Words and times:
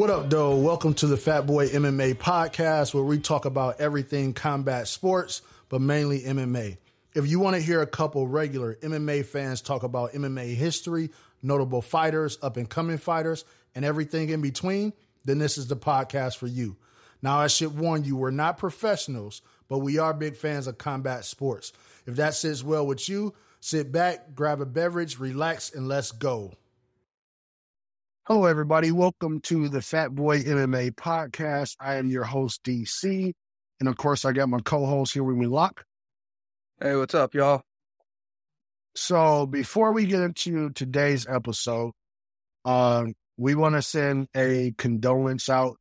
What 0.00 0.08
up, 0.08 0.30
though? 0.30 0.56
Welcome 0.56 0.94
to 0.94 1.06
the 1.06 1.18
Fat 1.18 1.44
Boy 1.44 1.68
MMA 1.68 2.14
podcast, 2.14 2.94
where 2.94 3.04
we 3.04 3.18
talk 3.18 3.44
about 3.44 3.82
everything 3.82 4.32
combat 4.32 4.88
sports, 4.88 5.42
but 5.68 5.82
mainly 5.82 6.22
MMA. 6.22 6.78
If 7.14 7.26
you 7.26 7.38
want 7.38 7.56
to 7.56 7.60
hear 7.60 7.82
a 7.82 7.86
couple 7.86 8.26
regular 8.26 8.76
MMA 8.76 9.26
fans 9.26 9.60
talk 9.60 9.82
about 9.82 10.14
MMA 10.14 10.54
history, 10.54 11.10
notable 11.42 11.82
fighters, 11.82 12.38
up 12.40 12.56
and 12.56 12.66
coming 12.66 12.96
fighters, 12.96 13.44
and 13.74 13.84
everything 13.84 14.30
in 14.30 14.40
between, 14.40 14.94
then 15.26 15.36
this 15.36 15.58
is 15.58 15.66
the 15.66 15.76
podcast 15.76 16.38
for 16.38 16.46
you. 16.46 16.78
Now, 17.20 17.38
I 17.38 17.48
should 17.48 17.76
warn 17.76 18.02
you, 18.02 18.16
we're 18.16 18.30
not 18.30 18.56
professionals, 18.56 19.42
but 19.68 19.80
we 19.80 19.98
are 19.98 20.14
big 20.14 20.34
fans 20.34 20.66
of 20.66 20.78
combat 20.78 21.26
sports. 21.26 21.74
If 22.06 22.16
that 22.16 22.32
sits 22.32 22.64
well 22.64 22.86
with 22.86 23.06
you, 23.06 23.34
sit 23.60 23.92
back, 23.92 24.34
grab 24.34 24.62
a 24.62 24.66
beverage, 24.66 25.18
relax, 25.18 25.74
and 25.74 25.88
let's 25.88 26.10
go. 26.10 26.54
Hello, 28.26 28.44
everybody. 28.44 28.92
Welcome 28.92 29.40
to 29.44 29.70
the 29.70 29.80
Fat 29.80 30.14
Boy 30.14 30.42
MMA 30.42 30.92
podcast. 30.92 31.74
I 31.80 31.94
am 31.94 32.10
your 32.10 32.24
host, 32.24 32.62
DC. 32.62 33.32
And 33.80 33.88
of 33.88 33.96
course, 33.96 34.26
I 34.26 34.32
got 34.32 34.50
my 34.50 34.60
co 34.60 34.84
host 34.84 35.14
here 35.14 35.24
with 35.24 35.38
me, 35.38 35.46
Locke. 35.46 35.82
Hey, 36.80 36.94
what's 36.96 37.14
up, 37.14 37.34
y'all? 37.34 37.62
So, 38.94 39.46
before 39.46 39.92
we 39.92 40.04
get 40.04 40.20
into 40.20 40.68
today's 40.70 41.26
episode, 41.26 41.92
uh, 42.66 43.06
we 43.38 43.54
want 43.54 43.76
to 43.76 43.82
send 43.82 44.28
a 44.36 44.74
condolence 44.76 45.48
out. 45.48 45.78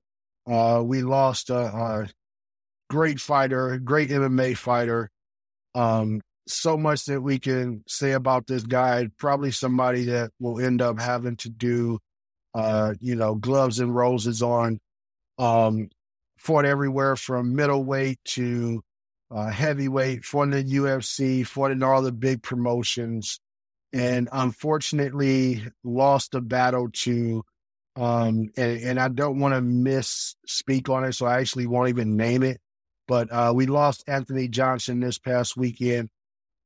Uh, 0.49 0.81
we 0.83 1.01
lost 1.01 1.49
a, 1.49 1.59
a, 1.59 2.09
great 2.89 3.19
fighter, 3.19 3.77
great 3.79 4.09
MMA 4.11 4.55
fighter. 4.55 5.09
Um, 5.75 6.21
so 6.47 6.77
much 6.77 7.03
that 7.05 7.21
we 7.21 7.37
can 7.37 7.83
say 7.85 8.13
about 8.13 8.47
this 8.47 8.63
guy. 8.63 9.09
Probably 9.17 9.51
somebody 9.51 10.05
that 10.05 10.31
will 10.39 10.61
end 10.61 10.81
up 10.81 11.01
having 11.01 11.35
to 11.35 11.49
do 11.49 11.99
uh, 12.53 12.93
you 12.99 13.15
know, 13.15 13.35
gloves 13.35 13.79
and 13.79 13.95
roses 13.95 14.41
on. 14.41 14.79
Um, 15.37 15.89
fought 16.37 16.65
everywhere 16.65 17.15
from 17.15 17.55
middleweight 17.55 18.19
to 18.23 18.81
uh, 19.31 19.49
heavyweight, 19.49 20.25
fought 20.25 20.43
in 20.43 20.49
the 20.51 20.63
UFC, 20.63 21.45
fought 21.45 21.71
in 21.71 21.83
all 21.83 22.01
the 22.01 22.11
big 22.11 22.41
promotions, 22.41 23.39
and 23.93 24.27
unfortunately 24.31 25.63
lost 25.83 26.31
the 26.31 26.41
battle 26.41 26.89
to. 26.91 27.43
Um, 27.95 28.49
and, 28.55 28.81
and 28.81 28.99
I 28.99 29.09
don't 29.09 29.39
want 29.39 29.53
to 29.55 29.61
misspeak 29.61 30.89
on 30.89 31.03
it, 31.03 31.13
so 31.13 31.25
I 31.25 31.39
actually 31.39 31.67
won't 31.67 31.89
even 31.89 32.15
name 32.15 32.43
it. 32.43 32.59
But 33.07 33.31
uh, 33.31 33.51
we 33.53 33.65
lost 33.65 34.03
Anthony 34.07 34.47
Johnson 34.47 34.99
this 34.99 35.17
past 35.17 35.57
weekend, 35.57 36.09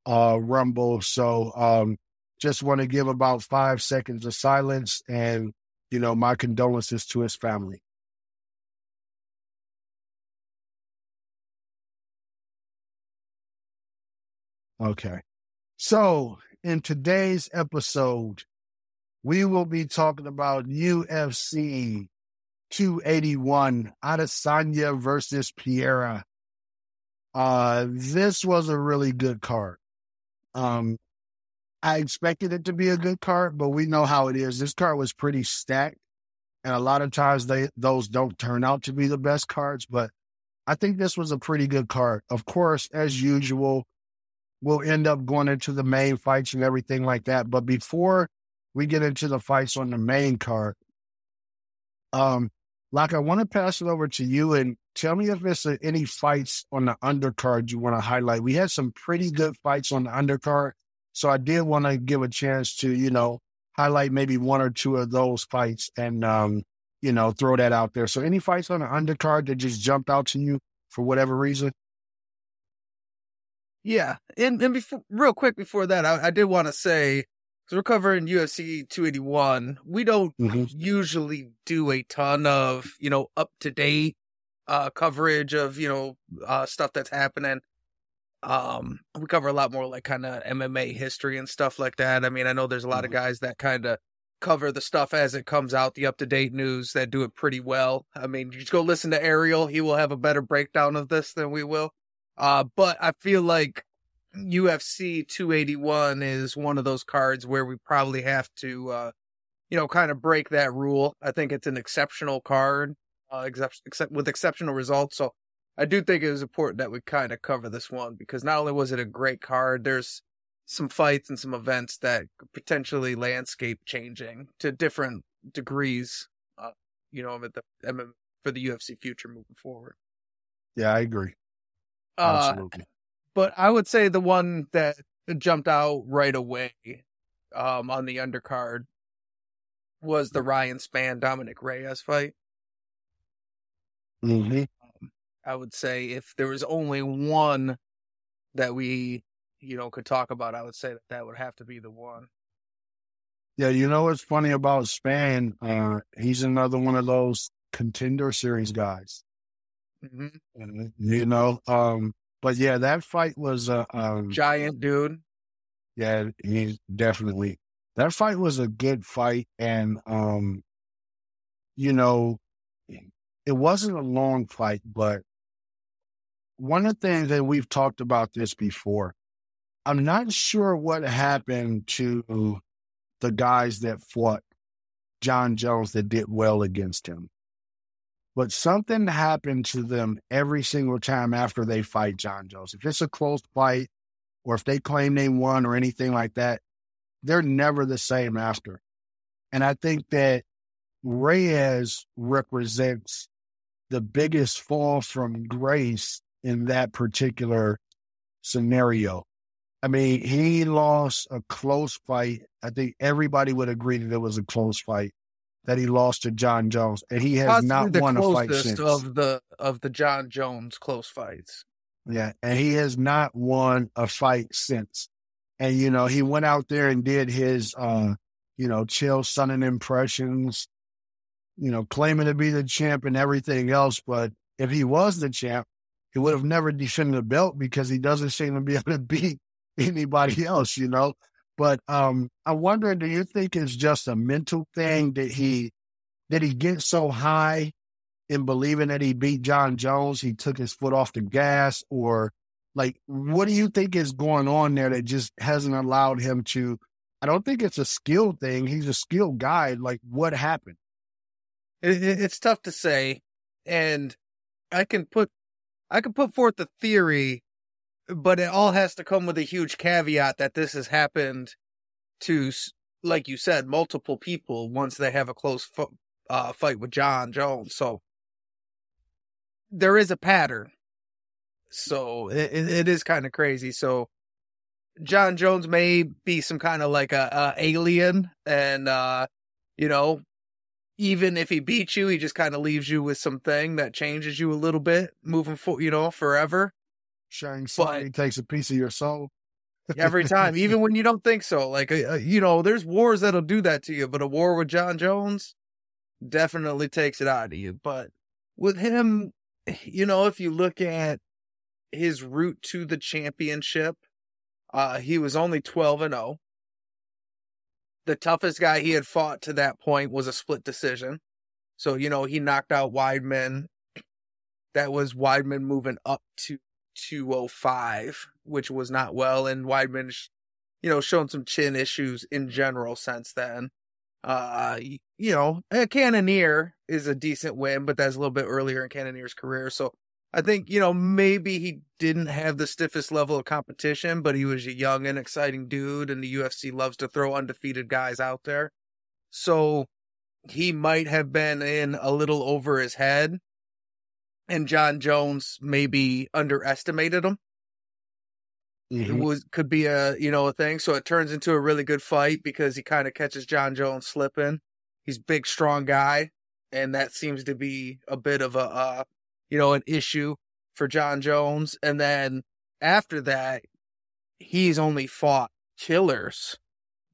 uh, 0.05 0.37
Rumble. 0.39 1.01
So 1.01 1.51
um, 1.55 1.97
just 2.39 2.61
want 2.61 2.81
to 2.81 2.87
give 2.87 3.07
about 3.07 3.41
five 3.41 3.81
seconds 3.81 4.25
of 4.25 4.35
silence 4.35 5.01
and 5.07 5.53
you 5.93 5.99
know, 5.99 6.15
my 6.15 6.33
condolences 6.33 7.05
to 7.05 7.19
his 7.19 7.35
family. 7.35 7.83
Okay. 14.81 15.21
So, 15.77 16.39
in 16.63 16.81
today's 16.81 17.47
episode, 17.53 18.41
we 19.21 19.45
will 19.45 19.65
be 19.65 19.85
talking 19.85 20.25
about 20.25 20.65
UFC 20.65 22.07
281 22.71 23.93
Adesanya 24.03 24.99
versus 24.99 25.51
Pereira. 25.51 26.23
Uh, 27.35 27.85
this 27.87 28.43
was 28.43 28.67
a 28.67 28.79
really 28.79 29.11
good 29.11 29.41
card. 29.41 29.77
Um, 30.55 30.97
I 31.83 31.97
expected 31.97 32.53
it 32.53 32.63
to 32.65 32.73
be 32.73 32.87
a 32.87 32.97
good 32.97 33.19
card, 33.19 33.57
but 33.57 33.69
we 33.69 33.85
know 33.85 34.05
how 34.05 34.29
it 34.29 34.37
is. 34.37 34.57
This 34.57 34.73
card 34.73 34.97
was 34.97 35.11
pretty 35.11 35.43
stacked, 35.43 35.97
and 36.63 36.73
a 36.73 36.79
lot 36.79 37.01
of 37.01 37.11
times 37.11 37.45
they 37.45 37.67
those 37.75 38.07
don't 38.07 38.39
turn 38.39 38.63
out 38.63 38.83
to 38.83 38.93
be 38.93 39.07
the 39.07 39.17
best 39.17 39.49
cards. 39.49 39.85
But 39.85 40.09
I 40.65 40.75
think 40.75 40.97
this 40.97 41.17
was 41.17 41.33
a 41.33 41.37
pretty 41.37 41.67
good 41.67 41.89
card. 41.89 42.21
Of 42.29 42.45
course, 42.45 42.87
as 42.93 43.21
usual, 43.21 43.83
we'll 44.61 44.81
end 44.81 45.07
up 45.07 45.25
going 45.25 45.49
into 45.49 45.73
the 45.73 45.83
main 45.83 46.15
fights 46.15 46.53
and 46.53 46.63
everything 46.63 47.03
like 47.03 47.25
that. 47.25 47.49
But 47.49 47.65
before 47.65 48.29
we 48.73 48.85
get 48.85 49.03
into 49.03 49.27
the 49.27 49.41
fights 49.41 49.75
on 49.75 49.89
the 49.89 49.97
main 49.97 50.37
card, 50.37 50.75
um, 52.13 52.49
like 52.93 53.13
I 53.13 53.19
want 53.19 53.41
to 53.41 53.45
pass 53.45 53.81
it 53.81 53.87
over 53.87 54.07
to 54.07 54.23
you 54.23 54.53
and 54.53 54.77
tell 54.95 55.17
me 55.17 55.29
if 55.29 55.41
there's 55.41 55.67
any 55.81 56.05
fights 56.05 56.65
on 56.71 56.85
the 56.85 56.95
undercard 57.03 57.71
you 57.71 57.79
want 57.79 57.97
to 57.97 58.01
highlight. 58.01 58.41
We 58.41 58.53
had 58.53 58.71
some 58.71 58.93
pretty 58.93 59.31
good 59.31 59.57
fights 59.57 59.91
on 59.91 60.05
the 60.05 60.11
undercard 60.11 60.71
so 61.13 61.29
I 61.29 61.37
did 61.37 61.61
want 61.61 61.85
to 61.85 61.97
give 61.97 62.21
a 62.21 62.27
chance 62.27 62.75
to, 62.77 62.91
you 62.91 63.11
know, 63.11 63.39
highlight 63.77 64.11
maybe 64.11 64.37
one 64.37 64.61
or 64.61 64.69
two 64.69 64.97
of 64.97 65.11
those 65.11 65.43
fights 65.45 65.91
and, 65.97 66.25
um, 66.25 66.63
you 67.01 67.11
know, 67.11 67.31
throw 67.31 67.55
that 67.55 67.71
out 67.71 67.93
there. 67.93 68.07
So 68.07 68.21
any 68.21 68.39
fights 68.39 68.69
on 68.69 68.81
the 68.81 68.87
undercard 68.87 69.47
that 69.47 69.55
just 69.55 69.81
jumped 69.81 70.09
out 70.09 70.27
to 70.27 70.39
you 70.39 70.59
for 70.89 71.03
whatever 71.03 71.37
reason? 71.37 71.71
Yeah. 73.83 74.17
And, 74.37 74.61
and 74.61 74.73
before, 74.73 75.01
real 75.09 75.33
quick 75.33 75.55
before 75.55 75.85
that, 75.87 76.05
I, 76.05 76.27
I 76.27 76.31
did 76.31 76.45
want 76.45 76.67
to 76.67 76.73
say, 76.73 77.25
because 77.65 77.77
we're 77.77 77.83
covering 77.83 78.27
UFC 78.27 78.87
281, 78.89 79.79
we 79.85 80.03
don't 80.03 80.33
mm-hmm. 80.39 80.65
usually 80.69 81.51
do 81.65 81.91
a 81.91 82.03
ton 82.03 82.45
of, 82.45 82.93
you 82.99 83.09
know, 83.09 83.27
up 83.37 83.49
to 83.61 83.71
date 83.71 84.15
uh, 84.67 84.89
coverage 84.89 85.53
of, 85.53 85.77
you 85.77 85.89
know, 85.89 86.17
uh, 86.45 86.65
stuff 86.65 86.91
that's 86.93 87.09
happening. 87.09 87.59
Um, 88.43 88.99
we 89.17 89.25
cover 89.25 89.47
a 89.47 89.53
lot 89.53 89.71
more 89.71 89.85
like 89.85 90.03
kind 90.03 90.25
of 90.25 90.43
MMA 90.43 90.93
history 90.95 91.37
and 91.37 91.47
stuff 91.47 91.79
like 91.79 91.95
that. 91.95 92.25
I 92.25 92.29
mean, 92.29 92.45
I 92.45 92.53
know 92.53 92.67
there's 92.67 92.83
a 92.83 92.89
lot 92.89 92.97
mm-hmm. 92.97 93.05
of 93.05 93.11
guys 93.11 93.39
that 93.39 93.57
kind 93.57 93.85
of 93.85 93.97
cover 94.41 94.71
the 94.71 94.81
stuff 94.81 95.13
as 95.13 95.33
it 95.33 95.45
comes 95.45 95.73
out, 95.73 95.95
the 95.95 96.05
up 96.05 96.17
to 96.17 96.25
date 96.25 96.53
news 96.53 96.91
that 96.91 97.09
do 97.09 97.23
it 97.23 97.33
pretty 97.33 97.61
well. 97.61 98.05
I 98.13 98.27
mean, 98.27 98.51
you 98.51 98.59
just 98.59 98.71
go 98.71 98.81
listen 98.81 99.11
to 99.11 99.23
Ariel; 99.23 99.67
he 99.67 99.81
will 99.81 99.95
have 99.95 100.11
a 100.11 100.17
better 100.17 100.41
breakdown 100.41 100.95
of 100.95 101.07
this 101.07 101.33
than 101.33 101.49
we 101.49 101.63
will. 101.63 101.91
Uh, 102.37 102.65
but 102.75 102.97
I 103.01 103.13
feel 103.21 103.41
like 103.41 103.83
UFC 104.35 105.27
281 105.27 106.21
is 106.21 106.57
one 106.57 106.77
of 106.77 106.83
those 106.83 107.03
cards 107.03 107.45
where 107.45 107.65
we 107.65 107.75
probably 107.85 108.23
have 108.23 108.49
to, 108.57 108.91
uh, 108.91 109.11
you 109.69 109.77
know, 109.77 109.87
kind 109.87 110.11
of 110.11 110.21
break 110.21 110.49
that 110.49 110.73
rule. 110.73 111.15
I 111.21 111.31
think 111.31 111.51
it's 111.51 111.67
an 111.67 111.77
exceptional 111.77 112.41
card, 112.41 112.95
uh, 113.31 113.43
except, 113.45 113.81
except 113.85 114.11
with 114.11 114.27
exceptional 114.27 114.73
results. 114.73 115.17
So 115.17 115.33
I 115.77 115.85
do 115.85 116.01
think 116.01 116.23
it 116.23 116.31
was 116.31 116.41
important 116.41 116.77
that 116.77 116.91
we 116.91 117.01
kind 117.01 117.31
of 117.31 117.41
cover 117.41 117.69
this 117.69 117.89
one 117.89 118.15
because 118.15 118.43
not 118.43 118.59
only 118.59 118.71
was 118.71 118.91
it 118.91 118.99
a 118.99 119.05
great 119.05 119.41
card, 119.41 119.83
there's 119.83 120.21
some 120.65 120.87
fights 120.87 121.29
and 121.29 121.39
some 121.39 121.53
events 121.53 121.97
that 121.97 122.25
potentially 122.53 123.15
landscape 123.15 123.79
changing 123.85 124.49
to 124.59 124.71
different 124.71 125.23
degrees. 125.51 126.29
Uh, 126.57 126.71
you 127.11 127.23
know, 127.23 127.35
at 127.43 127.53
the 127.53 128.13
for 128.43 128.51
the 128.51 128.65
UFC 128.65 129.01
future 129.01 129.27
moving 129.27 129.55
forward. 129.57 129.95
Yeah, 130.75 130.93
I 130.93 130.99
agree. 130.99 131.33
Uh, 132.17 132.49
Absolutely. 132.51 132.85
But 133.33 133.53
I 133.57 133.69
would 133.69 133.87
say 133.87 134.07
the 134.09 134.19
one 134.19 134.67
that 134.73 134.97
jumped 135.37 135.67
out 135.67 136.03
right 136.05 136.35
away 136.35 136.73
um, 137.55 137.89
on 137.89 138.05
the 138.05 138.17
undercard 138.17 138.85
was 140.01 140.29
the 140.29 140.41
Ryan 140.41 140.77
Spann 140.77 141.19
Dominic 141.19 141.63
Reyes 141.63 142.01
fight. 142.01 142.33
Mm-hmm. 144.23 144.63
I 145.45 145.55
would 145.55 145.73
say 145.73 146.07
if 146.07 146.33
there 146.37 146.47
was 146.47 146.63
only 146.63 147.01
one 147.01 147.77
that 148.55 148.73
we, 148.75 149.23
you 149.59 149.77
know, 149.77 149.89
could 149.89 150.05
talk 150.05 150.31
about, 150.31 150.55
I 150.55 150.63
would 150.63 150.75
say 150.75 150.89
that 150.93 151.01
that 151.09 151.25
would 151.25 151.37
have 151.37 151.55
to 151.57 151.65
be 151.65 151.79
the 151.79 151.91
one. 151.91 152.27
Yeah, 153.57 153.69
you 153.69 153.87
know 153.87 154.03
what's 154.03 154.23
funny 154.23 154.51
about 154.51 154.85
Spann? 154.85 155.53
Uh, 155.61 155.99
he's 156.17 156.43
another 156.43 156.77
one 156.77 156.95
of 156.95 157.05
those 157.05 157.51
contender 157.71 158.31
series 158.31 158.71
guys. 158.71 159.23
Mm-hmm. 160.03 160.87
You 160.97 161.25
know, 161.25 161.59
um, 161.67 162.13
but 162.41 162.55
yeah, 162.57 162.77
that 162.79 163.03
fight 163.03 163.37
was 163.37 163.69
a 163.69 163.85
um, 163.93 164.31
giant 164.31 164.79
dude. 164.79 165.21
Yeah, 165.95 166.29
he 166.43 166.79
definitely. 166.93 167.59
That 167.95 168.11
fight 168.11 168.37
was 168.37 168.57
a 168.57 168.67
good 168.67 169.05
fight, 169.05 169.47
and 169.59 169.99
um, 170.07 170.63
you 171.75 171.93
know, 171.93 172.39
it 173.45 173.51
wasn't 173.51 173.97
a 173.97 174.01
long 174.01 174.47
fight, 174.47 174.81
but 174.83 175.21
one 176.63 176.85
of 176.85 176.97
the 176.97 177.07
things 177.07 177.27
that 177.27 177.43
we've 177.43 177.67
talked 177.67 177.99
about 177.99 178.31
this 178.33 178.53
before, 178.53 179.13
I'm 179.85 180.05
not 180.05 180.31
sure 180.31 180.73
what 180.73 181.03
happened 181.03 181.87
to 181.87 182.61
the 183.19 183.31
guys 183.33 183.81
that 183.81 184.01
fought 184.01 184.43
Jon 185.19 185.57
Jones 185.57 185.91
that 185.91 186.07
did 186.07 186.27
well 186.29 186.61
against 186.61 187.05
him. 187.05 187.29
But 188.33 188.53
something 188.53 189.07
happened 189.07 189.65
to 189.67 189.83
them 189.83 190.19
every 190.31 190.63
single 190.63 191.01
time 191.01 191.33
after 191.33 191.65
they 191.65 191.81
fight 191.81 192.15
Jon 192.15 192.47
Jones. 192.47 192.73
If 192.73 192.85
it's 192.85 193.01
a 193.01 193.09
close 193.09 193.41
fight 193.53 193.89
or 194.45 194.55
if 194.55 194.63
they 194.63 194.79
claim 194.79 195.15
they 195.15 195.27
won 195.27 195.65
or 195.65 195.75
anything 195.75 196.13
like 196.13 196.35
that, 196.35 196.61
they're 197.23 197.41
never 197.41 197.85
the 197.85 197.97
same 197.97 198.37
after. 198.37 198.79
And 199.51 199.65
I 199.65 199.73
think 199.73 200.09
that 200.11 200.45
Reyes 201.03 202.07
represents 202.15 203.27
the 203.89 203.99
biggest 203.99 204.61
fall 204.61 205.01
from 205.01 205.43
grace 205.43 206.21
in 206.43 206.65
that 206.65 206.93
particular 206.93 207.79
scenario. 208.41 209.23
I 209.81 209.87
mean, 209.87 210.21
he 210.21 210.65
lost 210.65 211.27
a 211.29 211.41
close 211.49 211.99
fight. 212.07 212.43
I 212.61 212.69
think 212.69 212.95
everybody 212.99 213.51
would 213.53 213.69
agree 213.69 213.97
that 213.97 214.13
it 214.13 214.17
was 214.17 214.37
a 214.37 214.43
close 214.43 214.79
fight 214.79 215.11
that 215.65 215.77
he 215.77 215.85
lost 215.85 216.23
to 216.23 216.31
Jon 216.31 216.69
Jones, 216.69 217.03
and 217.09 217.21
he 217.21 217.37
has 217.37 217.47
Possibly 217.47 217.67
not 217.67 217.93
the 217.93 217.99
won 218.01 218.17
a 218.17 218.33
fight 218.33 218.53
since. 218.53 218.79
of 218.79 219.15
the 219.15 219.41
of 219.59 219.81
the 219.81 219.89
Jon 219.89 220.29
Jones 220.29 220.77
close 220.77 221.07
fights. 221.07 221.65
Yeah, 222.05 222.33
and 222.41 222.57
he 222.59 222.73
has 222.73 222.97
not 222.97 223.33
won 223.35 223.89
a 223.95 224.07
fight 224.07 224.47
since. 224.53 225.09
And 225.59 225.77
you 225.77 225.89
know, 225.89 226.07
he 226.07 226.21
went 226.21 226.45
out 226.45 226.67
there 226.67 226.89
and 226.89 227.03
did 227.03 227.29
his 227.29 227.73
uh, 227.77 228.15
you 228.57 228.67
know, 228.67 228.85
Chael 228.85 229.23
Sonnen 229.23 229.63
impressions, 229.63 230.67
you 231.57 231.71
know, 231.71 231.85
claiming 231.85 232.27
to 232.27 232.33
be 232.33 232.49
the 232.49 232.63
champ 232.63 233.05
and 233.05 233.17
everything 233.17 233.69
else. 233.69 233.99
But 234.05 234.31
if 234.57 234.69
he 234.69 234.83
was 234.83 235.19
the 235.19 235.29
champ, 235.29 235.67
he 236.13 236.19
would 236.19 236.33
have 236.33 236.43
never 236.43 236.71
defended 236.71 237.15
the 237.15 237.23
belt 237.23 237.57
because 237.57 237.89
he 237.89 237.97
doesn't 237.97 238.29
seem 238.29 238.55
to 238.55 238.61
be 238.61 238.75
able 238.77 238.91
to 238.91 238.99
beat 238.99 239.39
anybody 239.77 240.45
else, 240.45 240.77
you 240.77 240.87
know. 240.87 241.13
But 241.57 241.79
um 241.87 242.29
I 242.45 242.53
wonder, 242.53 242.95
do 242.95 243.07
you 243.07 243.23
think 243.23 243.55
it's 243.55 243.75
just 243.75 244.07
a 244.07 244.15
mental 244.15 244.67
thing? 244.75 245.13
that 245.13 245.31
he 245.31 245.71
did 246.29 246.41
he 246.41 246.53
get 246.53 246.81
so 246.81 247.09
high 247.09 247.73
in 248.29 248.45
believing 248.45 248.87
that 248.87 249.01
he 249.01 249.13
beat 249.13 249.41
Jon 249.41 249.77
Jones, 249.77 250.21
he 250.21 250.33
took 250.33 250.57
his 250.57 250.73
foot 250.73 250.93
off 250.93 251.13
the 251.13 251.21
gas, 251.21 251.83
or 251.89 252.31
like 252.75 252.97
what 253.05 253.47
do 253.47 253.53
you 253.53 253.69
think 253.69 253.95
is 253.95 254.13
going 254.13 254.47
on 254.47 254.75
there 254.75 254.89
that 254.89 255.03
just 255.03 255.31
hasn't 255.39 255.75
allowed 255.75 256.21
him 256.21 256.43
to? 256.43 256.79
I 257.21 257.25
don't 257.25 257.45
think 257.45 257.61
it's 257.61 257.77
a 257.77 257.85
skill 257.85 258.33
thing. 258.33 258.67
He's 258.67 258.87
a 258.87 258.93
skilled 258.93 259.37
guy. 259.37 259.73
Like 259.79 259.99
what 260.09 260.33
happened? 260.33 260.77
It, 261.81 262.03
it, 262.03 262.21
it's 262.21 262.39
tough 262.39 262.61
to 262.63 262.71
say, 262.71 263.21
and 263.65 264.15
I 264.71 264.85
can 264.85 265.05
put 265.05 265.29
I 265.93 266.01
could 266.01 266.15
put 266.15 266.33
forth 266.33 266.55
the 266.55 266.67
theory, 266.81 267.43
but 268.07 268.39
it 268.39 268.49
all 268.49 268.71
has 268.71 268.95
to 268.95 269.03
come 269.03 269.27
with 269.27 269.37
a 269.37 269.43
huge 269.43 269.77
caveat 269.77 270.37
that 270.39 270.55
this 270.55 270.73
has 270.73 270.87
happened 270.87 271.55
to, 272.21 272.51
like 273.03 273.27
you 273.27 273.37
said, 273.37 273.67
multiple 273.67 274.17
people 274.17 274.69
once 274.69 274.97
they 274.97 275.11
have 275.11 275.29
a 275.29 275.35
close 275.35 275.65
fo- 275.65 275.93
uh, 276.31 276.51
fight 276.51 276.79
with 276.79 276.89
Jon 276.89 277.31
Jones. 277.31 277.75
So 277.75 278.01
there 279.69 279.95
is 279.95 280.09
a 280.09 280.17
pattern. 280.17 280.71
So 281.69 282.29
it, 282.29 282.51
it 282.51 282.87
is 282.87 283.03
kind 283.03 283.27
of 283.27 283.31
crazy. 283.31 283.71
So 283.71 284.09
Jon 285.03 285.37
Jones 285.37 285.67
may 285.67 286.03
be 286.03 286.41
some 286.41 286.59
kind 286.59 286.81
of 286.81 286.89
like 286.89 287.13
a, 287.13 287.53
a 287.57 287.63
alien, 287.63 288.31
and 288.45 288.89
uh, 288.89 289.27
you 289.77 289.89
know, 289.89 290.21
even 290.97 291.37
if 291.37 291.49
he 291.49 291.59
beats 291.59 291.95
you, 291.95 292.07
he 292.07 292.17
just 292.17 292.35
kind 292.35 292.53
of 292.53 292.61
leaves 292.61 292.89
you 292.89 293.01
with 293.01 293.17
something 293.17 293.75
that 293.77 293.93
changes 293.93 294.39
you 294.39 294.51
a 294.51 294.55
little 294.55 294.79
bit, 294.79 295.11
moving 295.23 295.55
for 295.55 295.81
you 295.81 295.91
know 295.91 296.11
forever. 296.11 296.73
Shang 297.29 297.67
Tsung 297.67 298.11
takes 298.11 298.37
a 298.37 298.43
piece 298.43 298.69
of 298.69 298.77
your 298.77 298.91
soul 298.91 299.29
every 299.97 300.23
time, 300.25 300.55
even 300.55 300.81
when 300.81 300.93
you 300.93 301.03
don't 301.03 301.23
think 301.23 301.43
so. 301.43 301.69
Like 301.69 301.91
uh, 301.91 302.15
you 302.15 302.39
know, 302.39 302.61
there's 302.61 302.85
wars 302.85 303.21
that'll 303.21 303.41
do 303.41 303.61
that 303.61 303.83
to 303.83 303.93
you, 303.93 304.07
but 304.07 304.21
a 304.21 304.27
war 304.27 304.55
with 304.55 304.67
Jon 304.67 304.97
Jones 304.97 305.55
definitely 306.27 306.89
takes 306.89 307.21
it 307.21 307.27
out 307.27 307.47
of 307.47 307.53
you. 307.53 307.79
But 307.83 308.09
with 308.55 308.77
him, 308.77 309.31
you 309.83 310.05
know, 310.05 310.25
if 310.25 310.39
you 310.39 310.51
look 310.51 310.79
at 310.81 311.19
his 311.91 312.23
route 312.23 312.61
to 312.63 312.85
the 312.85 312.97
championship, 312.97 313.97
uh, 314.73 314.99
he 314.99 315.17
was 315.17 315.35
only 315.35 315.61
12 315.61 316.01
and 316.01 316.13
0. 316.13 316.37
The 318.05 318.15
toughest 318.15 318.59
guy 318.59 318.79
he 318.79 318.91
had 318.91 319.07
fought 319.07 319.41
to 319.43 319.53
that 319.53 319.79
point 319.79 320.11
was 320.11 320.27
a 320.27 320.33
split 320.33 320.63
decision. 320.63 321.19
So, 321.77 321.95
you 321.95 322.09
know, 322.09 322.25
he 322.25 322.39
knocked 322.39 322.71
out 322.71 322.93
Weidman. 322.93 323.65
That 324.73 324.91
was 324.91 325.13
Weidman 325.13 325.61
moving 325.61 325.97
up 326.05 326.21
to 326.37 326.57
205, 326.95 328.27
which 328.43 328.69
was 328.69 328.91
not 328.91 329.15
well. 329.15 329.47
And 329.47 329.65
Weidman's, 329.65 330.29
you 330.81 330.89
know, 330.89 331.01
shown 331.01 331.29
some 331.29 331.45
chin 331.45 331.75
issues 331.75 332.25
in 332.31 332.49
general 332.49 332.95
since 332.95 333.33
then. 333.33 333.69
Uh, 334.23 334.79
you 335.17 335.31
know, 335.31 335.61
a 335.71 335.85
Cannonier 335.85 336.75
is 336.87 337.07
a 337.07 337.15
decent 337.15 337.55
win, 337.57 337.85
but 337.85 337.97
that's 337.97 338.15
a 338.15 338.19
little 338.19 338.31
bit 338.31 338.45
earlier 338.47 338.83
in 338.83 338.89
Cannonier's 338.89 339.33
career. 339.33 339.69
So 339.69 339.93
I 340.33 340.41
think, 340.41 340.69
you 340.69 340.79
know, 340.79 340.93
maybe 340.93 341.59
he 341.59 341.81
didn't 341.99 342.25
have 342.25 342.57
the 342.57 342.65
stiffest 342.65 343.11
level 343.11 343.37
of 343.37 343.45
competition, 343.45 344.21
but 344.21 344.35
he 344.35 344.45
was 344.45 344.65
a 344.65 344.73
young 344.73 345.05
and 345.05 345.19
exciting 345.19 345.67
dude, 345.67 346.09
and 346.09 346.23
the 346.23 346.35
UFC 346.35 346.73
loves 346.73 346.97
to 346.97 347.07
throw 347.07 347.35
undefeated 347.35 347.87
guys 347.87 348.19
out 348.19 348.41
there. 348.43 348.71
So 349.29 349.85
he 350.49 350.71
might 350.71 351.07
have 351.07 351.31
been 351.31 351.61
in 351.61 351.95
a 352.01 352.11
little 352.11 352.41
over 352.43 352.79
his 352.79 352.95
head, 352.95 353.37
and 354.49 354.67
Jon 354.67 354.99
Jones 354.99 355.59
maybe 355.61 356.27
underestimated 356.33 357.23
him. 357.23 357.37
Mm-hmm. 358.91 359.11
It 359.11 359.23
was 359.23 359.45
could 359.51 359.69
be 359.69 359.85
a 359.85 360.15
you 360.17 360.29
know 360.31 360.47
a 360.47 360.53
thing. 360.53 360.79
So 360.79 360.93
it 360.95 361.05
turns 361.05 361.31
into 361.31 361.51
a 361.51 361.59
really 361.59 361.83
good 361.83 362.01
fight 362.01 362.41
because 362.43 362.75
he 362.75 362.83
kind 362.83 363.07
of 363.07 363.13
catches 363.13 363.45
Jon 363.45 363.75
Jones 363.75 364.07
slipping. 364.07 364.59
He's 365.03 365.19
big, 365.19 365.47
strong 365.47 365.85
guy, 365.85 366.31
and 366.71 366.93
that 366.95 367.13
seems 367.13 367.43
to 367.45 367.55
be 367.55 367.99
a 368.07 368.17
bit 368.17 368.41
of 368.41 368.55
a 368.55 368.59
uh, 368.59 369.03
you 369.53 369.59
know, 369.59 369.73
an 369.73 369.83
issue 369.85 370.33
for 370.73 370.87
Jon 370.87 371.21
Jones. 371.21 371.77
And 371.83 372.01
then 372.01 372.41
after 372.81 373.21
that, 373.21 373.61
he's 374.39 374.79
only 374.79 375.05
fought 375.05 375.51
killers, 375.77 376.57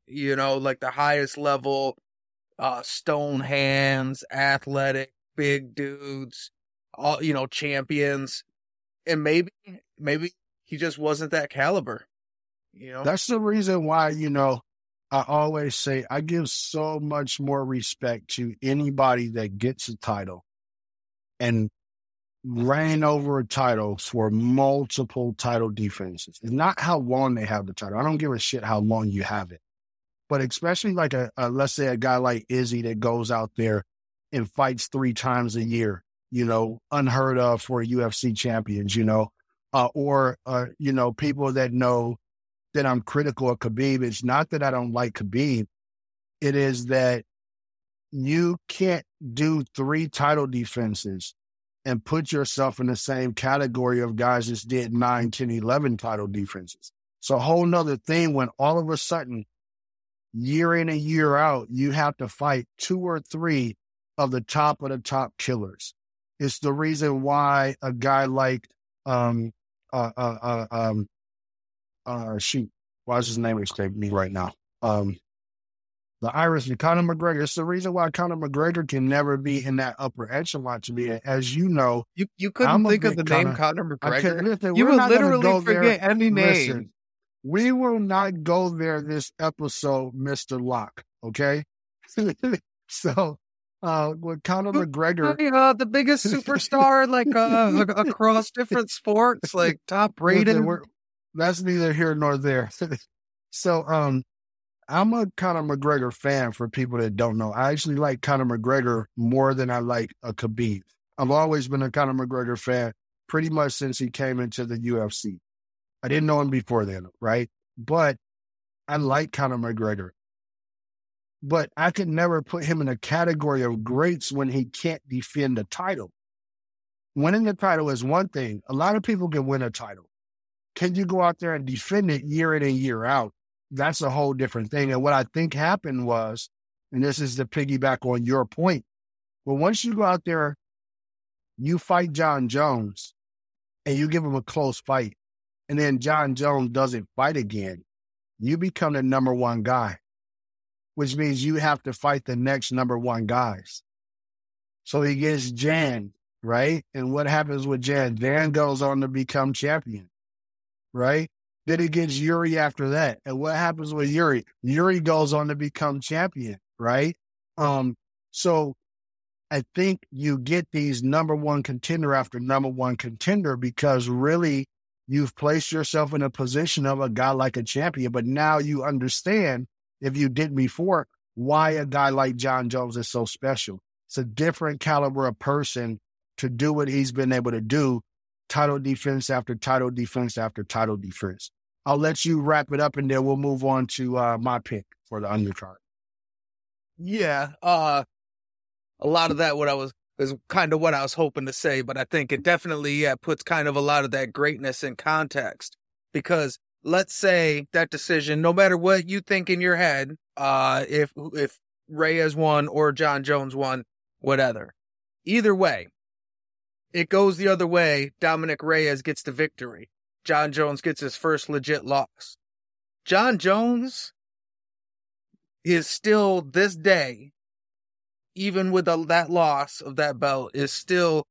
you 0.07 0.37
know, 0.37 0.55
like 0.55 0.79
the 0.79 0.91
highest 0.91 1.37
level, 1.37 1.97
uh, 2.57 2.81
stone 2.81 3.41
hands, 3.41 4.23
athletic, 4.31 5.11
big 5.35 5.75
dudes, 5.75 6.51
all, 6.93 7.21
you 7.21 7.33
know, 7.33 7.45
champions. 7.45 8.45
And 9.05 9.21
maybe, 9.21 9.51
maybe 9.97 10.31
he 10.63 10.77
just 10.77 10.97
wasn't 10.97 11.31
that 11.31 11.49
caliber, 11.49 12.07
you 12.71 12.93
know? 12.93 13.03
That's 13.03 13.27
the 13.27 13.41
reason 13.41 13.83
why, 13.83 14.11
you 14.11 14.29
know, 14.29 14.61
I 15.11 15.25
always 15.27 15.75
say 15.75 16.05
I 16.09 16.21
give 16.21 16.49
so 16.49 17.01
much 17.01 17.37
more 17.41 17.65
respect 17.65 18.29
to 18.35 18.55
anybody 18.61 19.27
that 19.31 19.57
gets 19.57 19.89
a 19.89 19.97
title 19.97 20.45
and 21.37 21.69
reign 22.43 23.03
over 23.03 23.39
a 23.39 23.45
title 23.45 23.97
for 23.97 24.29
multiple 24.29 25.33
title 25.37 25.69
defenses. 25.69 26.39
It's 26.41 26.51
not 26.51 26.79
how 26.79 26.99
long 26.99 27.35
they 27.35 27.45
have 27.45 27.65
the 27.65 27.73
title. 27.73 27.99
I 27.99 28.03
don't 28.03 28.17
give 28.17 28.31
a 28.31 28.39
shit 28.39 28.63
how 28.63 28.79
long 28.79 29.09
you 29.09 29.23
have 29.23 29.51
it. 29.51 29.61
But 30.29 30.41
especially 30.41 30.93
like 30.93 31.13
a, 31.13 31.31
a 31.37 31.49
let's 31.49 31.73
say 31.73 31.87
a 31.87 31.97
guy 31.97 32.17
like 32.17 32.45
Izzy 32.49 32.83
that 32.83 32.99
goes 32.99 33.31
out 33.31 33.51
there 33.57 33.83
and 34.31 34.49
fights 34.49 34.87
three 34.87 35.13
times 35.13 35.55
a 35.55 35.63
year, 35.63 36.03
you 36.31 36.45
know, 36.45 36.79
unheard 36.91 37.37
of 37.37 37.61
for 37.61 37.83
UFC 37.83 38.37
champions, 38.37 38.95
you 38.95 39.03
know, 39.03 39.31
uh, 39.73 39.89
or, 39.93 40.37
uh, 40.45 40.67
you 40.77 40.93
know, 40.93 41.11
people 41.11 41.53
that 41.53 41.73
know 41.73 42.17
that 42.73 42.85
I'm 42.85 43.01
critical 43.01 43.49
of 43.49 43.59
Khabib. 43.59 44.03
It's 44.03 44.23
not 44.23 44.51
that 44.51 44.63
I 44.63 44.71
don't 44.71 44.93
like 44.93 45.13
Khabib. 45.13 45.65
It 46.41 46.55
is 46.55 46.87
that 46.87 47.25
you 48.11 48.57
can't 48.67 49.05
do 49.33 49.63
three 49.75 50.07
title 50.07 50.47
defenses 50.47 51.33
and 51.85 52.03
put 52.03 52.31
yourself 52.31 52.79
in 52.79 52.87
the 52.87 52.95
same 52.95 53.33
category 53.33 54.01
of 54.01 54.15
guys 54.15 54.47
that 54.47 54.67
did 54.67 54.93
9, 54.93 55.31
10, 55.31 55.49
11 55.49 55.97
title 55.97 56.27
defenses. 56.27 56.91
So 57.21 57.35
a 57.35 57.39
whole 57.39 57.65
nother 57.65 57.97
thing 57.97 58.33
when 58.33 58.49
all 58.57 58.79
of 58.79 58.89
a 58.89 58.97
sudden, 58.97 59.45
year 60.33 60.75
in 60.75 60.89
and 60.89 60.99
year 60.99 61.35
out, 61.35 61.67
you 61.69 61.91
have 61.91 62.15
to 62.17 62.27
fight 62.27 62.67
two 62.77 62.99
or 62.99 63.19
three 63.19 63.77
of 64.17 64.31
the 64.31 64.41
top 64.41 64.81
of 64.81 64.89
the 64.89 64.99
top 64.99 65.33
killers. 65.37 65.93
It's 66.39 66.59
the 66.59 66.73
reason 66.73 67.21
why 67.21 67.75
a 67.81 67.91
guy 67.91 68.25
like 68.25 68.67
um 69.05 69.51
uh 69.91 70.11
uh, 70.15 70.37
uh 70.41 70.67
um 70.71 71.07
uh 72.05 72.37
shoot, 72.37 72.69
why 73.05 73.17
is 73.17 73.27
his 73.27 73.37
name 73.37 73.61
escaping 73.61 73.99
me 73.99 74.09
right 74.09 74.31
now? 74.31 74.53
Um 74.81 75.17
the 76.21 76.35
Irish 76.35 76.67
and 76.67 76.77
Conor 76.77 77.13
McGregor. 77.13 77.43
It's 77.43 77.55
the 77.55 77.63
reason 77.63 77.93
why 77.93 78.09
Conor 78.09 78.35
McGregor 78.35 78.87
can 78.87 79.07
never 79.07 79.37
be 79.37 79.63
in 79.63 79.77
that 79.77 79.95
upper 79.97 80.31
echelon 80.31 80.81
to 80.81 80.93
me. 80.93 81.19
As 81.23 81.55
you 81.55 81.69
know, 81.69 82.05
you 82.15 82.27
you 82.37 82.51
couldn't 82.51 82.85
think 82.85 83.03
of 83.03 83.15
the 83.15 83.23
Conor, 83.23 83.43
name 83.45 83.55
Conor 83.55 83.97
McGregor. 83.97 84.43
Listen, 84.43 84.75
you 84.75 84.85
would 84.85 84.95
literally 84.95 85.61
forget 85.61 86.01
there. 86.01 86.09
any 86.09 86.29
name. 86.29 86.45
Listen, 86.45 86.93
we 87.43 87.71
will 87.71 87.99
not 87.99 88.43
go 88.43 88.69
there 88.69 89.01
this 89.01 89.31
episode, 89.39 90.13
Mister 90.13 90.59
Locke. 90.59 91.03
Okay, 91.23 91.63
so 92.89 93.37
uh, 93.81 94.13
with 94.19 94.43
Conor 94.43 94.73
McGregor, 94.73 95.53
uh, 95.53 95.73
the 95.73 95.85
biggest 95.85 96.25
superstar 96.25 97.07
like 97.09 97.33
uh, 97.33 97.85
across 97.95 98.51
different 98.51 98.89
sports, 98.89 99.53
like 99.53 99.79
top 99.87 100.19
rated. 100.19 100.63
That's 101.35 101.61
neither 101.61 101.93
here 101.93 102.15
nor 102.15 102.37
there. 102.37 102.69
so, 103.51 103.87
um, 103.87 104.23
I'm 104.91 105.13
a 105.13 105.27
Conor 105.37 105.61
McGregor 105.61 106.11
fan 106.11 106.51
for 106.51 106.67
people 106.67 106.97
that 106.97 107.15
don't 107.15 107.37
know. 107.37 107.51
I 107.53 107.71
actually 107.71 107.95
like 107.95 108.23
Conor 108.23 108.57
McGregor 108.57 109.05
more 109.15 109.53
than 109.53 109.69
I 109.69 109.79
like 109.79 110.11
a 110.23 110.33
Khabib. 110.33 110.81
I've 111.15 111.29
always 111.29 111.67
been 111.67 111.83
a 111.83 111.91
Conor 111.91 112.13
McGregor 112.13 112.57
fan 112.57 112.93
pretty 113.27 113.51
much 113.51 113.73
since 113.73 113.99
he 113.99 114.09
came 114.09 114.39
into 114.39 114.65
the 114.65 114.79
UFC. 114.79 115.37
I 116.01 116.07
didn't 116.07 116.25
know 116.25 116.41
him 116.41 116.49
before 116.49 116.85
then, 116.85 117.05
right? 117.21 117.49
But 117.77 118.17
I 118.87 118.97
like 118.97 119.31
Conor 119.31 119.57
McGregor. 119.57 120.09
But 121.43 121.69
I 121.77 121.91
could 121.91 122.07
never 122.07 122.41
put 122.41 122.65
him 122.65 122.81
in 122.81 122.87
a 122.87 122.97
category 122.97 123.61
of 123.61 123.83
greats 123.83 124.31
when 124.31 124.49
he 124.49 124.65
can't 124.65 125.07
defend 125.07 125.59
a 125.59 125.65
title. 125.65 126.11
Winning 127.13 127.43
the 127.43 127.53
title 127.53 127.91
is 127.91 128.03
one 128.03 128.29
thing. 128.29 128.61
A 128.67 128.73
lot 128.73 128.95
of 128.95 129.03
people 129.03 129.29
can 129.29 129.45
win 129.45 129.61
a 129.61 129.69
title. 129.69 130.09
Can 130.75 130.95
you 130.95 131.05
go 131.05 131.21
out 131.21 131.37
there 131.37 131.53
and 131.53 131.65
defend 131.65 132.09
it 132.09 132.23
year 132.23 132.55
in 132.55 132.63
and 132.63 132.75
year 132.75 133.05
out? 133.05 133.33
That's 133.71 134.01
a 134.01 134.09
whole 134.09 134.33
different 134.33 134.71
thing. 134.71 134.91
And 134.91 135.03
what 135.03 135.13
I 135.13 135.23
think 135.23 135.53
happened 135.53 136.07
was 136.07 136.49
and 136.91 137.03
this 137.03 137.19
is 137.19 137.35
to 137.35 137.45
piggyback 137.45 138.05
on 138.05 138.25
your 138.25 138.45
point. 138.45 138.85
But 139.45 139.55
once 139.55 139.85
you 139.85 139.95
go 139.95 140.03
out 140.03 140.25
there, 140.25 140.55
you 141.57 141.77
fight 141.77 142.13
Jon 142.13 142.47
Jones 142.47 143.13
and 143.85 143.97
you 143.97 144.07
give 144.07 144.23
him 144.23 144.35
a 144.35 144.41
close 144.41 144.79
fight, 144.79 145.15
and 145.67 145.79
then 145.79 145.99
Jon 145.99 146.35
Jones 146.35 146.69
doesn't 146.69 147.07
fight 147.15 147.37
again, 147.37 147.83
you 148.39 148.57
become 148.57 148.93
the 148.93 149.03
number 149.03 149.33
one 149.33 149.63
guy, 149.63 149.97
which 150.95 151.15
means 151.15 151.43
you 151.43 151.55
have 151.55 151.81
to 151.83 151.93
fight 151.93 152.25
the 152.25 152.35
next 152.35 152.71
number 152.71 152.97
one 152.97 153.25
guys. 153.25 153.83
So 154.83 155.01
he 155.01 155.15
gets 155.15 155.51
Jan, 155.51 156.13
right? 156.43 156.83
And 156.93 157.13
what 157.13 157.27
happens 157.27 157.67
with 157.67 157.81
Jan? 157.81 158.17
Jan 158.17 158.51
goes 158.51 158.81
on 158.81 159.01
to 159.01 159.07
become 159.07 159.53
champion, 159.53 160.09
right? 160.93 161.29
Then 161.69 161.79
he 161.81 161.87
gets 161.87 162.17
Yuri 162.17 162.57
after 162.57 162.89
that. 162.89 163.19
And 163.27 163.39
what 163.39 163.55
happens 163.55 163.93
with 163.93 164.09
Yuri? 164.09 164.43
Yuri 164.63 164.99
goes 164.99 165.33
on 165.33 165.49
to 165.49 165.55
become 165.55 166.01
champion, 166.01 166.57
right? 166.79 167.15
Um, 167.59 167.95
so 168.31 168.73
I 169.51 169.61
think 169.75 169.99
you 170.09 170.39
get 170.39 170.67
these 170.71 171.03
number 171.03 171.35
one 171.35 171.61
contender 171.61 172.15
after 172.15 172.39
number 172.39 172.69
one 172.69 172.97
contender 172.97 173.55
because 173.55 174.09
really 174.09 174.65
you've 175.07 175.35
placed 175.35 175.71
yourself 175.71 176.11
in 176.11 176.23
a 176.23 176.31
position 176.31 176.87
of 176.87 177.01
a 177.01 177.07
guy 177.07 177.29
like 177.29 177.55
a 177.55 177.61
champion. 177.61 178.11
But 178.11 178.25
now 178.25 178.57
you 178.57 178.83
understand, 178.83 179.67
if 180.01 180.17
you 180.17 180.27
didn't 180.27 180.55
before, 180.55 181.05
why 181.35 181.69
a 181.73 181.85
guy 181.85 182.09
like 182.09 182.35
Jon 182.35 182.69
Jones 182.69 182.97
is 182.97 183.07
so 183.07 183.25
special. 183.25 183.79
It's 184.07 184.17
a 184.17 184.23
different 184.23 184.79
caliber 184.79 185.27
of 185.27 185.37
person 185.37 185.99
to 186.37 186.49
do 186.49 186.73
what 186.73 186.87
he's 186.87 187.11
been 187.11 187.31
able 187.31 187.51
to 187.51 187.61
do 187.61 188.01
title 188.47 188.79
defense 188.79 189.29
after 189.29 189.53
title 189.53 189.91
defense 189.91 190.35
after 190.35 190.63
title 190.63 190.97
defense. 190.97 191.51
I'll 191.85 191.97
let 191.97 192.25
you 192.25 192.41
wrap 192.41 192.71
it 192.71 192.79
up 192.79 192.97
and 192.97 193.09
then 193.09 193.25
we'll 193.25 193.37
move 193.37 193.63
on 193.63 193.87
to 193.87 194.17
uh, 194.17 194.37
my 194.39 194.59
pick 194.59 194.85
for 195.05 195.19
the 195.19 195.27
undercard. 195.27 195.75
Yeah, 196.97 197.51
uh, 197.63 198.03
a 198.99 199.07
lot 199.07 199.31
of 199.31 199.37
that 199.37 199.57
what 199.57 199.69
I 199.69 199.73
was 199.73 199.93
is 200.17 200.35
kind 200.49 200.73
of 200.73 200.81
what 200.81 200.93
I 200.93 201.01
was 201.01 201.13
hoping 201.13 201.45
to 201.45 201.53
say, 201.53 201.81
but 201.81 201.97
I 201.97 202.03
think 202.03 202.31
it 202.31 202.43
definitely 202.43 202.93
yeah 202.95 203.15
puts 203.15 203.41
kind 203.41 203.67
of 203.67 203.75
a 203.75 203.81
lot 203.81 204.03
of 204.03 204.11
that 204.11 204.33
greatness 204.33 204.83
in 204.83 204.95
context 204.95 205.77
because 206.13 206.59
let's 206.83 207.15
say 207.15 207.67
that 207.73 207.89
decision, 207.89 208.41
no 208.41 208.53
matter 208.53 208.77
what 208.77 209.07
you 209.09 209.21
think 209.21 209.49
in 209.49 209.61
your 209.61 209.77
head, 209.77 210.15
uh, 210.37 210.83
if 210.89 211.13
if 211.33 211.57
Reyes 211.87 212.35
won 212.35 212.67
or 212.67 212.91
Jon 212.91 213.23
Jones 213.23 213.55
won, 213.55 213.83
whatever, 214.19 214.73
either 215.25 215.55
way, 215.55 215.87
it 216.93 217.09
goes 217.09 217.37
the 217.37 217.47
other 217.47 217.67
way. 217.67 218.11
Dominic 218.19 218.61
Reyes 218.61 219.01
gets 219.01 219.23
the 219.23 219.31
victory. 219.31 219.89
Jon 220.29 220.51
Jones 220.51 220.81
gets 220.81 221.01
his 221.01 221.15
first 221.15 221.49
legit 221.49 221.83
loss. 221.83 222.37
Jon 223.03 223.39
Jones 223.39 224.13
is 225.65 225.89
still 225.89 226.41
this 226.41 226.75
day, 226.75 227.31
even 228.35 228.71
with 228.71 228.85
the, 228.85 229.03
that 229.07 229.31
loss 229.31 229.81
of 229.81 229.95
that 229.95 230.19
belt, 230.19 230.51
is 230.53 230.71
still 230.71 231.23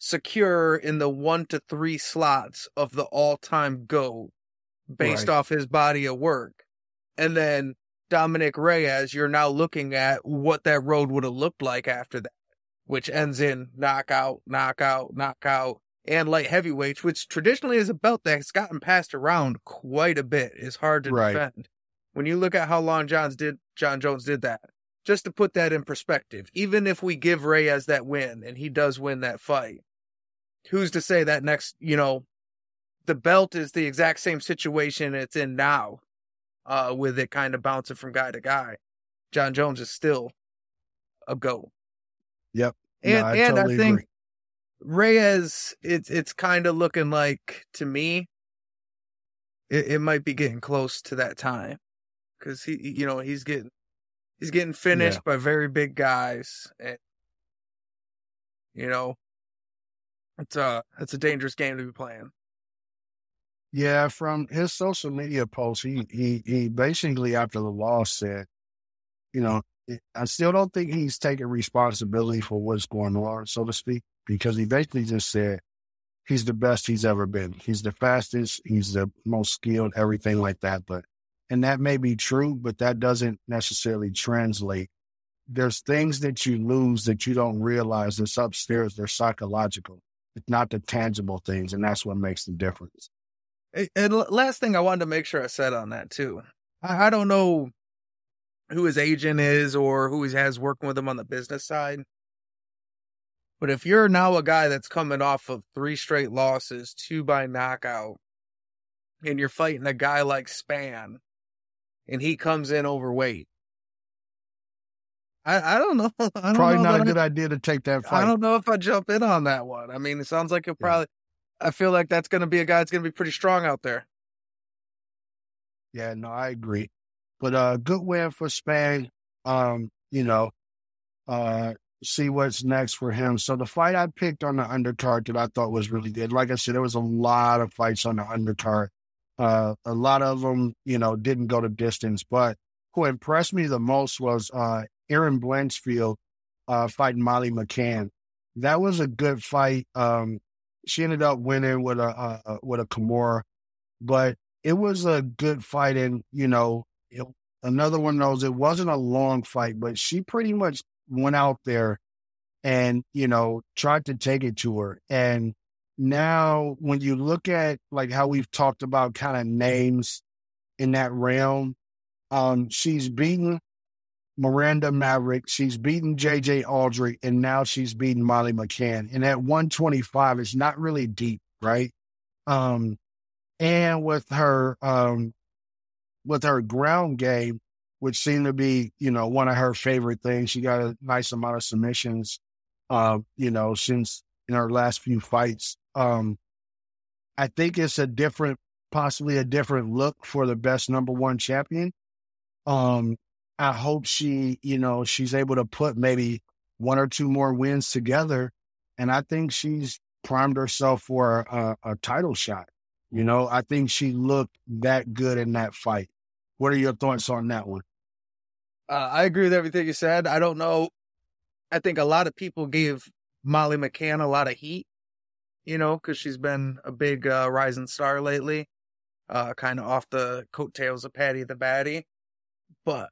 secure 0.00 0.74
in 0.74 0.98
the 0.98 1.08
one 1.08 1.46
to 1.46 1.60
three 1.68 1.96
slots 1.96 2.68
of 2.76 2.90
the 2.90 3.04
all 3.12 3.36
time 3.36 3.84
go 3.86 4.30
based 4.92 5.28
right. 5.28 5.36
off 5.36 5.50
his 5.50 5.68
body 5.68 6.04
of 6.04 6.18
work. 6.18 6.64
And 7.16 7.36
then 7.36 7.76
Dominic 8.08 8.58
Reyes, 8.58 9.14
you're 9.14 9.28
now 9.28 9.46
looking 9.46 9.94
at 9.94 10.26
what 10.26 10.64
that 10.64 10.82
road 10.82 11.12
would 11.12 11.22
have 11.22 11.34
looked 11.34 11.62
like 11.62 11.86
after 11.86 12.20
that, 12.20 12.32
which 12.84 13.08
ends 13.08 13.38
in 13.38 13.68
knockout, 13.76 14.40
knockout, 14.44 15.14
knockout, 15.14 15.80
and 16.06 16.28
light 16.28 16.46
heavyweights, 16.46 17.04
which 17.04 17.28
traditionally 17.28 17.76
is 17.76 17.88
a 17.88 17.94
belt 17.94 18.22
that's 18.24 18.52
gotten 18.52 18.80
passed 18.80 19.14
around 19.14 19.64
quite 19.64 20.18
a 20.18 20.24
bit. 20.24 20.52
Is 20.56 20.76
hard 20.76 21.04
to 21.04 21.10
right. 21.10 21.32
defend. 21.32 21.68
When 22.12 22.26
you 22.26 22.36
look 22.36 22.54
at 22.54 22.68
how 22.68 22.80
long 22.80 23.06
John's 23.06 23.36
did 23.36 23.58
Jon 23.76 24.00
Jones 24.00 24.24
did 24.24 24.42
that, 24.42 24.60
just 25.04 25.24
to 25.24 25.32
put 25.32 25.54
that 25.54 25.72
in 25.72 25.84
perspective, 25.84 26.48
even 26.54 26.86
if 26.86 27.02
we 27.02 27.16
give 27.16 27.44
Reyes 27.44 27.86
that 27.86 28.06
win 28.06 28.42
and 28.44 28.58
he 28.58 28.68
does 28.68 28.98
win 28.98 29.20
that 29.20 29.40
fight, 29.40 29.80
who's 30.70 30.90
to 30.92 31.00
say 31.00 31.24
that 31.24 31.44
next, 31.44 31.76
you 31.78 31.96
know, 31.96 32.24
the 33.06 33.14
belt 33.14 33.54
is 33.54 33.72
the 33.72 33.86
exact 33.86 34.20
same 34.20 34.40
situation 34.40 35.14
it's 35.14 35.36
in 35.36 35.56
now, 35.56 35.98
uh, 36.66 36.94
with 36.96 37.18
it 37.18 37.30
kind 37.30 37.54
of 37.54 37.62
bouncing 37.62 37.96
from 37.96 38.12
guy 38.12 38.30
to 38.30 38.40
guy. 38.40 38.76
Jon 39.32 39.54
Jones 39.54 39.80
is 39.80 39.90
still 39.90 40.32
a 41.26 41.36
go. 41.36 41.70
Yep. 42.54 42.74
And 43.02 43.20
no, 43.20 43.26
I 43.26 43.36
and 43.36 43.56
totally 43.56 43.74
I 43.74 43.78
think 43.78 43.94
agree. 43.94 44.06
Reyes, 44.80 45.74
it's 45.82 46.10
it's 46.10 46.32
kind 46.32 46.66
of 46.66 46.76
looking 46.76 47.10
like 47.10 47.66
to 47.74 47.84
me, 47.84 48.28
it, 49.68 49.86
it 49.86 49.98
might 50.00 50.24
be 50.24 50.34
getting 50.34 50.60
close 50.60 51.02
to 51.02 51.14
that 51.16 51.36
time 51.36 51.78
because 52.38 52.64
he, 52.64 52.94
you 52.96 53.06
know, 53.06 53.18
he's 53.18 53.44
getting 53.44 53.70
he's 54.38 54.50
getting 54.50 54.72
finished 54.72 55.18
yeah. 55.18 55.32
by 55.32 55.36
very 55.36 55.68
big 55.68 55.94
guys, 55.94 56.66
and 56.78 56.96
you 58.74 58.88
know, 58.88 59.16
it's 60.38 60.56
a 60.56 60.82
it's 60.98 61.14
a 61.14 61.18
dangerous 61.18 61.54
game 61.54 61.76
to 61.76 61.84
be 61.84 61.92
playing. 61.92 62.30
Yeah, 63.72 64.08
from 64.08 64.48
his 64.48 64.72
social 64.72 65.10
media 65.10 65.46
posts, 65.46 65.84
he 65.84 66.06
he 66.10 66.42
he 66.44 66.68
basically 66.68 67.36
after 67.36 67.60
the 67.60 67.70
loss 67.70 68.12
said, 68.12 68.46
you 69.32 69.42
know, 69.42 69.62
I 70.14 70.24
still 70.24 70.52
don't 70.52 70.72
think 70.72 70.92
he's 70.92 71.18
taking 71.18 71.46
responsibility 71.46 72.40
for 72.40 72.60
what's 72.60 72.86
going 72.86 73.16
on, 73.16 73.46
so 73.46 73.64
to 73.64 73.72
speak 73.72 74.02
because 74.30 74.56
he 74.56 74.64
basically 74.64 75.04
just 75.04 75.28
said 75.28 75.58
he's 76.24 76.44
the 76.44 76.54
best 76.54 76.86
he's 76.86 77.04
ever 77.04 77.26
been. 77.26 77.52
He's 77.64 77.82
the 77.82 77.90
fastest, 77.90 78.62
he's 78.64 78.92
the 78.92 79.10
most 79.26 79.52
skilled, 79.54 79.92
everything 79.96 80.40
like 80.40 80.60
that. 80.60 80.86
But, 80.86 81.04
and 81.50 81.64
that 81.64 81.80
may 81.80 81.96
be 81.96 82.14
true, 82.14 82.54
but 82.54 82.78
that 82.78 83.00
doesn't 83.00 83.40
necessarily 83.48 84.12
translate. 84.12 84.88
There's 85.48 85.80
things 85.80 86.20
that 86.20 86.46
you 86.46 86.64
lose 86.64 87.06
that 87.06 87.26
you 87.26 87.34
don't 87.34 87.60
realize 87.60 88.18
that's 88.18 88.36
upstairs, 88.36 88.94
they're 88.94 89.08
psychological. 89.08 89.98
It's 90.36 90.48
not 90.48 90.70
the 90.70 90.78
tangible 90.78 91.42
things, 91.44 91.72
and 91.72 91.82
that's 91.82 92.06
what 92.06 92.16
makes 92.16 92.44
the 92.44 92.52
difference. 92.52 93.10
And 93.96 94.14
last 94.14 94.60
thing 94.60 94.76
I 94.76 94.80
wanted 94.80 95.00
to 95.00 95.06
make 95.06 95.26
sure 95.26 95.42
I 95.42 95.48
said 95.48 95.72
on 95.72 95.88
that 95.88 96.08
too. 96.08 96.42
I 96.84 97.10
don't 97.10 97.26
know 97.26 97.70
who 98.68 98.84
his 98.84 98.96
agent 98.96 99.40
is 99.40 99.74
or 99.74 100.08
who 100.08 100.22
he 100.22 100.32
has 100.34 100.60
working 100.60 100.86
with 100.86 100.96
him 100.96 101.08
on 101.08 101.16
the 101.16 101.24
business 101.24 101.66
side. 101.66 102.04
But 103.60 103.70
if 103.70 103.84
you're 103.84 104.08
now 104.08 104.36
a 104.36 104.42
guy 104.42 104.68
that's 104.68 104.88
coming 104.88 105.20
off 105.20 105.48
of 105.48 105.62
three 105.74 105.96
straight 105.96 106.32
losses, 106.32 106.94
two 106.94 107.22
by 107.22 107.46
knockout, 107.46 108.16
and 109.24 109.38
you're 109.38 109.50
fighting 109.50 109.86
a 109.86 109.92
guy 109.92 110.22
like 110.22 110.46
Spann, 110.46 111.16
and 112.08 112.22
he 112.22 112.36
comes 112.36 112.70
in 112.70 112.86
overweight, 112.86 113.46
I, 115.44 115.76
I 115.76 115.78
don't 115.78 115.96
know. 115.96 116.10
I 116.18 116.28
don't 116.34 116.54
probably 116.54 116.76
know 116.76 116.82
not 116.82 117.00
a 117.00 117.04
good 117.04 117.18
I, 117.18 117.24
idea 117.24 117.48
to 117.48 117.58
take 117.58 117.84
that 117.84 118.04
fight. 118.04 118.22
I 118.22 118.26
don't 118.26 118.40
know 118.40 118.56
if 118.56 118.68
I 118.68 118.76
jump 118.76 119.10
in 119.10 119.22
on 119.22 119.44
that 119.44 119.66
one. 119.66 119.90
I 119.90 119.98
mean, 119.98 120.20
it 120.20 120.26
sounds 120.26 120.52
like 120.52 120.68
it 120.68 120.78
probably. 120.78 121.06
Yeah. 121.60 121.68
I 121.68 121.70
feel 121.70 121.90
like 121.90 122.08
that's 122.08 122.28
going 122.28 122.40
to 122.40 122.46
be 122.46 122.60
a 122.60 122.64
guy 122.64 122.78
that's 122.78 122.90
going 122.90 123.04
to 123.04 123.08
be 123.08 123.12
pretty 123.12 123.32
strong 123.32 123.66
out 123.66 123.82
there. 123.82 124.06
Yeah, 125.92 126.14
no, 126.14 126.28
I 126.28 126.50
agree. 126.50 126.88
But 127.40 127.54
uh 127.54 127.76
good 127.78 128.02
win 128.02 128.30
for 128.30 128.48
Spann. 128.48 129.08
Um, 129.44 129.90
you 130.10 130.24
know, 130.24 130.50
uh 131.26 131.74
see 132.02 132.28
what's 132.28 132.64
next 132.64 132.94
for 132.94 133.10
him. 133.10 133.38
So 133.38 133.56
the 133.56 133.66
fight 133.66 133.94
I 133.94 134.06
picked 134.06 134.44
on 134.44 134.56
the 134.56 134.62
undercard 134.62 135.26
that 135.26 135.36
I 135.36 135.46
thought 135.46 135.72
was 135.72 135.90
really 135.90 136.10
good. 136.10 136.32
Like 136.32 136.50
I 136.50 136.54
said, 136.54 136.74
there 136.74 136.82
was 136.82 136.94
a 136.94 137.00
lot 137.00 137.60
of 137.60 137.72
fights 137.72 138.06
on 138.06 138.16
the 138.16 138.22
undercard. 138.22 138.88
Uh, 139.38 139.74
a 139.84 139.94
lot 139.94 140.22
of 140.22 140.40
them, 140.40 140.74
you 140.84 140.98
know, 140.98 141.16
didn't 141.16 141.48
go 141.48 141.60
to 141.60 141.68
distance. 141.68 142.24
But 142.24 142.56
who 142.94 143.04
impressed 143.04 143.52
me 143.52 143.66
the 143.66 143.78
most 143.78 144.20
was 144.20 144.50
uh, 144.52 144.82
Erin 145.08 145.40
Blanchfield 145.40 146.16
uh, 146.68 146.88
fighting 146.88 147.22
Molly 147.22 147.50
McCann. 147.50 148.10
That 148.56 148.80
was 148.80 149.00
a 149.00 149.06
good 149.06 149.42
fight. 149.42 149.86
Um, 149.94 150.40
she 150.86 151.04
ended 151.04 151.22
up 151.22 151.38
winning 151.38 151.82
with 151.82 151.98
a 152.00 152.04
uh, 152.04 152.58
with 152.62 152.80
a 152.80 152.86
Kimura, 152.86 153.42
but 154.00 154.36
it 154.62 154.72
was 154.72 155.04
a 155.04 155.22
good 155.22 155.64
fight. 155.64 155.96
And 155.96 156.22
you 156.32 156.48
know, 156.48 156.84
it, 157.10 157.26
another 157.62 157.98
one 157.98 158.18
knows. 158.18 158.42
It 158.42 158.54
wasn't 158.54 158.90
a 158.90 158.96
long 158.96 159.42
fight, 159.42 159.78
but 159.78 159.98
she 159.98 160.20
pretty 160.20 160.52
much 160.52 160.82
went 161.10 161.36
out 161.36 161.58
there 161.64 161.98
and, 162.64 163.02
you 163.12 163.28
know, 163.28 163.62
tried 163.76 164.06
to 164.06 164.14
take 164.14 164.44
it 164.44 164.56
to 164.58 164.78
her. 164.80 165.00
And 165.08 165.54
now 165.98 166.76
when 166.78 167.00
you 167.00 167.16
look 167.16 167.48
at 167.48 167.78
like 167.90 168.10
how 168.10 168.26
we've 168.26 168.50
talked 168.50 168.82
about 168.82 169.14
kind 169.14 169.36
of 169.36 169.46
names 169.46 170.22
in 170.78 170.92
that 170.92 171.12
realm, 171.12 171.74
um, 172.30 172.68
she's 172.70 173.08
beaten 173.08 173.60
Miranda 174.36 174.90
Maverick, 174.90 175.44
she's 175.48 175.76
beaten 175.76 176.16
JJ 176.16 176.66
Aldrich, 176.66 177.18
and 177.22 177.42
now 177.42 177.64
she's 177.64 177.92
beaten 177.92 178.22
Molly 178.22 178.52
McCann. 178.52 179.12
And 179.12 179.24
at 179.24 179.38
125, 179.38 180.38
it's 180.38 180.54
not 180.54 180.78
really 180.78 181.06
deep, 181.06 181.40
right? 181.60 181.90
Um, 182.46 182.96
and 183.58 184.02
with 184.02 184.26
her 184.30 184.76
um 184.80 185.32
with 186.24 186.42
her 186.44 186.60
ground 186.62 187.18
game, 187.18 187.60
which 188.00 188.18
seemed 188.18 188.46
to 188.46 188.52
be, 188.52 188.92
you 188.98 189.10
know, 189.10 189.28
one 189.28 189.48
of 189.48 189.56
her 189.56 189.72
favorite 189.74 190.20
things. 190.22 190.50
She 190.50 190.60
got 190.60 190.80
a 190.82 190.96
nice 191.00 191.32
amount 191.32 191.56
of 191.56 191.62
submissions, 191.62 192.40
uh, 192.88 193.18
you 193.36 193.50
know, 193.50 193.74
since 193.74 194.22
in 194.48 194.54
her 194.54 194.70
last 194.70 195.00
few 195.00 195.20
fights. 195.20 195.76
Um, 195.94 196.38
I 197.38 197.46
think 197.46 197.78
it's 197.78 197.98
a 197.98 198.06
different, 198.06 198.58
possibly 198.90 199.36
a 199.36 199.44
different 199.44 199.92
look 199.92 200.24
for 200.24 200.46
the 200.46 200.56
best 200.56 200.90
number 200.90 201.12
one 201.12 201.38
champion. 201.38 201.92
Um, 202.66 203.16
I 203.58 203.72
hope 203.72 204.06
she, 204.06 204.58
you 204.62 204.78
know, 204.78 205.04
she's 205.04 205.34
able 205.34 205.56
to 205.56 205.64
put 205.64 205.96
maybe 205.96 206.42
one 206.78 206.98
or 206.98 207.06
two 207.06 207.30
more 207.30 207.52
wins 207.52 207.90
together. 207.90 208.50
And 208.98 209.12
I 209.12 209.20
think 209.20 209.52
she's 209.52 210.00
primed 210.24 210.56
herself 210.56 211.02
for 211.02 211.40
a, 211.50 211.76
a 211.82 211.96
title 211.96 212.34
shot. 212.34 212.68
You 213.10 213.24
know, 213.24 213.48
I 213.48 213.62
think 213.62 213.90
she 213.90 214.12
looked 214.12 214.56
that 214.68 215.12
good 215.12 215.36
in 215.36 215.52
that 215.52 215.74
fight. 215.74 216.08
What 216.58 216.72
are 216.72 216.76
your 216.76 216.94
thoughts 216.94 217.28
on 217.28 217.48
that 217.48 217.66
one? 217.66 217.82
Uh, 218.90 219.08
I 219.12 219.24
agree 219.24 219.44
with 219.44 219.52
everything 219.54 219.86
you 219.86 219.92
said. 219.92 220.26
I 220.26 220.40
don't 220.40 220.58
know. 220.58 220.88
I 221.70 221.78
think 221.78 221.98
a 221.98 222.04
lot 222.04 222.26
of 222.26 222.34
people 222.34 222.66
gave 222.66 223.04
Molly 223.44 223.76
McCann 223.76 224.20
a 224.20 224.26
lot 224.26 224.48
of 224.48 224.54
heat, 224.54 224.86
you 225.64 225.78
know, 225.78 225.96
because 225.96 226.18
she's 226.18 226.38
been 226.38 226.78
a 226.84 226.92
big 226.92 227.26
uh, 227.26 227.48
rising 227.50 227.86
star 227.86 228.20
lately, 228.20 228.68
uh, 229.28 229.54
kind 229.54 229.80
of 229.80 229.86
off 229.86 230.08
the 230.10 230.46
coattails 230.52 231.04
of 231.04 231.14
Paddy 231.14 231.44
the 231.44 231.56
Baddy. 231.56 232.04
But 232.84 233.10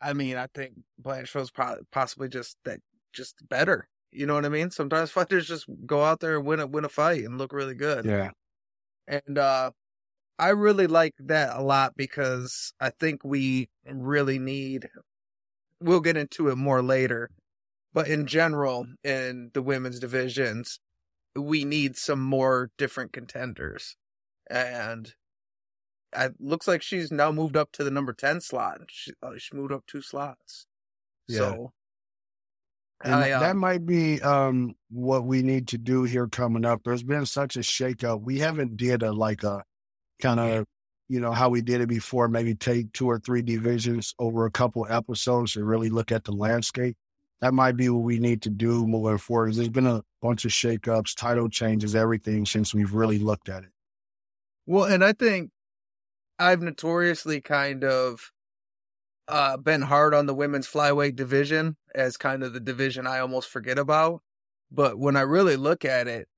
I 0.00 0.12
mean, 0.14 0.36
I 0.36 0.48
think 0.54 0.74
Blanchfield's 0.98 1.52
probably 1.52 1.84
possibly 1.92 2.28
just 2.28 2.58
that, 2.64 2.80
just 3.12 3.48
better. 3.48 3.88
You 4.12 4.26
know 4.26 4.34
what 4.34 4.46
I 4.46 4.50
mean? 4.50 4.70
Sometimes 4.70 5.10
fighters 5.12 5.48
just 5.48 5.66
go 5.86 6.04
out 6.04 6.20
there 6.20 6.36
and 6.38 6.46
win 6.46 6.60
a 6.60 6.66
win 6.66 6.84
a 6.84 6.88
fight 6.90 7.24
and 7.24 7.38
look 7.38 7.52
really 7.52 7.74
good. 7.76 8.06
Yeah. 8.06 8.30
And 9.08 9.38
uh 9.38 9.72
I 10.38 10.50
really 10.50 10.86
like 10.86 11.14
that 11.20 11.56
a 11.56 11.62
lot 11.62 11.96
because 11.96 12.72
I 12.80 12.90
think 12.90 13.24
we 13.24 13.68
really 13.92 14.38
need 14.38 14.88
we'll 15.80 16.00
get 16.00 16.16
into 16.16 16.48
it 16.48 16.56
more 16.56 16.82
later. 16.82 17.30
But 17.92 18.08
in 18.08 18.26
general, 18.26 18.86
in 19.04 19.50
the 19.54 19.62
women's 19.62 20.00
divisions, 20.00 20.80
we 21.34 21.64
need 21.64 21.96
some 21.96 22.20
more 22.20 22.70
different 22.76 23.12
contenders. 23.12 23.96
And 24.50 25.12
it 26.14 26.34
looks 26.38 26.68
like 26.68 26.82
she's 26.82 27.10
now 27.10 27.32
moved 27.32 27.56
up 27.56 27.72
to 27.72 27.84
the 27.84 27.90
number 27.90 28.12
10 28.12 28.40
slot. 28.40 28.80
She, 28.88 29.12
uh, 29.22 29.32
she 29.38 29.56
moved 29.56 29.72
up 29.72 29.84
two 29.86 30.02
slots. 30.02 30.66
Yeah. 31.28 31.38
So 31.38 31.72
and 33.02 33.14
I, 33.14 33.30
uh, 33.32 33.40
that 33.40 33.56
might 33.56 33.84
be 33.84 34.20
um, 34.22 34.74
what 34.90 35.24
we 35.24 35.42
need 35.42 35.68
to 35.68 35.78
do 35.78 36.04
here 36.04 36.28
coming 36.28 36.64
up. 36.64 36.82
There's 36.84 37.02
been 37.02 37.26
such 37.26 37.56
a 37.56 37.60
shakeup. 37.60 38.22
We 38.22 38.38
haven't 38.38 38.76
did 38.76 39.02
a 39.02 39.12
like 39.12 39.42
a 39.42 39.62
kind 40.20 40.40
of 40.40 40.66
you 41.08 41.20
know 41.20 41.32
how 41.32 41.48
we 41.48 41.62
did 41.62 41.80
it 41.80 41.88
before. 41.88 42.28
Maybe 42.28 42.54
take 42.54 42.92
two 42.92 43.08
or 43.08 43.18
three 43.18 43.42
divisions 43.42 44.14
over 44.18 44.46
a 44.46 44.50
couple 44.50 44.86
episodes 44.88 45.56
and 45.56 45.66
really 45.66 45.90
look 45.90 46.12
at 46.12 46.24
the 46.24 46.32
landscape. 46.32 46.96
That 47.40 47.54
might 47.54 47.76
be 47.76 47.88
what 47.88 48.02
we 48.02 48.18
need 48.18 48.42
to 48.42 48.50
do 48.50 48.86
moving 48.86 49.18
forward. 49.18 49.54
There's 49.54 49.68
been 49.68 49.86
a 49.86 50.02
bunch 50.22 50.44
of 50.44 50.50
shakeups, 50.50 51.14
title 51.16 51.48
changes, 51.48 51.94
everything 51.94 52.46
since 52.46 52.74
we've 52.74 52.94
really 52.94 53.18
looked 53.18 53.48
at 53.48 53.62
it. 53.62 53.70
Well, 54.64 54.84
and 54.84 55.04
I 55.04 55.12
think 55.12 55.50
I've 56.38 56.62
notoriously 56.62 57.40
kind 57.40 57.84
of 57.84 58.32
uh, 59.28 59.56
been 59.58 59.82
hard 59.82 60.14
on 60.14 60.26
the 60.26 60.34
women's 60.34 60.66
flyweight 60.66 61.16
division 61.16 61.76
as 61.94 62.16
kind 62.16 62.42
of 62.42 62.52
the 62.52 62.60
division 62.60 63.06
I 63.06 63.18
almost 63.18 63.48
forget 63.48 63.78
about. 63.78 64.22
But 64.70 64.98
when 64.98 65.16
I 65.16 65.20
really 65.20 65.56
look 65.56 65.84
at 65.84 66.08
it, 66.08 66.28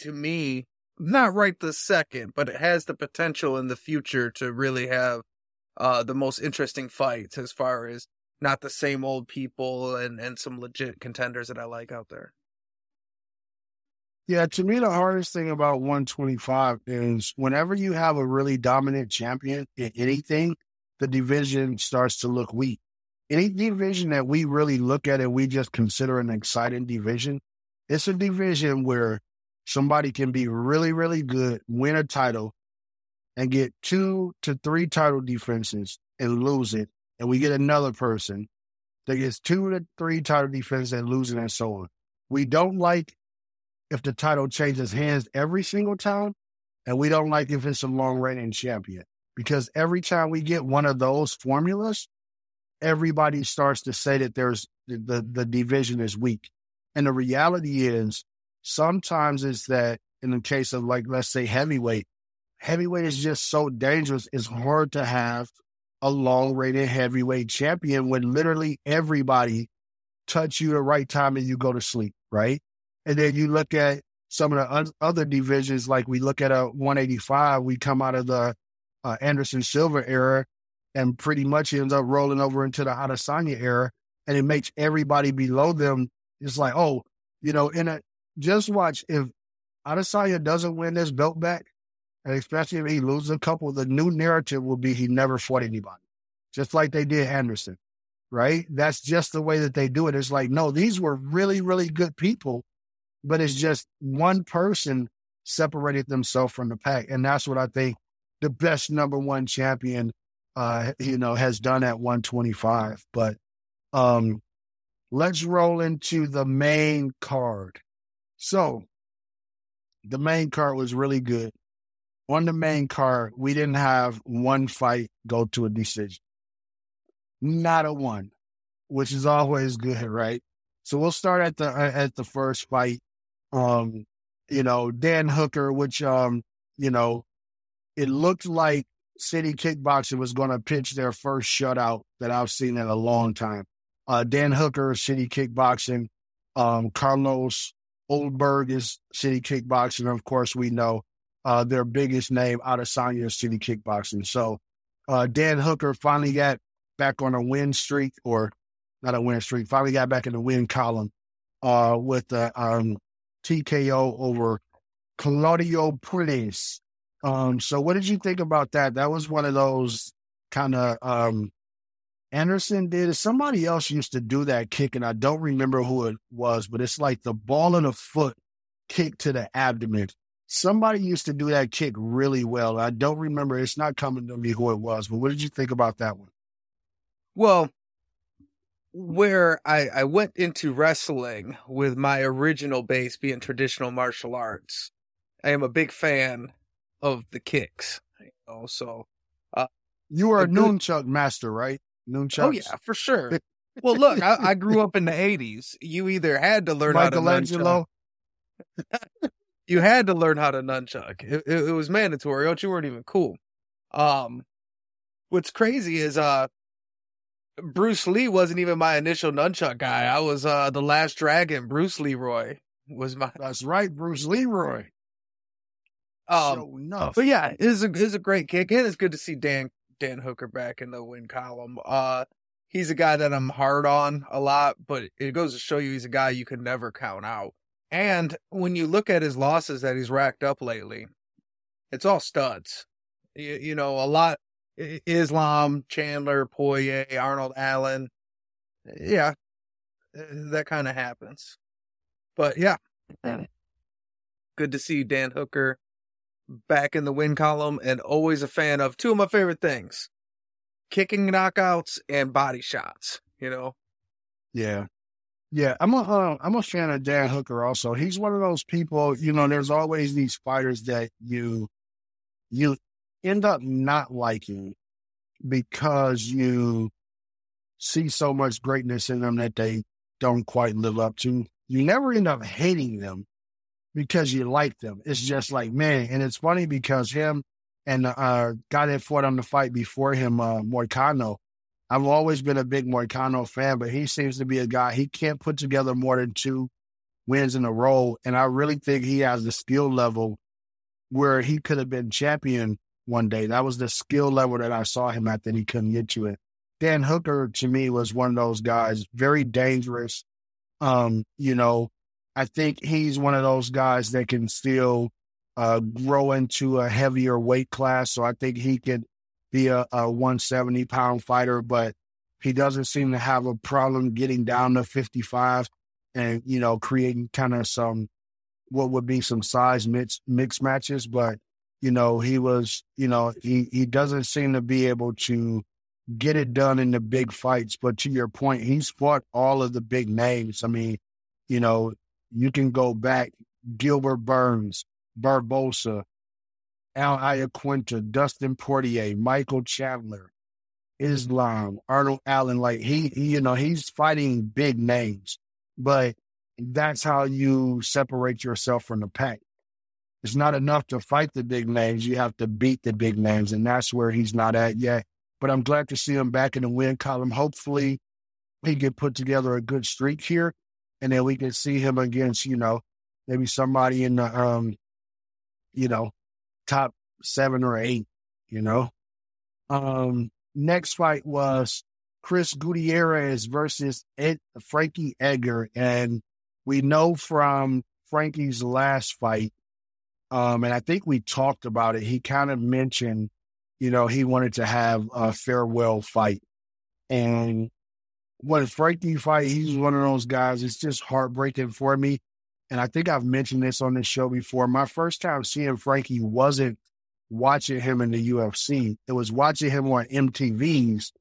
to 0.00 0.12
me, 0.12 0.66
not 0.98 1.34
right 1.34 1.58
this 1.58 1.78
second, 1.78 2.32
but 2.34 2.48
it 2.48 2.56
has 2.56 2.84
the 2.84 2.94
potential 2.94 3.56
in 3.56 3.68
the 3.68 3.76
future 3.76 4.30
to 4.32 4.52
really 4.52 4.86
have 4.88 5.22
uh, 5.76 6.02
the 6.02 6.14
most 6.14 6.38
interesting 6.38 6.88
fights 6.88 7.36
as 7.36 7.52
far 7.52 7.86
as 7.86 8.06
not 8.40 8.60
the 8.60 8.70
same 8.70 9.04
old 9.04 9.26
people 9.26 9.96
and, 9.96 10.20
and 10.20 10.38
some 10.38 10.60
legit 10.60 11.00
contenders 11.00 11.48
that 11.48 11.58
I 11.58 11.64
like 11.64 11.90
out 11.90 12.08
there. 12.08 12.32
Yeah, 14.26 14.46
to 14.46 14.64
me, 14.64 14.78
the 14.78 14.90
hardest 14.90 15.32
thing 15.34 15.50
about 15.50 15.80
125 15.80 16.80
is 16.86 17.34
whenever 17.36 17.74
you 17.74 17.92
have 17.92 18.16
a 18.16 18.26
really 18.26 18.56
dominant 18.56 19.10
champion 19.10 19.66
in 19.76 19.92
anything, 19.96 20.56
the 20.98 21.06
division 21.06 21.76
starts 21.76 22.18
to 22.20 22.28
look 22.28 22.54
weak. 22.54 22.80
Any 23.28 23.50
division 23.50 24.10
that 24.10 24.26
we 24.26 24.44
really 24.44 24.78
look 24.78 25.08
at 25.08 25.20
and 25.20 25.34
we 25.34 25.46
just 25.46 25.72
consider 25.72 26.20
an 26.20 26.30
exciting 26.30 26.86
division, 26.86 27.40
it's 27.88 28.08
a 28.08 28.14
division 28.14 28.84
where 28.84 29.20
somebody 29.64 30.12
can 30.12 30.32
be 30.32 30.48
really, 30.48 30.92
really 30.92 31.22
good, 31.22 31.62
win 31.68 31.96
a 31.96 32.04
title, 32.04 32.54
and 33.36 33.50
get 33.50 33.74
two 33.82 34.32
to 34.42 34.58
three 34.62 34.86
title 34.86 35.20
defenses 35.20 35.98
and 36.18 36.42
lose 36.42 36.74
it. 36.74 36.88
And 37.18 37.28
we 37.28 37.38
get 37.38 37.52
another 37.52 37.92
person 37.92 38.48
that 39.06 39.16
gets 39.16 39.40
two 39.40 39.70
to 39.70 39.86
three 39.98 40.20
title 40.20 40.50
defenses 40.50 40.92
and 40.92 41.08
losing 41.08 41.38
and 41.38 41.50
so 41.50 41.74
on. 41.74 41.88
We 42.28 42.44
don't 42.44 42.78
like 42.78 43.14
if 43.90 44.02
the 44.02 44.12
title 44.12 44.48
changes 44.48 44.92
hands 44.92 45.28
every 45.34 45.62
single 45.62 45.96
time, 45.96 46.34
and 46.86 46.98
we 46.98 47.08
don't 47.08 47.30
like 47.30 47.50
if 47.50 47.66
it's 47.66 47.82
a 47.82 47.88
long 47.88 48.18
reigning 48.18 48.50
champion 48.50 49.04
because 49.36 49.70
every 49.74 50.00
time 50.00 50.30
we 50.30 50.42
get 50.42 50.64
one 50.64 50.86
of 50.86 50.98
those 50.98 51.34
formulas, 51.34 52.08
everybody 52.80 53.44
starts 53.44 53.82
to 53.82 53.92
say 53.92 54.18
that 54.18 54.34
there's 54.34 54.66
the, 54.86 54.98
the, 54.98 55.26
the 55.28 55.44
division 55.44 56.00
is 56.00 56.16
weak. 56.16 56.50
And 56.94 57.06
the 57.06 57.12
reality 57.12 57.86
is 57.86 58.24
sometimes 58.64 59.44
it's 59.44 59.66
that 59.66 60.00
in 60.22 60.30
the 60.30 60.40
case 60.40 60.72
of 60.72 60.82
like, 60.82 61.04
let's 61.06 61.28
say 61.28 61.46
heavyweight, 61.46 62.06
heavyweight 62.58 63.04
is 63.04 63.22
just 63.22 63.48
so 63.48 63.68
dangerous. 63.68 64.26
It's 64.32 64.46
hard 64.46 64.92
to 64.92 65.04
have 65.04 65.48
a 66.02 66.10
long 66.10 66.54
rated 66.54 66.88
heavyweight 66.88 67.48
champion 67.48 68.08
when 68.08 68.32
literally 68.32 68.78
everybody 68.84 69.68
touch 70.26 70.60
you 70.60 70.70
the 70.70 70.80
right 70.80 71.08
time 71.08 71.36
and 71.36 71.46
you 71.46 71.56
go 71.56 71.72
to 71.72 71.80
sleep, 71.80 72.14
right? 72.32 72.60
And 73.06 73.16
then 73.16 73.34
you 73.34 73.48
look 73.48 73.74
at 73.74 74.00
some 74.28 74.52
of 74.52 74.58
the 74.58 74.92
other 75.00 75.24
divisions, 75.24 75.86
like 75.86 76.08
we 76.08 76.18
look 76.18 76.40
at 76.40 76.50
a 76.50 76.64
185, 76.64 77.62
we 77.62 77.76
come 77.76 78.02
out 78.02 78.14
of 78.14 78.26
the 78.26 78.54
uh, 79.04 79.16
Anderson 79.20 79.62
Silva 79.62 80.02
era 80.08 80.46
and 80.94 81.18
pretty 81.18 81.44
much 81.44 81.74
ends 81.74 81.92
up 81.92 82.04
rolling 82.06 82.40
over 82.40 82.64
into 82.64 82.84
the 82.84 82.90
Adesanya 82.90 83.60
era. 83.60 83.90
And 84.26 84.38
it 84.38 84.42
makes 84.42 84.72
everybody 84.76 85.32
below 85.32 85.74
them 85.74 86.08
It's 86.40 86.56
like, 86.56 86.74
oh, 86.74 87.02
you 87.42 87.52
know, 87.52 87.68
in 87.68 87.88
a 87.88 88.00
just 88.38 88.68
watch 88.68 89.04
if 89.08 89.28
Adesanya 89.86 90.42
doesn't 90.42 90.76
win 90.76 90.94
this 90.94 91.10
belt 91.10 91.38
back, 91.38 91.66
and 92.24 92.34
especially 92.34 92.78
if 92.78 92.86
he 92.86 93.00
loses 93.00 93.30
a 93.30 93.38
couple, 93.38 93.72
the 93.72 93.84
new 93.86 94.10
narrative 94.10 94.62
will 94.62 94.76
be 94.76 94.94
he 94.94 95.08
never 95.08 95.38
fought 95.38 95.62
anybody, 95.62 96.02
just 96.54 96.74
like 96.74 96.92
they 96.92 97.04
did 97.04 97.26
Anderson, 97.26 97.76
right? 98.30 98.66
That's 98.70 99.00
just 99.00 99.32
the 99.32 99.42
way 99.42 99.58
that 99.60 99.74
they 99.74 99.88
do 99.88 100.08
it. 100.08 100.14
It's 100.14 100.30
like, 100.30 100.50
no, 100.50 100.70
these 100.70 101.00
were 101.00 101.14
really, 101.14 101.60
really 101.60 101.88
good 101.88 102.16
people, 102.16 102.64
but 103.22 103.40
it's 103.40 103.54
just 103.54 103.86
one 104.00 104.44
person 104.44 105.08
separated 105.44 106.06
themselves 106.08 106.52
from 106.52 106.70
the 106.70 106.76
pack. 106.76 107.10
And 107.10 107.24
that's 107.24 107.46
what 107.46 107.58
I 107.58 107.66
think 107.66 107.96
the 108.40 108.50
best 108.50 108.90
number 108.90 109.18
one 109.18 109.46
champion, 109.46 110.12
uh, 110.56 110.92
you 110.98 111.18
know, 111.18 111.34
has 111.34 111.60
done 111.60 111.84
at 111.84 112.00
125. 112.00 113.04
But 113.12 113.36
um, 113.92 114.40
let's 115.10 115.44
roll 115.44 115.80
into 115.80 116.26
the 116.26 116.44
main 116.44 117.12
card. 117.20 117.80
So 118.44 118.84
the 120.04 120.18
main 120.18 120.50
card 120.50 120.76
was 120.76 120.92
really 120.92 121.20
good. 121.20 121.50
On 122.28 122.44
the 122.44 122.52
main 122.52 122.88
card, 122.88 123.32
we 123.38 123.54
didn't 123.54 123.76
have 123.76 124.20
one 124.26 124.68
fight 124.68 125.08
go 125.26 125.46
to 125.52 125.64
a 125.64 125.70
decision. 125.70 126.18
Not 127.40 127.86
a 127.86 127.92
one, 127.94 128.32
which 128.88 129.12
is 129.12 129.24
always 129.24 129.78
good, 129.78 130.02
right? 130.02 130.42
So 130.82 130.98
we'll 130.98 131.10
start 131.10 131.40
at 131.40 131.56
the 131.56 131.68
uh, 131.68 131.90
at 131.94 132.16
the 132.16 132.24
first 132.24 132.68
fight. 132.68 133.00
Um, 133.50 134.04
you 134.50 134.62
know, 134.62 134.90
Dan 134.90 135.30
Hooker, 135.30 135.72
which 135.72 136.02
um, 136.02 136.42
you 136.76 136.90
know, 136.90 137.24
it 137.96 138.10
looked 138.10 138.44
like 138.44 138.84
City 139.16 139.54
Kickboxing 139.54 140.18
was 140.18 140.34
going 140.34 140.50
to 140.50 140.58
pitch 140.58 140.92
their 140.92 141.12
first 141.12 141.48
shutout 141.48 142.02
that 142.20 142.30
I've 142.30 142.50
seen 142.50 142.76
in 142.76 142.88
a 142.88 142.94
long 142.94 143.32
time. 143.32 143.64
Uh, 144.06 144.22
Dan 144.22 144.52
Hooker, 144.52 144.94
City 144.94 145.30
Kickboxing. 145.30 146.08
Um, 146.56 146.90
Carlos 146.90 147.72
Ulberg 148.10 148.70
is 148.70 148.98
City 149.12 149.40
Kickboxing. 149.40 150.12
Of 150.12 150.24
course, 150.24 150.54
we 150.54 150.70
know 150.70 151.02
uh, 151.44 151.64
their 151.64 151.84
biggest 151.84 152.30
name, 152.30 152.60
Adesanya, 152.60 153.26
is 153.26 153.36
City 153.36 153.58
Kickboxing. 153.58 154.26
So 154.26 154.58
uh, 155.08 155.26
Dan 155.26 155.58
Hooker 155.58 155.94
finally 155.94 156.32
got 156.32 156.58
back 156.98 157.22
on 157.22 157.34
a 157.34 157.42
win 157.42 157.72
streak, 157.72 158.12
or 158.24 158.52
not 159.02 159.14
a 159.14 159.20
win 159.20 159.40
streak, 159.40 159.68
finally 159.68 159.92
got 159.92 160.08
back 160.08 160.26
in 160.26 160.32
the 160.32 160.40
win 160.40 160.66
column 160.66 161.10
uh, 161.62 161.96
with 161.98 162.28
the 162.28 162.52
um, 162.60 162.96
TKO 163.44 164.18
over 164.18 164.60
Claudio 165.18 165.92
Puelles. 165.92 166.80
Um, 167.22 167.60
so 167.60 167.80
what 167.80 167.94
did 167.94 168.06
you 168.06 168.18
think 168.18 168.40
about 168.40 168.72
that? 168.72 168.94
That 168.94 169.10
was 169.10 169.28
one 169.28 169.44
of 169.44 169.54
those 169.54 170.12
kind 170.50 170.74
of 170.74 170.96
um 171.02 171.50
Anderson 172.34 172.88
did. 172.88 173.14
Somebody 173.14 173.64
else 173.64 173.90
used 173.90 174.10
to 174.10 174.20
do 174.20 174.44
that 174.46 174.68
kick, 174.68 174.96
and 174.96 175.06
I 175.06 175.12
don't 175.12 175.40
remember 175.40 175.84
who 175.84 176.06
it 176.06 176.16
was, 176.32 176.66
but 176.66 176.80
it's 176.80 176.98
like 176.98 177.22
the 177.22 177.32
ball 177.32 177.76
in 177.76 177.84
the 177.84 177.92
foot 177.92 178.36
kick 178.88 179.18
to 179.18 179.32
the 179.32 179.48
abdomen. 179.56 180.08
Somebody 180.48 180.98
used 181.00 181.26
to 181.26 181.32
do 181.32 181.50
that 181.50 181.70
kick 181.70 181.94
really 181.96 182.44
well. 182.44 182.80
I 182.80 182.90
don't 182.90 183.18
remember. 183.18 183.56
It's 183.56 183.78
not 183.78 183.96
coming 183.96 184.26
to 184.26 184.36
me 184.36 184.50
who 184.50 184.72
it 184.72 184.80
was, 184.80 185.06
but 185.06 185.18
what 185.18 185.28
did 185.28 185.42
you 185.42 185.48
think 185.48 185.70
about 185.70 185.98
that 185.98 186.18
one? 186.18 186.30
Well, 187.36 187.70
where 188.92 189.60
I, 189.64 189.86
I 189.94 190.02
went 190.02 190.32
into 190.34 190.72
wrestling 190.72 191.56
with 191.68 191.96
my 191.96 192.20
original 192.22 192.82
base 192.82 193.16
being 193.16 193.38
traditional 193.38 193.92
martial 193.92 194.34
arts, 194.34 194.90
I 195.44 195.50
am 195.50 195.62
a 195.62 195.68
big 195.68 195.92
fan 195.92 196.52
of 197.00 197.22
the 197.30 197.38
kicks. 197.38 198.00
You 198.18 198.30
know, 198.48 198.66
so 198.66 199.06
uh, 199.56 199.68
you 200.10 200.32
are 200.32 200.40
a, 200.40 200.44
a 200.44 200.48
nunchuck 200.48 201.06
master, 201.06 201.52
right? 201.52 201.80
Nunchucks. 202.08 202.44
Oh 202.44 202.50
yeah, 202.50 202.76
for 202.82 202.94
sure. 202.94 203.38
well, 203.82 203.96
look, 203.96 204.22
I, 204.22 204.36
I, 204.40 204.54
grew 204.54 204.80
up 204.80 204.96
in 204.96 205.04
the 205.04 205.12
'80s. 205.12 205.74
You 205.80 206.08
either 206.08 206.38
had 206.38 206.66
to 206.66 206.74
learn 206.74 206.96
how 206.96 207.10
to 207.10 207.18
nunchuck. 207.18 207.84
you 209.66 209.80
had 209.80 210.06
to 210.06 210.14
learn 210.14 210.36
how 210.36 210.50
to 210.50 210.62
nunchuck. 210.62 211.22
It, 211.22 211.42
it, 211.46 211.68
it 211.68 211.72
was 211.72 211.90
mandatory, 211.90 212.46
else 212.46 212.62
you 212.62 212.70
weren't 212.70 212.86
even 212.86 213.02
cool. 213.04 213.36
Um, 213.92 214.42
what's 215.28 215.50
crazy 215.50 215.96
is 215.96 216.18
uh, 216.18 216.48
Bruce 217.62 218.06
Lee 218.06 218.28
wasn't 218.28 218.60
even 218.60 218.78
my 218.78 218.96
initial 218.96 219.32
nunchuck 219.32 219.78
guy. 219.78 220.04
I 220.04 220.20
was 220.20 220.44
uh 220.44 220.70
the 220.70 220.82
Last 220.82 221.14
Dragon. 221.14 221.68
Bruce 221.68 222.00
Leroy 222.00 222.58
was 222.88 223.16
my. 223.16 223.30
That's 223.38 223.62
right, 223.62 223.94
Bruce 223.94 224.26
Leroy. 224.26 224.86
Um, 226.26 226.54
so 226.54 226.76
enough. 226.78 227.14
But 227.14 227.26
yeah, 227.26 227.54
it's 227.58 227.82
a 227.82 227.90
it's 227.90 228.14
a 228.14 228.18
great 228.18 228.48
kick, 228.48 228.70
and 228.72 228.86
it's 228.86 228.96
good 228.96 229.12
to 229.12 229.18
see 229.18 229.34
Dan 229.34 229.70
Dan 229.98 230.18
Hooker 230.18 230.48
back 230.48 230.80
in 230.80 230.90
the 230.90 231.02
win 231.02 231.28
column. 231.28 231.78
Uh, 231.84 232.24
he's 232.68 232.90
a 232.90 232.94
guy 232.94 233.16
that 233.16 233.32
I'm 233.32 233.50
hard 233.50 233.86
on 233.86 234.24
a 234.30 234.40
lot, 234.40 234.76
but 234.86 235.04
it 235.18 235.32
goes 235.32 235.52
to 235.52 235.58
show 235.58 235.78
you 235.78 235.92
he's 235.92 236.04
a 236.04 236.10
guy 236.10 236.30
you 236.30 236.44
can 236.44 236.62
never 236.62 236.92
count 236.92 237.24
out. 237.24 237.54
And 237.90 238.36
when 238.50 238.74
you 238.76 238.86
look 238.86 239.08
at 239.08 239.22
his 239.22 239.36
losses 239.36 239.82
that 239.82 239.96
he's 239.96 240.10
racked 240.10 240.42
up 240.42 240.60
lately, 240.60 241.06
it's 241.92 242.04
all 242.04 242.20
studs. 242.20 242.86
You, 243.34 243.54
you 243.54 243.74
know, 243.74 243.98
a 243.98 244.06
lot 244.06 244.38
Islam, 244.76 245.84
Chandler, 245.88 246.46
Poirier, 246.46 247.06
Arnold 247.20 247.52
Allen. 247.56 248.08
Yeah, 249.00 249.34
that 250.12 250.66
kind 250.66 250.88
of 250.88 250.94
happens. 250.94 251.58
But 252.36 252.58
yeah, 252.58 252.76
good 254.56 254.72
to 254.72 254.78
see 254.78 255.04
Dan 255.04 255.30
Hooker 255.30 255.78
back 256.68 256.94
in 256.94 257.04
the 257.04 257.12
win 257.12 257.34
column 257.34 257.80
and 257.82 258.00
always 258.00 258.42
a 258.42 258.48
fan 258.48 258.80
of 258.80 258.96
two 258.96 259.12
of 259.12 259.16
my 259.16 259.26
favorite 259.26 259.60
things 259.60 260.08
kicking 260.90 261.28
knockouts 261.28 261.98
and 262.08 262.32
body 262.32 262.60
shots, 262.60 263.20
you 263.40 263.50
know? 263.50 263.74
Yeah. 264.52 264.86
Yeah, 265.50 265.76
I'm 265.78 265.94
a 265.94 265.98
uh, 265.98 266.36
I'm 266.40 266.56
a 266.56 266.62
fan 266.62 266.90
of 266.90 267.04
Dan 267.04 267.28
Hooker. 267.28 267.64
Also, 267.64 267.94
he's 267.94 268.18
one 268.18 268.34
of 268.34 268.40
those 268.40 268.64
people. 268.64 269.16
You 269.16 269.32
know, 269.32 269.46
there's 269.46 269.70
always 269.70 270.12
these 270.12 270.34
fighters 270.44 270.82
that 270.84 271.10
you 271.24 271.68
you 272.50 272.76
end 273.22 273.44
up 273.44 273.60
not 273.62 274.12
liking 274.12 274.74
because 275.46 276.22
you 276.22 276.90
see 277.78 278.08
so 278.08 278.34
much 278.34 278.62
greatness 278.62 279.10
in 279.10 279.20
them 279.20 279.36
that 279.36 279.54
they 279.54 279.84
don't 280.18 280.44
quite 280.44 280.74
live 280.74 280.98
up 280.98 281.16
to. 281.18 281.46
You 281.68 281.84
never 281.84 282.12
end 282.12 282.26
up 282.26 282.44
hating 282.44 282.98
them 282.98 283.24
because 283.94 284.32
you 284.32 284.50
like 284.50 284.78
them. 284.78 285.00
It's 285.04 285.20
just 285.20 285.52
like, 285.52 285.72
man, 285.72 286.08
and 286.10 286.22
it's 286.22 286.36
funny 286.36 286.66
because 286.66 287.10
him 287.10 287.42
and 287.86 288.06
uh, 288.06 288.54
guy 288.70 288.86
that 288.86 289.02
fought 289.02 289.24
on 289.24 289.36
the 289.36 289.42
fight 289.42 289.72
before 289.72 290.14
him, 290.14 290.40
uh, 290.40 290.60
Moicano, 290.60 291.36
I've 291.90 292.04
always 292.06 292.42
been 292.42 292.56
a 292.56 292.64
big 292.64 292.86
Moicano 292.86 293.48
fan, 293.48 293.78
but 293.78 293.90
he 293.90 294.06
seems 294.06 294.38
to 294.38 294.44
be 294.44 294.58
a 294.58 294.66
guy, 294.66 294.92
he 294.92 295.06
can't 295.06 295.40
put 295.40 295.58
together 295.58 295.94
more 295.94 296.16
than 296.16 296.32
two 296.34 296.68
wins 297.26 297.54
in 297.54 297.64
a 297.64 297.72
row. 297.72 298.16
And 298.24 298.36
I 298.36 298.44
really 298.44 298.76
think 298.76 299.04
he 299.04 299.20
has 299.20 299.44
the 299.44 299.52
skill 299.52 299.92
level 299.92 300.38
where 301.10 301.40
he 301.40 301.58
could 301.58 301.78
have 301.78 301.90
been 301.90 302.10
champion 302.10 302.78
one 303.06 303.28
day. 303.28 303.46
That 303.46 303.64
was 303.64 303.78
the 303.78 303.88
skill 303.88 304.30
level 304.30 304.58
that 304.58 304.72
I 304.72 304.82
saw 304.84 305.10
him 305.10 305.28
at 305.28 305.44
that 305.44 305.54
he 305.54 305.64
couldn't 305.64 305.92
get 305.92 306.08
to 306.10 306.26
it. 306.26 306.38
Dan 306.80 307.02
Hooker 307.02 307.50
to 307.54 307.68
me 307.68 307.90
was 307.90 308.12
one 308.12 308.30
of 308.30 308.36
those 308.36 308.60
guys, 308.60 309.04
very 309.14 309.44
dangerous. 309.44 310.24
Um, 310.80 311.24
you 311.38 311.54
know, 311.54 311.90
I 312.36 312.46
think 312.46 312.84
he's 312.84 313.18
one 313.18 313.34
of 313.34 313.42
those 313.42 313.70
guys 313.70 314.10
that 314.10 314.28
can 314.28 314.48
still 314.48 315.10
uh, 315.56 315.80
grow 315.80 316.32
into 316.32 316.80
a 316.80 316.88
heavier 316.88 317.38
weight 317.38 317.70
class. 317.70 318.10
So 318.10 318.24
I 318.24 318.32
think 318.32 318.56
he 318.56 318.78
could 318.78 319.04
be 319.52 319.68
a, 319.68 319.86
a 319.92 320.10
170 320.10 320.84
pound 320.86 321.22
fighter, 321.22 321.62
but 321.62 321.94
he 322.42 322.52
doesn't 322.52 322.86
seem 322.86 323.12
to 323.12 323.18
have 323.18 323.46
a 323.46 323.54
problem 323.54 324.14
getting 324.14 324.44
down 324.44 324.74
to 324.74 324.84
55 324.84 325.68
and, 326.14 326.42
you 326.44 326.60
know, 326.60 326.78
creating 326.78 327.30
kind 327.32 327.54
of 327.54 327.66
some, 327.66 328.08
what 328.68 328.90
would 328.90 329.06
be 329.06 329.20
some 329.20 329.42
size 329.42 329.86
mix, 329.86 330.20
mix 330.26 330.60
matches. 330.60 331.06
But, 331.06 331.38
you 331.80 331.92
know, 331.92 332.18
he 332.18 332.38
was, 332.38 332.82
you 332.96 333.08
know, 333.08 333.32
he, 333.40 333.68
he 333.72 333.86
doesn't 333.86 334.24
seem 334.24 334.54
to 334.54 334.60
be 334.60 334.86
able 334.86 335.14
to 335.14 335.62
get 336.18 336.36
it 336.36 336.52
done 336.52 336.78
in 336.78 336.90
the 336.90 337.00
big 337.00 337.32
fights. 337.32 337.76
But 337.80 337.98
to 337.98 338.10
your 338.10 338.28
point, 338.28 338.64
he's 338.64 338.90
fought 338.90 339.22
all 339.32 339.62
of 339.62 339.72
the 339.72 339.80
big 339.80 340.08
names. 340.08 340.64
I 340.64 340.68
mean, 340.68 340.98
you 341.48 341.60
know, 341.60 341.92
you 342.34 342.50
can 342.50 342.70
go 342.70 342.94
back 342.94 343.32
Gilbert 343.76 344.18
Burns, 344.18 344.84
Barbosa, 345.18 346.02
Al 346.96 347.18
Iaquinta, 347.18 348.10
Dustin 348.10 348.56
Poirier, 348.56 349.16
Michael 349.16 349.62
Chandler, 349.62 350.32
Islam, 350.98 351.78
Arnold 351.88 352.20
Allen. 352.26 352.58
Like 352.58 352.80
he, 352.80 353.08
he, 353.08 353.32
you 353.32 353.40
know, 353.40 353.54
he's 353.54 353.88
fighting 353.90 354.42
big 354.42 354.78
names, 354.78 355.38
but 355.78 356.14
that's 356.58 357.02
how 357.02 357.24
you 357.24 357.80
separate 357.82 358.44
yourself 358.44 358.84
from 358.84 359.00
the 359.00 359.08
pack. 359.08 359.40
It's 360.22 360.36
not 360.36 360.54
enough 360.54 360.86
to 360.86 361.00
fight 361.00 361.30
the 361.34 361.44
big 361.44 361.68
names. 361.68 362.06
You 362.06 362.16
have 362.16 362.36
to 362.38 362.46
beat 362.46 362.82
the 362.82 362.92
big 362.92 363.18
names, 363.18 363.52
and 363.52 363.66
that's 363.66 363.92
where 363.92 364.10
he's 364.10 364.34
not 364.34 364.54
at 364.54 364.78
yet. 364.78 365.04
But 365.40 365.50
I'm 365.50 365.62
glad 365.62 365.88
to 365.88 365.96
see 365.96 366.14
him 366.14 366.30
back 366.30 366.56
in 366.56 366.62
the 366.62 366.68
win 366.68 366.96
column. 366.96 367.30
Hopefully, 367.30 368.00
he 368.64 368.76
can 368.76 368.94
put 368.94 369.14
together 369.14 369.54
a 369.54 369.60
good 369.60 369.84
streak 369.84 370.22
here, 370.22 370.54
and 371.04 371.12
then 371.12 371.22
we 371.22 371.36
can 371.36 371.52
see 371.52 371.78
him 371.78 371.98
against, 371.98 372.46
you 372.46 372.56
know, 372.56 372.80
maybe 373.28 373.44
somebody 373.44 374.04
in 374.04 374.16
the, 374.16 374.24
um, 374.24 374.74
you 375.74 375.86
know, 375.86 376.12
top 376.66 376.94
seven 377.22 377.62
or 377.62 377.76
eight, 377.76 378.06
you 378.48 378.62
know. 378.62 378.88
Um, 379.68 380.30
next 380.54 380.94
fight 380.94 381.26
was 381.26 381.84
Chris 382.22 382.54
Gutierrez 382.54 383.44
versus 383.44 384.02
Ed, 384.16 384.38
Frankie 384.64 385.14
Edgar. 385.20 385.68
And 385.76 386.22
we 386.64 386.80
know 386.80 387.14
from 387.14 387.82
Frankie's 388.08 388.62
last 388.62 389.18
fight, 389.20 389.52
um, 390.30 390.64
and 390.64 390.72
I 390.72 390.80
think 390.80 391.06
we 391.06 391.20
talked 391.20 391.66
about 391.66 391.96
it, 391.96 392.02
he 392.02 392.18
kind 392.18 392.50
of 392.50 392.58
mentioned, 392.58 393.28
you 393.78 393.90
know, 393.90 394.06
he 394.06 394.24
wanted 394.24 394.54
to 394.54 394.64
have 394.64 395.06
a 395.14 395.34
farewell 395.34 396.00
fight. 396.00 396.42
And 397.10 397.70
when 398.44 398.66
Frankie 398.66 399.16
fight, 399.16 399.46
he's 399.46 399.76
one 399.76 399.94
of 399.94 400.02
those 400.02 400.26
guys, 400.26 400.62
it's 400.62 400.78
just 400.78 401.02
heartbreaking 401.02 401.70
for 401.70 401.96
me 401.96 402.20
and 402.70 402.80
I 402.80 402.86
think 402.86 403.08
I've 403.08 403.24
mentioned 403.24 403.62
this 403.62 403.80
on 403.80 403.94
this 403.94 404.06
show 404.06 404.28
before. 404.28 404.66
My 404.66 404.86
first 404.86 405.20
time 405.20 405.44
seeing 405.44 405.76
Frankie 405.76 406.20
wasn't 406.20 406.78
watching 407.30 407.80
him 407.80 408.00
in 408.00 408.10
the 408.10 408.30
UFC. 408.30 408.96
It 409.06 409.12
was 409.12 409.30
watching 409.30 409.70
him 409.70 409.90
on 409.92 410.06
MTV's. 410.06 411.12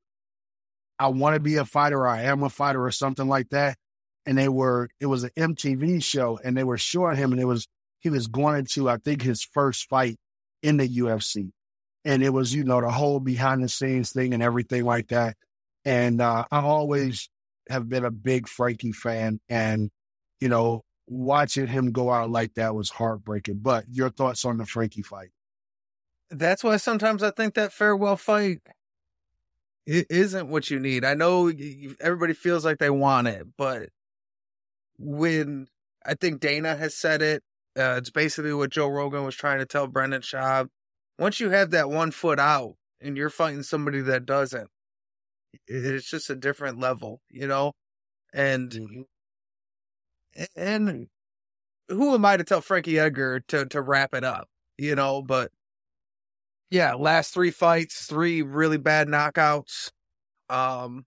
I 1.00 1.08
want 1.08 1.36
to 1.36 1.40
be 1.40 1.58
a 1.58 1.66
fighter, 1.66 2.08
I 2.08 2.24
am 2.24 2.44
a 2.44 2.50
fighter, 2.50 2.84
or 2.84 2.92
something 2.92 3.28
like 3.28 3.50
that. 3.50 3.78
And 4.26 4.38
they 4.38 4.48
were, 4.48 4.90
it 5.02 5.08
was 5.08 5.26
an 5.26 5.32
MTV 5.38 6.02
show, 6.04 6.40
and 6.44 6.56
they 6.56 6.64
were 6.64 6.78
showing 6.78 7.18
him, 7.18 7.34
and 7.34 7.42
it 7.42 7.46
was, 7.46 7.68
he 8.00 8.10
was 8.10 8.28
going 8.28 8.60
into, 8.60 8.90
I 8.90 8.98
think, 8.98 9.22
his 9.22 9.44
first 9.44 9.90
fight 9.90 10.18
in 10.62 10.78
the 10.78 10.88
UFC. 10.88 11.52
And 12.06 12.24
it 12.24 12.30
was, 12.30 12.54
you 12.54 12.64
know, 12.64 12.80
the 12.80 12.90
whole 12.90 13.20
behind 13.20 13.64
the 13.64 13.70
scenes 13.70 14.12
thing 14.12 14.34
and 14.34 14.42
everything 14.42 14.86
like 14.86 15.10
that. 15.10 15.36
And 15.86 16.22
uh, 16.22 16.46
I 16.52 16.60
always 16.60 17.30
have 17.70 17.90
been 17.90 18.06
a 18.06 18.12
big 18.12 18.48
Frankie 18.48 18.92
fan. 18.92 19.40
And, 19.50 19.92
you 20.40 20.50
know, 20.50 20.84
watching 21.08 21.68
him 21.68 21.92
go 21.92 22.12
out 22.12 22.30
like 22.30 22.54
that 22.56 22.76
was 22.76 22.90
heartbreaking. 22.90 23.60
But 23.62 23.86
your 23.90 24.10
thoughts 24.10 24.46
on 24.46 24.58
the 24.58 24.66
Frankie 24.66 25.02
fight? 25.02 25.30
That's 26.30 26.64
why 26.64 26.78
sometimes 26.78 27.22
I 27.22 27.32
think 27.32 27.54
that 27.56 27.74
farewell 27.74 28.18
fight 28.18 28.60
it 29.86 30.08
isn't 30.10 30.48
what 30.48 30.70
you 30.70 30.80
need. 30.80 31.04
I 31.04 31.14
know 31.14 31.52
everybody 32.00 32.34
feels 32.34 32.64
like 32.64 32.78
they 32.78 32.90
want 32.90 33.28
it, 33.28 33.48
but 33.58 33.90
when 34.98 35.68
I 36.06 36.14
think 36.14 36.40
Dana 36.40 36.76
has 36.76 36.96
said 36.96 37.22
it, 37.22 37.44
uh, 37.78 37.96
it's 37.98 38.10
basically 38.10 38.54
what 38.54 38.70
Joe 38.70 38.88
Rogan 38.88 39.26
was 39.26 39.36
trying 39.36 39.60
to 39.60 39.66
tell 39.66 39.88
Brendan 39.88 40.22
Schaub. 40.22 40.70
Once 41.20 41.40
you 41.40 41.50
have 41.50 41.72
that 41.72 41.90
one 41.90 42.12
foot 42.12 42.40
out 42.40 42.76
and 43.02 43.18
you're 43.18 43.30
fighting 43.30 43.64
somebody 43.64 44.02
that 44.02 44.26
doesn't, 44.26 44.70
it's 45.68 46.10
just 46.10 46.30
a 46.30 46.36
different 46.36 46.80
level, 46.80 47.22
you 47.30 47.48
know? 47.48 47.74
And 48.34 48.72
mm-hmm 48.72 49.02
and 50.56 51.08
who 51.90 52.14
am 52.14 52.26
I 52.26 52.38
to 52.38 52.44
tell 52.44 52.62
Frankie 52.62 53.00
Edgar 53.00 53.42
to 53.50 53.66
to 53.66 53.82
wrap 53.82 54.14
it 54.14 54.24
up? 54.24 54.48
You 54.78 54.96
know, 54.96 55.22
but 55.22 55.52
yeah, 56.70 56.94
last 56.94 57.34
three 57.34 57.52
fights, 57.52 58.06
three 58.06 58.42
really 58.42 58.78
bad 58.78 59.08
knockouts. 59.08 59.92
Um, 60.50 61.06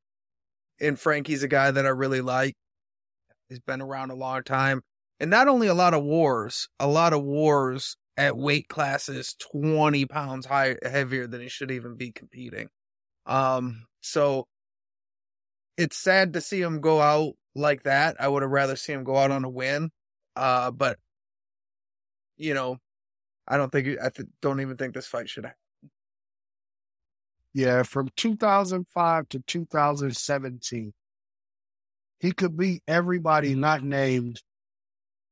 and 0.81 0.99
Frankie's 0.99 1.43
a 1.43 1.49
guy 1.49 1.71
that 1.71 1.87
I 1.87 1.91
really 1.91 2.21
like. 2.21 2.55
He's 3.49 3.61
been 3.61 3.83
around 3.83 4.11
a 4.11 4.17
long 4.17 4.43
time, 4.43 4.83
and 5.21 5.31
not 5.31 5.49
only 5.49 5.69
a 5.69 5.75
lot 5.75 5.95
of 5.95 6.03
wars, 6.03 6.69
a 6.81 6.87
lot 6.87 7.13
of 7.13 7.23
wars 7.23 7.97
at 8.17 8.37
weight 8.37 8.69
classes 8.69 9.35
twenty 9.39 10.05
pounds 10.07 10.47
higher, 10.47 10.79
heavier 10.83 11.27
than 11.27 11.41
he 11.41 11.49
should 11.49 11.71
even 11.71 11.97
be 11.97 12.13
competing. 12.13 12.69
Um, 13.27 13.85
so 14.07 14.47
it's 15.77 15.97
sad 15.97 16.33
to 16.35 16.41
see 16.41 16.61
him 16.61 16.81
go 16.81 17.01
out 17.01 17.35
like 17.55 17.83
that. 17.83 18.17
I 18.21 18.29
would 18.29 18.43
have 18.43 18.51
rather 18.51 18.77
seen 18.77 18.99
him 18.99 19.05
go 19.05 19.17
out 19.17 19.31
on 19.31 19.45
a 19.45 19.49
win. 19.49 19.91
Uh, 20.35 20.71
but 20.71 20.99
you 22.37 22.55
know, 22.55 22.79
I 23.49 23.57
don't 23.57 23.71
think 23.71 23.99
I 24.03 24.11
th- 24.11 24.29
don't 24.41 24.61
even 24.61 24.77
think 24.77 24.95
this 24.95 25.07
fight 25.07 25.29
should 25.29 25.45
happen. 25.45 25.59
Yeah, 27.55 27.85
from 27.85 28.11
2005 28.17 29.29
to 29.31 29.39
2017, 29.47 30.93
he 32.21 32.33
could 32.33 32.57
beat 32.57 32.83
everybody 32.87 33.55
not 33.55 33.83
named 33.83 34.43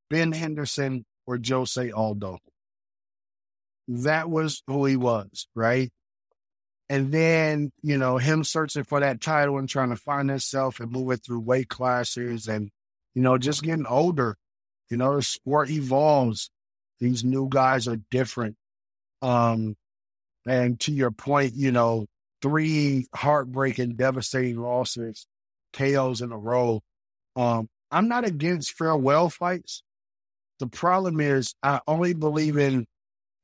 Ben 0.09 0.33
Henderson 0.33 1.05
or 1.27 1.39
Jose 1.47 1.91
Aldo. 1.91 2.39
That 3.89 4.31
was 4.31 4.63
who 4.67 4.87
he 4.87 4.97
was, 4.97 5.49
right? 5.55 5.93
And 6.89 7.13
then, 7.13 7.73
you 7.83 7.97
know, 7.97 8.19
him 8.19 8.45
searching 8.45 8.85
for 8.85 9.01
that 9.01 9.21
title 9.21 9.59
and 9.59 9.69
trying 9.69 9.91
to 9.91 9.97
find 9.97 10.29
himself 10.29 10.81
and 10.81 10.93
moving 10.93 11.17
through 11.17 11.41
weight 11.41 11.69
classes 11.69 12.47
and, 12.47 12.71
you 13.15 13.23
know, 13.23 13.39
just 13.39 13.63
getting 13.63 13.87
older. 13.87 14.37
You 14.91 14.99
know, 14.99 15.17
the 15.17 15.23
sport 15.23 15.71
evolves. 15.71 16.51
These 17.01 17.25
new 17.25 17.49
guys 17.49 17.89
are 17.89 17.99
different. 18.11 18.57
Um, 19.23 19.77
and 20.47 20.79
to 20.81 20.93
your 20.93 21.11
point, 21.11 21.55
you 21.55 21.73
know, 21.73 22.07
three 22.43 23.07
heartbreaking, 23.15 23.97
devastating 23.97 24.61
losses, 24.61 25.27
KOs 25.73 26.21
in 26.21 26.33
a 26.33 26.39
row. 26.39 26.83
Um, 27.35 27.69
I'm 27.91 28.09
not 28.09 28.27
against 28.27 28.73
farewell 28.73 29.31
fights. 29.31 29.83
The 30.59 30.67
problem 30.67 31.21
is 31.21 31.55
I 31.63 31.81
only 31.87 32.13
believe 32.13 32.59
in 32.59 32.87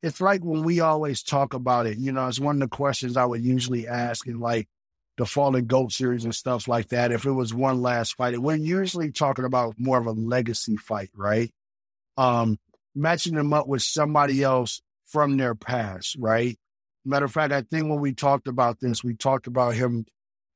it's 0.03 0.21
like 0.21 0.43
when 0.43 0.63
we 0.63 0.81
always 0.81 1.23
talk 1.23 1.55
about 1.55 1.87
it, 1.87 1.99
you 1.99 2.13
know, 2.13 2.27
it's 2.27 2.41
one 2.41 2.57
of 2.63 2.71
the 2.71 2.75
questions 2.77 3.17
I 3.17 3.25
would 3.25 3.43
usually 3.43 3.87
ask 3.87 4.27
in 4.27 4.41
like 4.41 4.69
the 5.17 5.27
Fallen 5.27 5.67
Goat 5.67 5.93
series 5.93 6.25
and 6.25 6.35
stuff 6.35 6.67
like 6.67 6.89
that. 6.89 7.13
If 7.13 7.27
it 7.27 7.33
was 7.33 7.53
one 7.53 7.83
last 7.83 8.17
fight, 8.17 8.35
it 8.35 8.43
we're 8.43 8.57
usually 8.57 9.13
talking 9.13 9.45
about 9.45 9.75
more 9.79 9.99
of 9.99 10.07
a 10.07 10.13
legacy 10.13 10.77
fight, 10.77 11.11
right? 11.15 11.53
Um, 12.17 12.59
matching 12.95 13.35
them 13.35 13.53
up 13.53 13.67
with 13.67 13.83
somebody 13.83 14.43
else 14.43 14.81
from 15.07 15.37
their 15.37 15.55
past, 15.55 16.17
right? 16.19 16.59
Matter 17.05 17.27
of 17.27 17.33
fact, 17.33 17.53
I 17.53 17.63
think 17.63 17.89
when 17.89 18.01
we 18.01 18.15
talked 18.15 18.49
about 18.49 18.81
this, 18.81 19.05
we 19.05 19.15
talked 19.15 19.47
about 19.47 19.75
him 19.75 20.07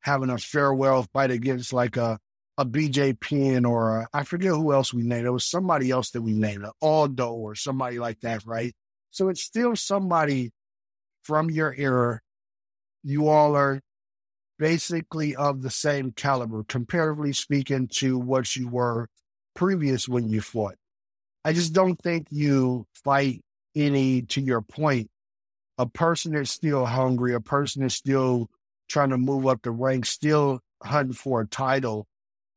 having 0.01 0.31
a 0.31 0.39
farewell 0.39 1.07
fight 1.13 1.31
against 1.31 1.73
like 1.73 1.97
a 1.97 2.19
a 2.57 2.65
BJ 2.65 3.19
Penn 3.19 3.65
or 3.65 4.01
a, 4.01 4.09
I 4.15 4.23
forget 4.23 4.51
who 4.51 4.73
else 4.73 4.95
we 4.95 5.03
named. 5.03 5.27
It 5.27 5.31
was 5.31 5.45
somebody 5.45 5.91
else 5.91 6.11
that 6.11 6.23
we 6.23 6.33
named, 6.33 6.65
Aldo 6.81 7.33
or 7.33 7.55
somebody 7.57 7.99
like 7.99 8.21
that, 8.21 8.47
right? 8.47 8.73
So 9.14 9.29
it's 9.29 9.42
still 9.42 9.77
somebody 9.77 10.50
from 11.22 11.48
your 11.48 11.72
era. 11.72 12.20
You 13.05 13.29
all 13.29 13.55
are 13.55 13.81
basically 14.59 15.37
of 15.37 15.62
the 15.62 15.70
same 15.70 16.11
caliber, 16.11 16.64
comparatively 16.64 17.33
speaking 17.33 17.87
to 17.87 18.18
what 18.18 18.57
you 18.57 18.66
were 18.66 19.07
previous 19.55 20.09
when 20.09 20.29
you 20.29 20.40
fought. 20.40 20.74
I 21.44 21.53
just 21.53 21.72
don't 21.72 21.94
think 22.03 22.27
you 22.31 22.87
fight 23.05 23.42
any, 23.77 24.22
to 24.22 24.40
your 24.40 24.62
point, 24.62 25.09
a 25.79 25.87
person 25.87 26.33
that's 26.33 26.50
still 26.50 26.85
hungry, 26.85 27.35
a 27.35 27.40
person 27.40 27.83
that's 27.83 27.94
still 27.94 28.48
trying 28.88 29.11
to 29.11 29.16
move 29.16 29.46
up 29.46 29.62
the 29.62 29.70
ranks, 29.70 30.09
still 30.09 30.59
hunting 30.83 31.14
for 31.14 31.42
a 31.42 31.46
title, 31.46 32.09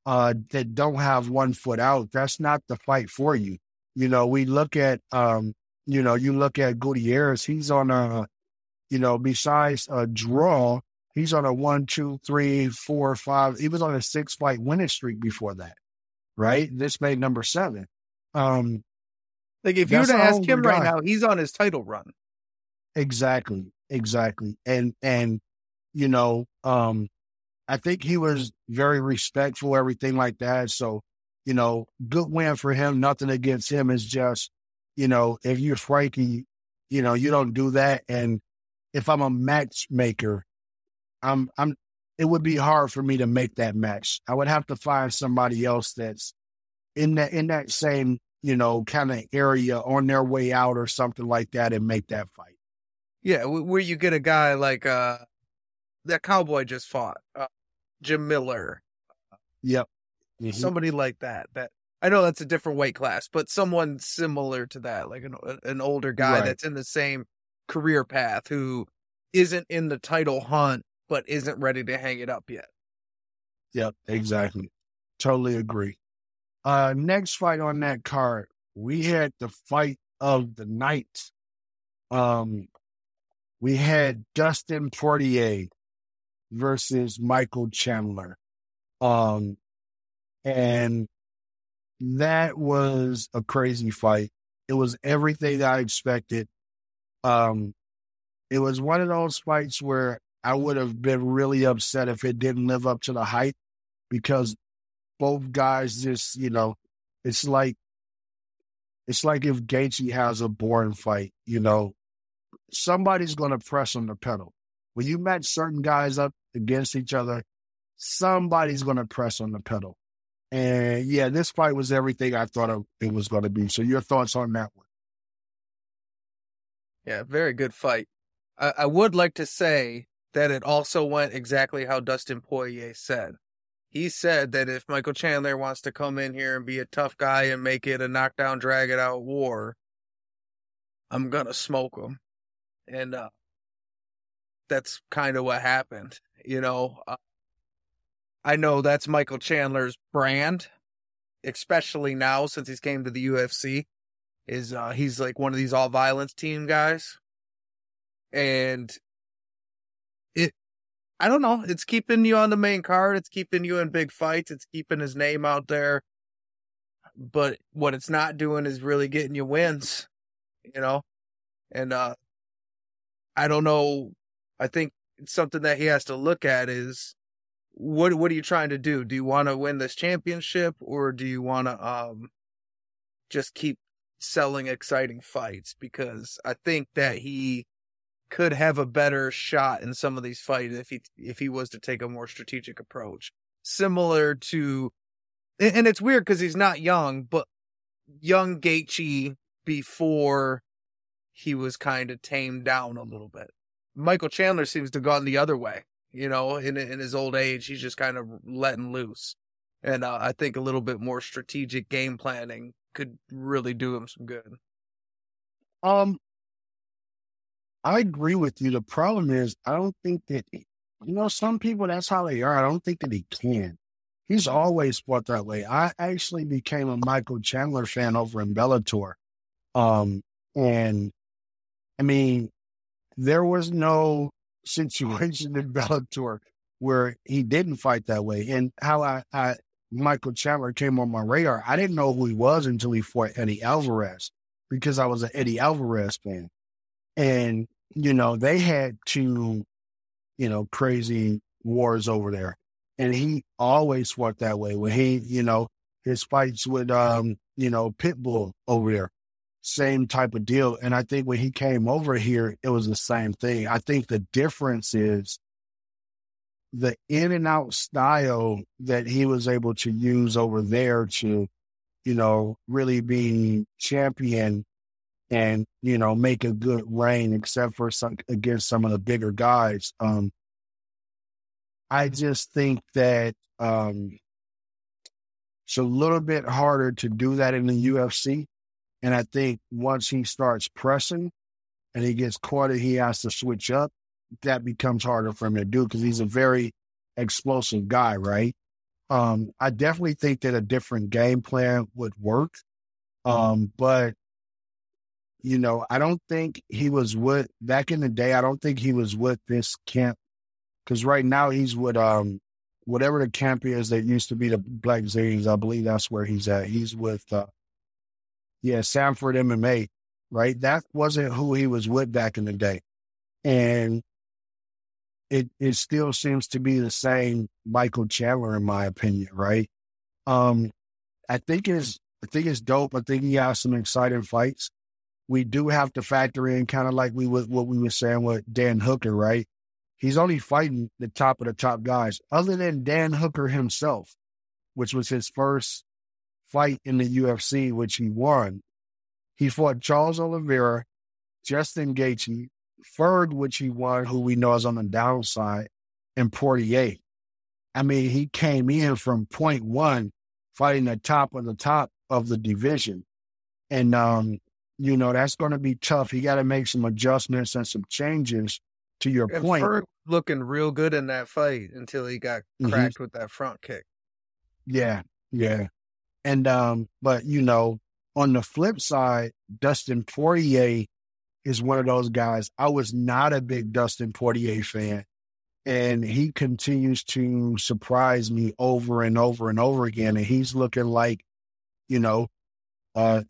uh, 0.07 0.33
that 0.49 0.73
don't 0.73 0.95
have 0.95 1.29
one 1.29 1.53
foot 1.53 1.79
out. 1.79 2.11
That's 2.11 2.39
not 2.39 2.63
the 2.67 2.77
fight 2.77 3.11
for 3.11 3.35
you. 3.35 3.57
You 3.93 4.07
know, 4.07 4.25
we 4.25 4.45
look 4.45 4.75
at 4.75 5.01
um, 5.11 5.53
you 5.87 6.03
know, 6.03 6.15
you 6.15 6.33
look 6.33 6.59
at 6.59 6.79
Gutierrez, 6.79 7.45
he's 7.45 7.71
on 7.71 7.89
a, 7.89 8.27
you 8.89 8.99
know, 8.99 9.17
besides 9.17 9.87
a 9.89 10.05
draw, 10.05 10.81
he's 11.15 11.33
on 11.33 11.45
a 11.45 11.53
one, 11.53 11.85
two, 11.85 12.19
three, 12.25 12.67
four, 12.67 13.15
five. 13.15 13.57
He 13.57 13.69
was 13.69 13.81
on 13.81 13.95
a 13.95 14.01
six 14.01 14.35
fight 14.35 14.59
winning 14.59 14.89
streak 14.89 15.19
before 15.19 15.55
that, 15.55 15.75
right? 16.35 16.69
This 16.71 17.01
made 17.01 17.19
number 17.19 17.41
seven. 17.41 17.87
Um, 18.33 18.83
like 19.63 19.77
if 19.77 19.89
you 19.89 19.99
were 19.99 20.05
to 20.05 20.13
ask 20.13 20.43
him 20.43 20.61
right 20.61 20.83
now, 20.83 20.99
he's 20.99 21.23
on 21.23 21.37
his 21.37 21.51
title 21.51 21.83
run. 21.83 22.11
Exactly, 22.95 23.71
exactly, 23.89 24.57
and 24.65 24.93
and 25.01 25.39
you 25.93 26.07
know, 26.07 26.45
um, 26.63 27.07
I 27.67 27.77
think 27.77 28.03
he 28.03 28.17
was 28.17 28.51
very 28.69 29.01
respectful, 29.01 29.75
everything 29.75 30.15
like 30.15 30.37
that. 30.39 30.69
So, 30.69 31.01
you 31.45 31.53
know, 31.53 31.87
good 32.07 32.29
win 32.29 32.55
for 32.55 32.73
him. 32.73 32.99
Nothing 32.99 33.29
against 33.29 33.71
him. 33.71 33.89
Is 33.89 34.05
just 34.05 34.51
you 34.97 35.07
know, 35.07 35.37
if 35.43 35.59
you're 35.59 35.77
Frankie, 35.77 36.45
you 36.89 37.01
know, 37.01 37.13
you 37.13 37.31
don't 37.31 37.53
do 37.53 37.71
that. 37.71 38.03
And 38.09 38.41
if 38.93 39.07
I'm 39.07 39.21
a 39.21 39.29
matchmaker, 39.29 40.43
I'm, 41.21 41.49
I'm, 41.57 41.75
it 42.17 42.25
would 42.25 42.43
be 42.43 42.55
hard 42.55 42.91
for 42.91 43.03
me 43.03 43.17
to 43.17 43.27
make 43.27 43.55
that 43.55 43.75
match. 43.75 44.19
I 44.27 44.33
would 44.33 44.47
have 44.47 44.65
to 44.67 44.75
find 44.75 45.13
somebody 45.13 45.63
else 45.63 45.93
that's 45.93 46.33
in 46.95 47.15
that, 47.15 47.31
in 47.31 47.47
that 47.47 47.69
same, 47.69 48.17
you 48.41 48.55
know, 48.55 48.83
kind 48.83 49.11
of 49.11 49.23
area 49.31 49.79
on 49.79 50.07
their 50.07 50.23
way 50.23 50.51
out 50.51 50.77
or 50.77 50.87
something 50.87 51.27
like 51.27 51.51
that 51.51 51.73
and 51.73 51.85
make 51.85 52.07
that 52.07 52.27
fight. 52.35 52.57
Yeah. 53.21 53.45
Where 53.45 53.81
you 53.81 53.97
get 53.97 54.13
a 54.13 54.19
guy 54.19 54.55
like, 54.55 54.85
uh, 54.85 55.19
that 56.05 56.23
cowboy 56.23 56.63
just 56.63 56.87
fought, 56.87 57.17
uh, 57.35 57.47
Jim 58.01 58.27
Miller. 58.27 58.81
Yep. 59.61 59.87
Mm-hmm. 60.41 60.51
Somebody 60.51 60.89
like 60.89 61.19
that, 61.19 61.47
that 61.53 61.71
I 62.01 62.09
know 62.09 62.21
that's 62.21 62.41
a 62.41 62.45
different 62.45 62.77
weight 62.77 62.95
class, 62.95 63.27
but 63.31 63.49
someone 63.49 63.99
similar 63.99 64.67
to 64.67 64.79
that, 64.81 65.09
like 65.09 65.23
an 65.23 65.35
an 65.63 65.81
older 65.81 66.13
guy 66.13 66.39
right. 66.39 66.45
that's 66.45 66.63
in 66.63 66.73
the 66.73 66.83
same 66.83 67.25
career 67.67 68.03
path 68.03 68.47
who 68.47 68.87
isn't 69.33 69.65
in 69.69 69.89
the 69.89 69.97
title 69.97 70.41
hunt 70.41 70.83
but 71.09 71.27
isn't 71.27 71.59
ready 71.59 71.83
to 71.83 71.97
hang 71.97 72.19
it 72.19 72.29
up 72.29 72.49
yet. 72.49 72.67
Yep, 73.73 73.95
exactly. 74.07 74.71
Totally 75.19 75.55
agree. 75.55 75.97
Uh 76.63 76.93
next 76.95 77.35
fight 77.35 77.59
on 77.59 77.79
that 77.81 78.03
card, 78.03 78.47
we 78.75 79.03
had 79.03 79.31
the 79.39 79.49
fight 79.49 79.99
of 80.19 80.55
the 80.55 80.65
night. 80.65 81.31
Um 82.11 82.67
we 83.59 83.75
had 83.75 84.23
Dustin 84.35 84.89
Poirier 84.89 85.67
versus 86.51 87.19
Michael 87.19 87.69
Chandler. 87.69 88.37
Um 89.01 89.57
and 90.43 91.07
that 91.99 92.57
was 92.57 93.29
a 93.33 93.41
crazy 93.41 93.89
fight. 93.89 94.29
It 94.67 94.73
was 94.73 94.97
everything 95.03 95.63
I 95.63 95.79
expected. 95.79 96.47
Um, 97.23 97.73
it 98.49 98.59
was 98.59 98.79
one 98.79 99.01
of 99.01 99.07
those 99.07 99.39
fights 99.39 99.81
where 99.81 100.19
I 100.43 100.53
would 100.53 100.77
have 100.77 101.01
been 101.01 101.25
really 101.25 101.65
upset 101.65 102.07
if 102.07 102.23
it 102.23 102.39
didn't 102.39 102.67
live 102.67 102.87
up 102.87 103.01
to 103.03 103.13
the 103.13 103.23
hype 103.23 103.55
because 104.09 104.55
both 105.19 105.51
guys 105.51 106.01
just, 106.01 106.35
you 106.35 106.49
know, 106.49 106.75
it's 107.23 107.45
like 107.45 107.75
it's 109.07 109.23
like 109.23 109.45
if 109.45 109.63
Gaethje 109.63 110.11
has 110.11 110.41
a 110.41 110.49
boring 110.49 110.93
fight, 110.93 111.33
you 111.45 111.59
know, 111.59 111.93
somebody's 112.71 113.35
going 113.35 113.51
to 113.51 113.59
press 113.59 113.95
on 113.95 114.05
the 114.07 114.15
pedal. 114.15 114.53
When 114.93 115.07
you 115.07 115.17
match 115.17 115.45
certain 115.45 115.81
guys 115.81 116.19
up 116.19 116.33
against 116.55 116.95
each 116.95 117.13
other, 117.13 117.43
somebody's 117.95 118.83
going 118.83 118.97
to 118.97 119.05
press 119.05 119.39
on 119.39 119.51
the 119.51 119.59
pedal. 119.61 119.97
And 120.51 121.05
yeah, 121.05 121.29
this 121.29 121.51
fight 121.51 121.75
was 121.75 121.91
everything 121.91 122.35
I 122.35 122.45
thought 122.45 122.85
it 123.01 123.13
was 123.13 123.27
going 123.27 123.43
to 123.43 123.49
be. 123.49 123.67
So 123.67 123.81
your 123.81 124.01
thoughts 124.01 124.35
on 124.35 124.53
that 124.53 124.71
one? 124.73 124.85
Yeah, 127.05 127.23
very 127.23 127.53
good 127.53 127.73
fight. 127.73 128.07
I, 128.57 128.73
I 128.79 128.85
would 128.85 129.15
like 129.15 129.33
to 129.35 129.45
say 129.45 130.07
that 130.33 130.51
it 130.51 130.63
also 130.63 131.03
went 131.03 131.33
exactly 131.33 131.85
how 131.85 131.99
Dustin 131.99 132.41
Poirier 132.41 132.93
said. 132.93 133.35
He 133.89 134.09
said 134.09 134.51
that 134.51 134.69
if 134.69 134.83
Michael 134.89 135.13
Chandler 135.13 135.57
wants 135.57 135.81
to 135.81 135.91
come 135.91 136.19
in 136.19 136.33
here 136.33 136.57
and 136.57 136.65
be 136.65 136.79
a 136.79 136.85
tough 136.85 137.17
guy 137.17 137.43
and 137.43 137.63
make 137.63 137.87
it 137.87 138.01
a 138.01 138.07
knockdown, 138.07 138.59
drag 138.59 138.89
it 138.89 138.99
out 138.99 139.23
war, 139.23 139.75
I'm 141.09 141.29
gonna 141.29 141.53
smoke 141.53 141.97
him. 141.97 142.19
And 142.87 143.15
uh, 143.15 143.29
that's 144.69 145.01
kind 145.09 145.37
of 145.37 145.45
what 145.45 145.61
happened. 145.61 146.19
You 146.43 146.61
know, 146.61 146.99
uh, 147.07 147.15
I 148.47 148.55
know 148.55 148.81
that's 148.81 149.09
Michael 149.09 149.39
Chandler's 149.39 149.97
brand, 150.13 150.67
especially 151.43 152.15
now 152.15 152.45
since 152.45 152.69
he's 152.69 152.79
came 152.79 153.03
to 153.03 153.11
the 153.11 153.27
UFC. 153.27 153.87
Is 154.47 154.71
uh, 154.71 154.91
he's 154.91 155.19
like 155.19 155.37
one 155.37 155.51
of 155.51 155.57
these 155.57 155.73
all 155.73 155.89
violence 155.89 156.33
team 156.33 156.65
guys, 156.65 157.19
and 158.31 158.89
it. 160.33 160.53
I 161.19 161.27
don't 161.27 161.41
know. 161.41 161.65
It's 161.67 161.83
keeping 161.83 162.23
you 162.23 162.37
on 162.37 162.49
the 162.49 162.55
main 162.55 162.83
card. 162.83 163.17
It's 163.17 163.27
keeping 163.27 163.65
you 163.65 163.79
in 163.79 163.89
big 163.89 164.13
fights. 164.13 164.49
It's 164.49 164.65
keeping 164.65 165.01
his 165.01 165.13
name 165.13 165.43
out 165.43 165.67
there. 165.67 166.01
But 167.17 167.57
what 167.73 167.93
it's 167.95 168.09
not 168.09 168.37
doing 168.37 168.65
is 168.65 168.81
really 168.81 169.09
getting 169.09 169.35
you 169.35 169.43
wins, 169.43 170.07
you 170.63 170.79
know? 170.79 171.01
And, 171.71 171.91
uh, 171.91 172.15
I 173.35 173.47
don't 173.47 173.63
know. 173.63 174.11
I 174.59 174.67
think 174.67 174.93
something 175.25 175.63
that 175.63 175.79
he 175.79 175.85
has 175.85 176.03
to 176.05 176.15
look 176.15 176.45
at 176.45 176.69
is 176.69 177.15
what 177.79 178.15
what 178.15 178.31
are 178.31 178.35
you 178.35 178.41
trying 178.41 178.69
to 178.69 178.77
do? 178.79 179.03
Do 179.03 179.13
you 179.13 179.23
want 179.23 179.47
to 179.47 179.55
win 179.55 179.77
this 179.77 179.93
championship 179.93 180.75
or 180.79 181.11
do 181.11 181.27
you 181.27 181.43
want 181.43 181.67
to 181.67 181.87
um 181.87 182.29
just 183.29 183.53
keep 183.53 183.77
selling 184.19 184.65
exciting 184.67 185.21
fights 185.21 185.75
because 185.79 186.39
I 186.43 186.55
think 186.65 186.87
that 186.95 187.19
he 187.19 187.67
could 188.31 188.53
have 188.53 188.79
a 188.79 188.85
better 188.85 189.29
shot 189.29 189.83
in 189.83 189.93
some 189.93 190.17
of 190.17 190.23
these 190.23 190.39
fights 190.39 190.73
if 190.73 190.89
he 190.89 191.01
if 191.17 191.37
he 191.37 191.49
was 191.49 191.69
to 191.69 191.79
take 191.79 192.01
a 192.01 192.09
more 192.09 192.27
strategic 192.27 192.79
approach. 192.79 193.31
Similar 193.61 194.33
to 194.35 194.91
and 195.59 195.85
it's 195.85 196.01
weird 196.01 196.25
cuz 196.25 196.39
he's 196.39 196.55
not 196.55 196.81
young, 196.81 197.23
but 197.23 197.47
young 198.19 198.59
Gaethje 198.59 199.35
before 199.65 200.63
he 201.31 201.53
was 201.53 201.77
kind 201.77 202.09
of 202.09 202.23
tamed 202.23 202.65
down 202.65 202.97
a 202.97 203.03
little 203.03 203.29
bit. 203.29 203.51
Michael 203.93 204.29
Chandler 204.29 204.65
seems 204.65 204.89
to 204.91 204.97
have 204.97 205.03
gone 205.03 205.25
the 205.25 205.37
other 205.37 205.55
way. 205.55 205.83
You 206.17 206.29
know, 206.29 206.55
in 206.55 206.77
in 206.77 206.97
his 206.97 207.13
old 207.13 207.35
age, 207.35 207.67
he's 207.67 207.79
just 207.79 207.95
kind 207.95 208.17
of 208.17 208.27
letting 208.43 208.91
loose, 208.91 209.35
and 209.83 210.03
uh, 210.03 210.17
I 210.19 210.31
think 210.31 210.55
a 210.55 210.61
little 210.61 210.81
bit 210.81 210.99
more 210.99 211.21
strategic 211.21 211.89
game 211.89 212.17
planning 212.17 212.73
could 212.95 213.19
really 213.31 213.75
do 213.75 213.95
him 213.95 214.07
some 214.07 214.25
good. 214.25 214.55
Um, 215.83 216.17
I 217.83 217.99
agree 217.99 218.33
with 218.33 218.59
you. 218.59 218.71
The 218.71 218.81
problem 218.81 219.29
is, 219.29 219.55
I 219.63 219.73
don't 219.73 219.95
think 220.03 220.23
that 220.29 220.43
you 220.51 220.63
know 221.05 221.27
some 221.27 221.59
people. 221.59 221.85
That's 221.85 222.09
how 222.09 222.25
they 222.25 222.41
are. 222.41 222.57
I 222.57 222.67
don't 222.67 222.83
think 222.83 223.01
that 223.01 223.13
he 223.13 223.23
can. 223.29 223.77
He's 224.27 224.47
always 224.47 224.97
fought 224.97 225.27
that 225.27 225.45
way. 225.45 225.67
I 225.67 225.91
actually 225.99 226.45
became 226.45 226.89
a 226.89 226.97
Michael 226.97 227.41
Chandler 227.41 227.85
fan 227.85 228.15
over 228.15 228.41
in 228.41 228.55
Bellator, 228.55 229.13
um, 229.75 230.23
and 230.55 231.11
I 231.99 232.01
mean, 232.01 232.49
there 233.17 233.45
was 233.45 233.71
no 233.71 234.31
situation 234.67 235.57
in 235.57 235.73
Bellator 235.73 236.39
where 236.79 237.15
he 237.25 237.43
didn't 237.43 237.77
fight 237.77 238.05
that 238.07 238.25
way. 238.25 238.47
And 238.49 238.71
how 238.79 239.03
I, 239.03 239.23
I 239.33 239.55
Michael 239.91 240.33
Chandler 240.33 240.73
came 240.73 240.99
on 240.99 241.09
my 241.09 241.21
radar, 241.21 241.63
I 241.65 241.75
didn't 241.75 241.95
know 241.95 242.13
who 242.13 242.25
he 242.25 242.33
was 242.33 242.65
until 242.65 242.91
he 242.91 243.01
fought 243.01 243.31
Eddie 243.35 243.63
Alvarez 243.63 244.31
because 244.69 244.99
I 244.99 245.05
was 245.05 245.23
an 245.23 245.31
Eddie 245.33 245.59
Alvarez 245.59 246.17
fan. 246.17 246.49
And, 247.15 247.67
you 247.95 248.13
know, 248.13 248.35
they 248.35 248.59
had 248.59 248.97
two, 249.05 249.63
you 250.37 250.49
know, 250.49 250.67
crazy 250.71 251.41
wars 251.63 252.07
over 252.07 252.31
there. 252.31 252.57
And 252.99 253.13
he 253.13 253.43
always 253.57 254.11
fought 254.11 254.39
that 254.39 254.59
way. 254.59 254.75
When 254.75 254.91
he, 254.91 255.17
you 255.17 255.43
know, 255.43 255.67
his 256.03 256.23
fights 256.23 256.67
with 256.67 256.91
um, 256.91 257.37
you 257.55 257.69
know, 257.69 257.91
Pitbull 257.91 258.51
over 258.67 258.91
there 258.91 259.11
same 259.67 260.07
type 260.07 260.33
of 260.33 260.45
deal. 260.45 260.77
And 260.81 260.95
I 260.95 261.03
think 261.03 261.27
when 261.27 261.37
he 261.37 261.51
came 261.51 261.87
over 261.87 262.15
here, 262.15 262.57
it 262.63 262.69
was 262.69 262.87
the 262.87 262.95
same 262.95 263.33
thing. 263.33 263.67
I 263.67 263.79
think 263.79 264.07
the 264.07 264.19
difference 264.19 264.93
is 264.93 265.39
the 266.73 266.95
in 267.09 267.31
and 267.31 267.47
out 267.47 267.73
style 267.73 268.61
that 268.81 269.07
he 269.07 269.25
was 269.25 269.47
able 269.47 269.75
to 269.75 269.91
use 269.91 270.37
over 270.37 270.61
there 270.61 271.05
to, 271.05 271.47
you 272.05 272.13
know, 272.13 272.57
really 272.67 273.01
be 273.01 273.65
champion 273.77 274.65
and, 275.29 275.65
you 275.81 275.97
know, 275.97 276.15
make 276.15 276.45
a 276.45 276.53
good 276.53 276.85
reign, 276.87 277.33
except 277.33 277.75
for 277.75 277.91
some 277.91 278.17
against 278.29 278.69
some 278.69 278.85
of 278.85 278.91
the 278.91 278.99
bigger 278.99 279.31
guys. 279.31 279.93
Um, 279.99 280.31
I 281.89 282.09
just 282.09 282.53
think 282.53 282.79
that 282.93 283.33
um, 283.59 284.17
it's 285.65 285.77
a 285.77 285.83
little 285.83 286.21
bit 286.21 286.45
harder 286.45 286.93
to 286.93 287.09
do 287.09 287.35
that 287.35 287.53
in 287.53 287.67
the 287.67 287.87
UFC 287.87 288.45
and 289.01 289.13
I 289.13 289.23
think 289.23 289.59
once 289.71 290.09
he 290.09 290.23
starts 290.23 290.67
pressing 290.67 291.31
and 291.93 292.03
he 292.03 292.13
gets 292.13 292.37
caught 292.37 292.71
and 292.71 292.79
he 292.79 292.95
has 292.95 293.21
to 293.21 293.31
switch 293.31 293.71
up, 293.71 293.91
that 294.41 294.65
becomes 294.65 295.03
harder 295.03 295.31
for 295.31 295.47
him 295.47 295.55
to 295.55 295.65
do 295.65 295.83
because 295.83 296.01
he's 296.01 296.19
a 296.19 296.25
very 296.25 296.71
explosive 297.15 297.87
guy, 297.87 298.15
right? 298.15 298.55
Um, 299.09 299.51
I 299.59 299.69
definitely 299.69 300.15
think 300.15 300.41
that 300.41 300.53
a 300.53 300.61
different 300.61 301.09
game 301.09 301.41
plan 301.41 301.87
would 301.95 302.13
work. 302.19 302.53
Um, 303.23 303.71
but 303.77 304.13
you 305.43 305.59
know, 305.59 305.85
I 305.89 305.99
don't 305.99 306.21
think 306.27 306.61
he 306.67 306.89
was 306.89 307.15
with 307.15 307.47
back 307.61 307.91
in 307.91 308.01
the 308.01 308.09
day. 308.09 308.33
I 308.33 308.41
don't 308.41 308.61
think 308.61 308.79
he 308.79 308.91
was 308.91 309.15
with 309.15 309.39
this 309.47 309.75
camp 309.85 310.17
because 310.83 311.05
right 311.05 311.23
now 311.23 311.51
he's 311.51 311.75
with 311.75 311.95
um 311.95 312.39
whatever 312.85 313.19
the 313.19 313.29
camp 313.29 313.65
is 313.65 313.89
that 313.89 314.03
used 314.03 314.29
to 314.29 314.35
be 314.35 314.49
the 314.49 314.57
Blackzilians. 314.57 315.47
I 315.47 315.55
believe 315.55 315.83
that's 315.83 316.09
where 316.09 316.25
he's 316.25 316.47
at. 316.47 316.67
He's 316.67 316.95
with 316.95 317.23
uh, 317.31 317.45
yeah, 318.61 318.81
Sanford 318.81 319.35
MMA, 319.35 319.87
right? 320.31 320.59
That 320.61 320.83
wasn't 320.93 321.33
who 321.33 321.53
he 321.53 321.67
was 321.67 321.87
with 321.87 322.11
back 322.11 322.37
in 322.37 322.45
the 322.45 322.53
day. 322.53 322.81
And 323.43 324.03
it 325.29 325.49
it 325.59 325.75
still 325.75 326.13
seems 326.13 326.47
to 326.49 326.59
be 326.59 326.79
the 326.79 326.91
same 326.91 327.49
Michael 327.65 328.07
Chandler, 328.07 328.55
in 328.55 328.63
my 328.63 328.85
opinion, 328.85 329.29
right? 329.33 329.69
Um, 330.25 330.71
I 331.29 331.37
think 331.37 331.67
it's 331.67 331.99
I 332.23 332.27
think 332.27 332.45
it's 332.47 332.61
dope. 332.61 332.95
I 332.95 333.01
think 333.01 333.23
he 333.23 333.35
has 333.35 333.59
some 333.59 333.73
exciting 333.73 334.23
fights. 334.23 334.69
We 335.27 335.43
do 335.43 335.67
have 335.67 335.91
to 335.93 336.01
factor 336.01 336.47
in 336.47 336.65
kind 336.65 336.87
of 336.87 336.93
like 336.93 337.11
we 337.13 337.27
was 337.27 337.47
what 337.47 337.67
we 337.67 337.77
were 337.77 337.89
saying 337.89 338.23
with 338.23 338.51
Dan 338.51 338.79
Hooker, 338.79 339.13
right? 339.13 339.45
He's 339.97 340.17
only 340.17 340.39
fighting 340.39 340.89
the 340.99 341.07
top 341.07 341.41
of 341.41 341.47
the 341.47 341.53
top 341.53 341.81
guys, 341.83 342.19
other 342.31 342.55
than 342.55 342.83
Dan 342.83 343.13
Hooker 343.13 343.47
himself, 343.47 344.15
which 344.75 344.93
was 344.93 345.09
his 345.09 345.27
first 345.27 345.83
fight 346.51 346.79
in 346.85 346.97
the 346.97 347.17
UFC, 347.17 347.71
which 347.71 347.95
he 347.95 348.09
won. 348.09 348.61
He 349.35 349.49
fought 349.49 349.81
Charles 349.81 350.19
Oliveira, 350.19 350.85
Justin 351.45 351.93
Gaethje, 351.93 352.47
Ferg, 352.97 353.33
which 353.33 353.57
he 353.57 353.69
won, 353.69 354.05
who 354.05 354.19
we 354.19 354.35
know 354.35 354.53
is 354.53 354.65
on 354.65 354.75
the 354.75 354.83
downside, 354.83 355.67
and 356.15 356.31
Poirier. 356.31 356.95
I 357.75 357.83
mean, 357.83 358.09
he 358.09 358.27
came 358.27 358.69
in 358.69 358.95
from 358.95 359.27
point 359.27 359.63
one, 359.63 360.11
fighting 360.55 360.85
the 360.85 360.97
top 360.97 361.35
of 361.35 361.45
the 361.45 361.53
top 361.53 361.91
of 362.09 362.27
the 362.27 362.37
division. 362.37 363.05
And, 363.69 363.93
um, 363.93 364.39
you 364.79 364.97
know, 364.97 365.13
that's 365.13 365.35
going 365.35 365.51
to 365.51 365.59
be 365.59 365.75
tough. 365.75 366.11
He 366.11 366.21
got 366.21 366.35
to 366.35 366.43
make 366.43 366.67
some 366.67 366.85
adjustments 366.85 367.53
and 367.55 367.67
some 367.67 367.83
changes 367.89 368.59
to 369.01 369.11
your 369.11 369.27
and 369.31 369.43
point. 369.43 369.63
Ferg 369.63 369.83
looking 370.07 370.41
real 370.41 370.71
good 370.71 370.93
in 370.93 371.07
that 371.07 371.27
fight 371.27 371.69
until 371.73 372.07
he 372.07 372.17
got 372.17 372.41
mm-hmm. 372.61 372.71
cracked 372.71 372.95
mm-hmm. 372.95 373.03
with 373.03 373.11
that 373.13 373.29
front 373.29 373.61
kick. 373.61 373.83
Yeah, 374.65 375.03
yeah. 375.31 375.67
And 376.27 376.45
um, 376.45 376.89
but 377.01 377.23
you 377.23 377.41
know, 377.41 377.79
on 378.13 378.33
the 378.33 378.41
flip 378.41 378.81
side, 378.81 379.31
Dustin 379.61 380.03
Poirier 380.03 380.83
is 381.45 381.61
one 381.61 381.79
of 381.79 381.85
those 381.85 382.09
guys. 382.09 382.51
I 382.57 382.67
was 382.67 382.93
not 382.93 383.31
a 383.31 383.39
big 383.39 383.71
Dustin 383.71 384.11
Poirier 384.11 384.61
fan. 384.61 385.05
And 385.65 386.03
he 386.03 386.33
continues 386.33 387.05
to 387.05 387.57
surprise 387.57 388.29
me 388.29 388.53
over 388.59 389.03
and 389.03 389.17
over 389.17 389.49
and 389.49 389.57
over 389.57 389.85
again. 389.85 390.17
And 390.17 390.25
he's 390.25 390.53
looking 390.53 390.87
like, 390.87 391.23
you 391.87 391.99
know, 391.99 392.27
uh, 392.93 393.21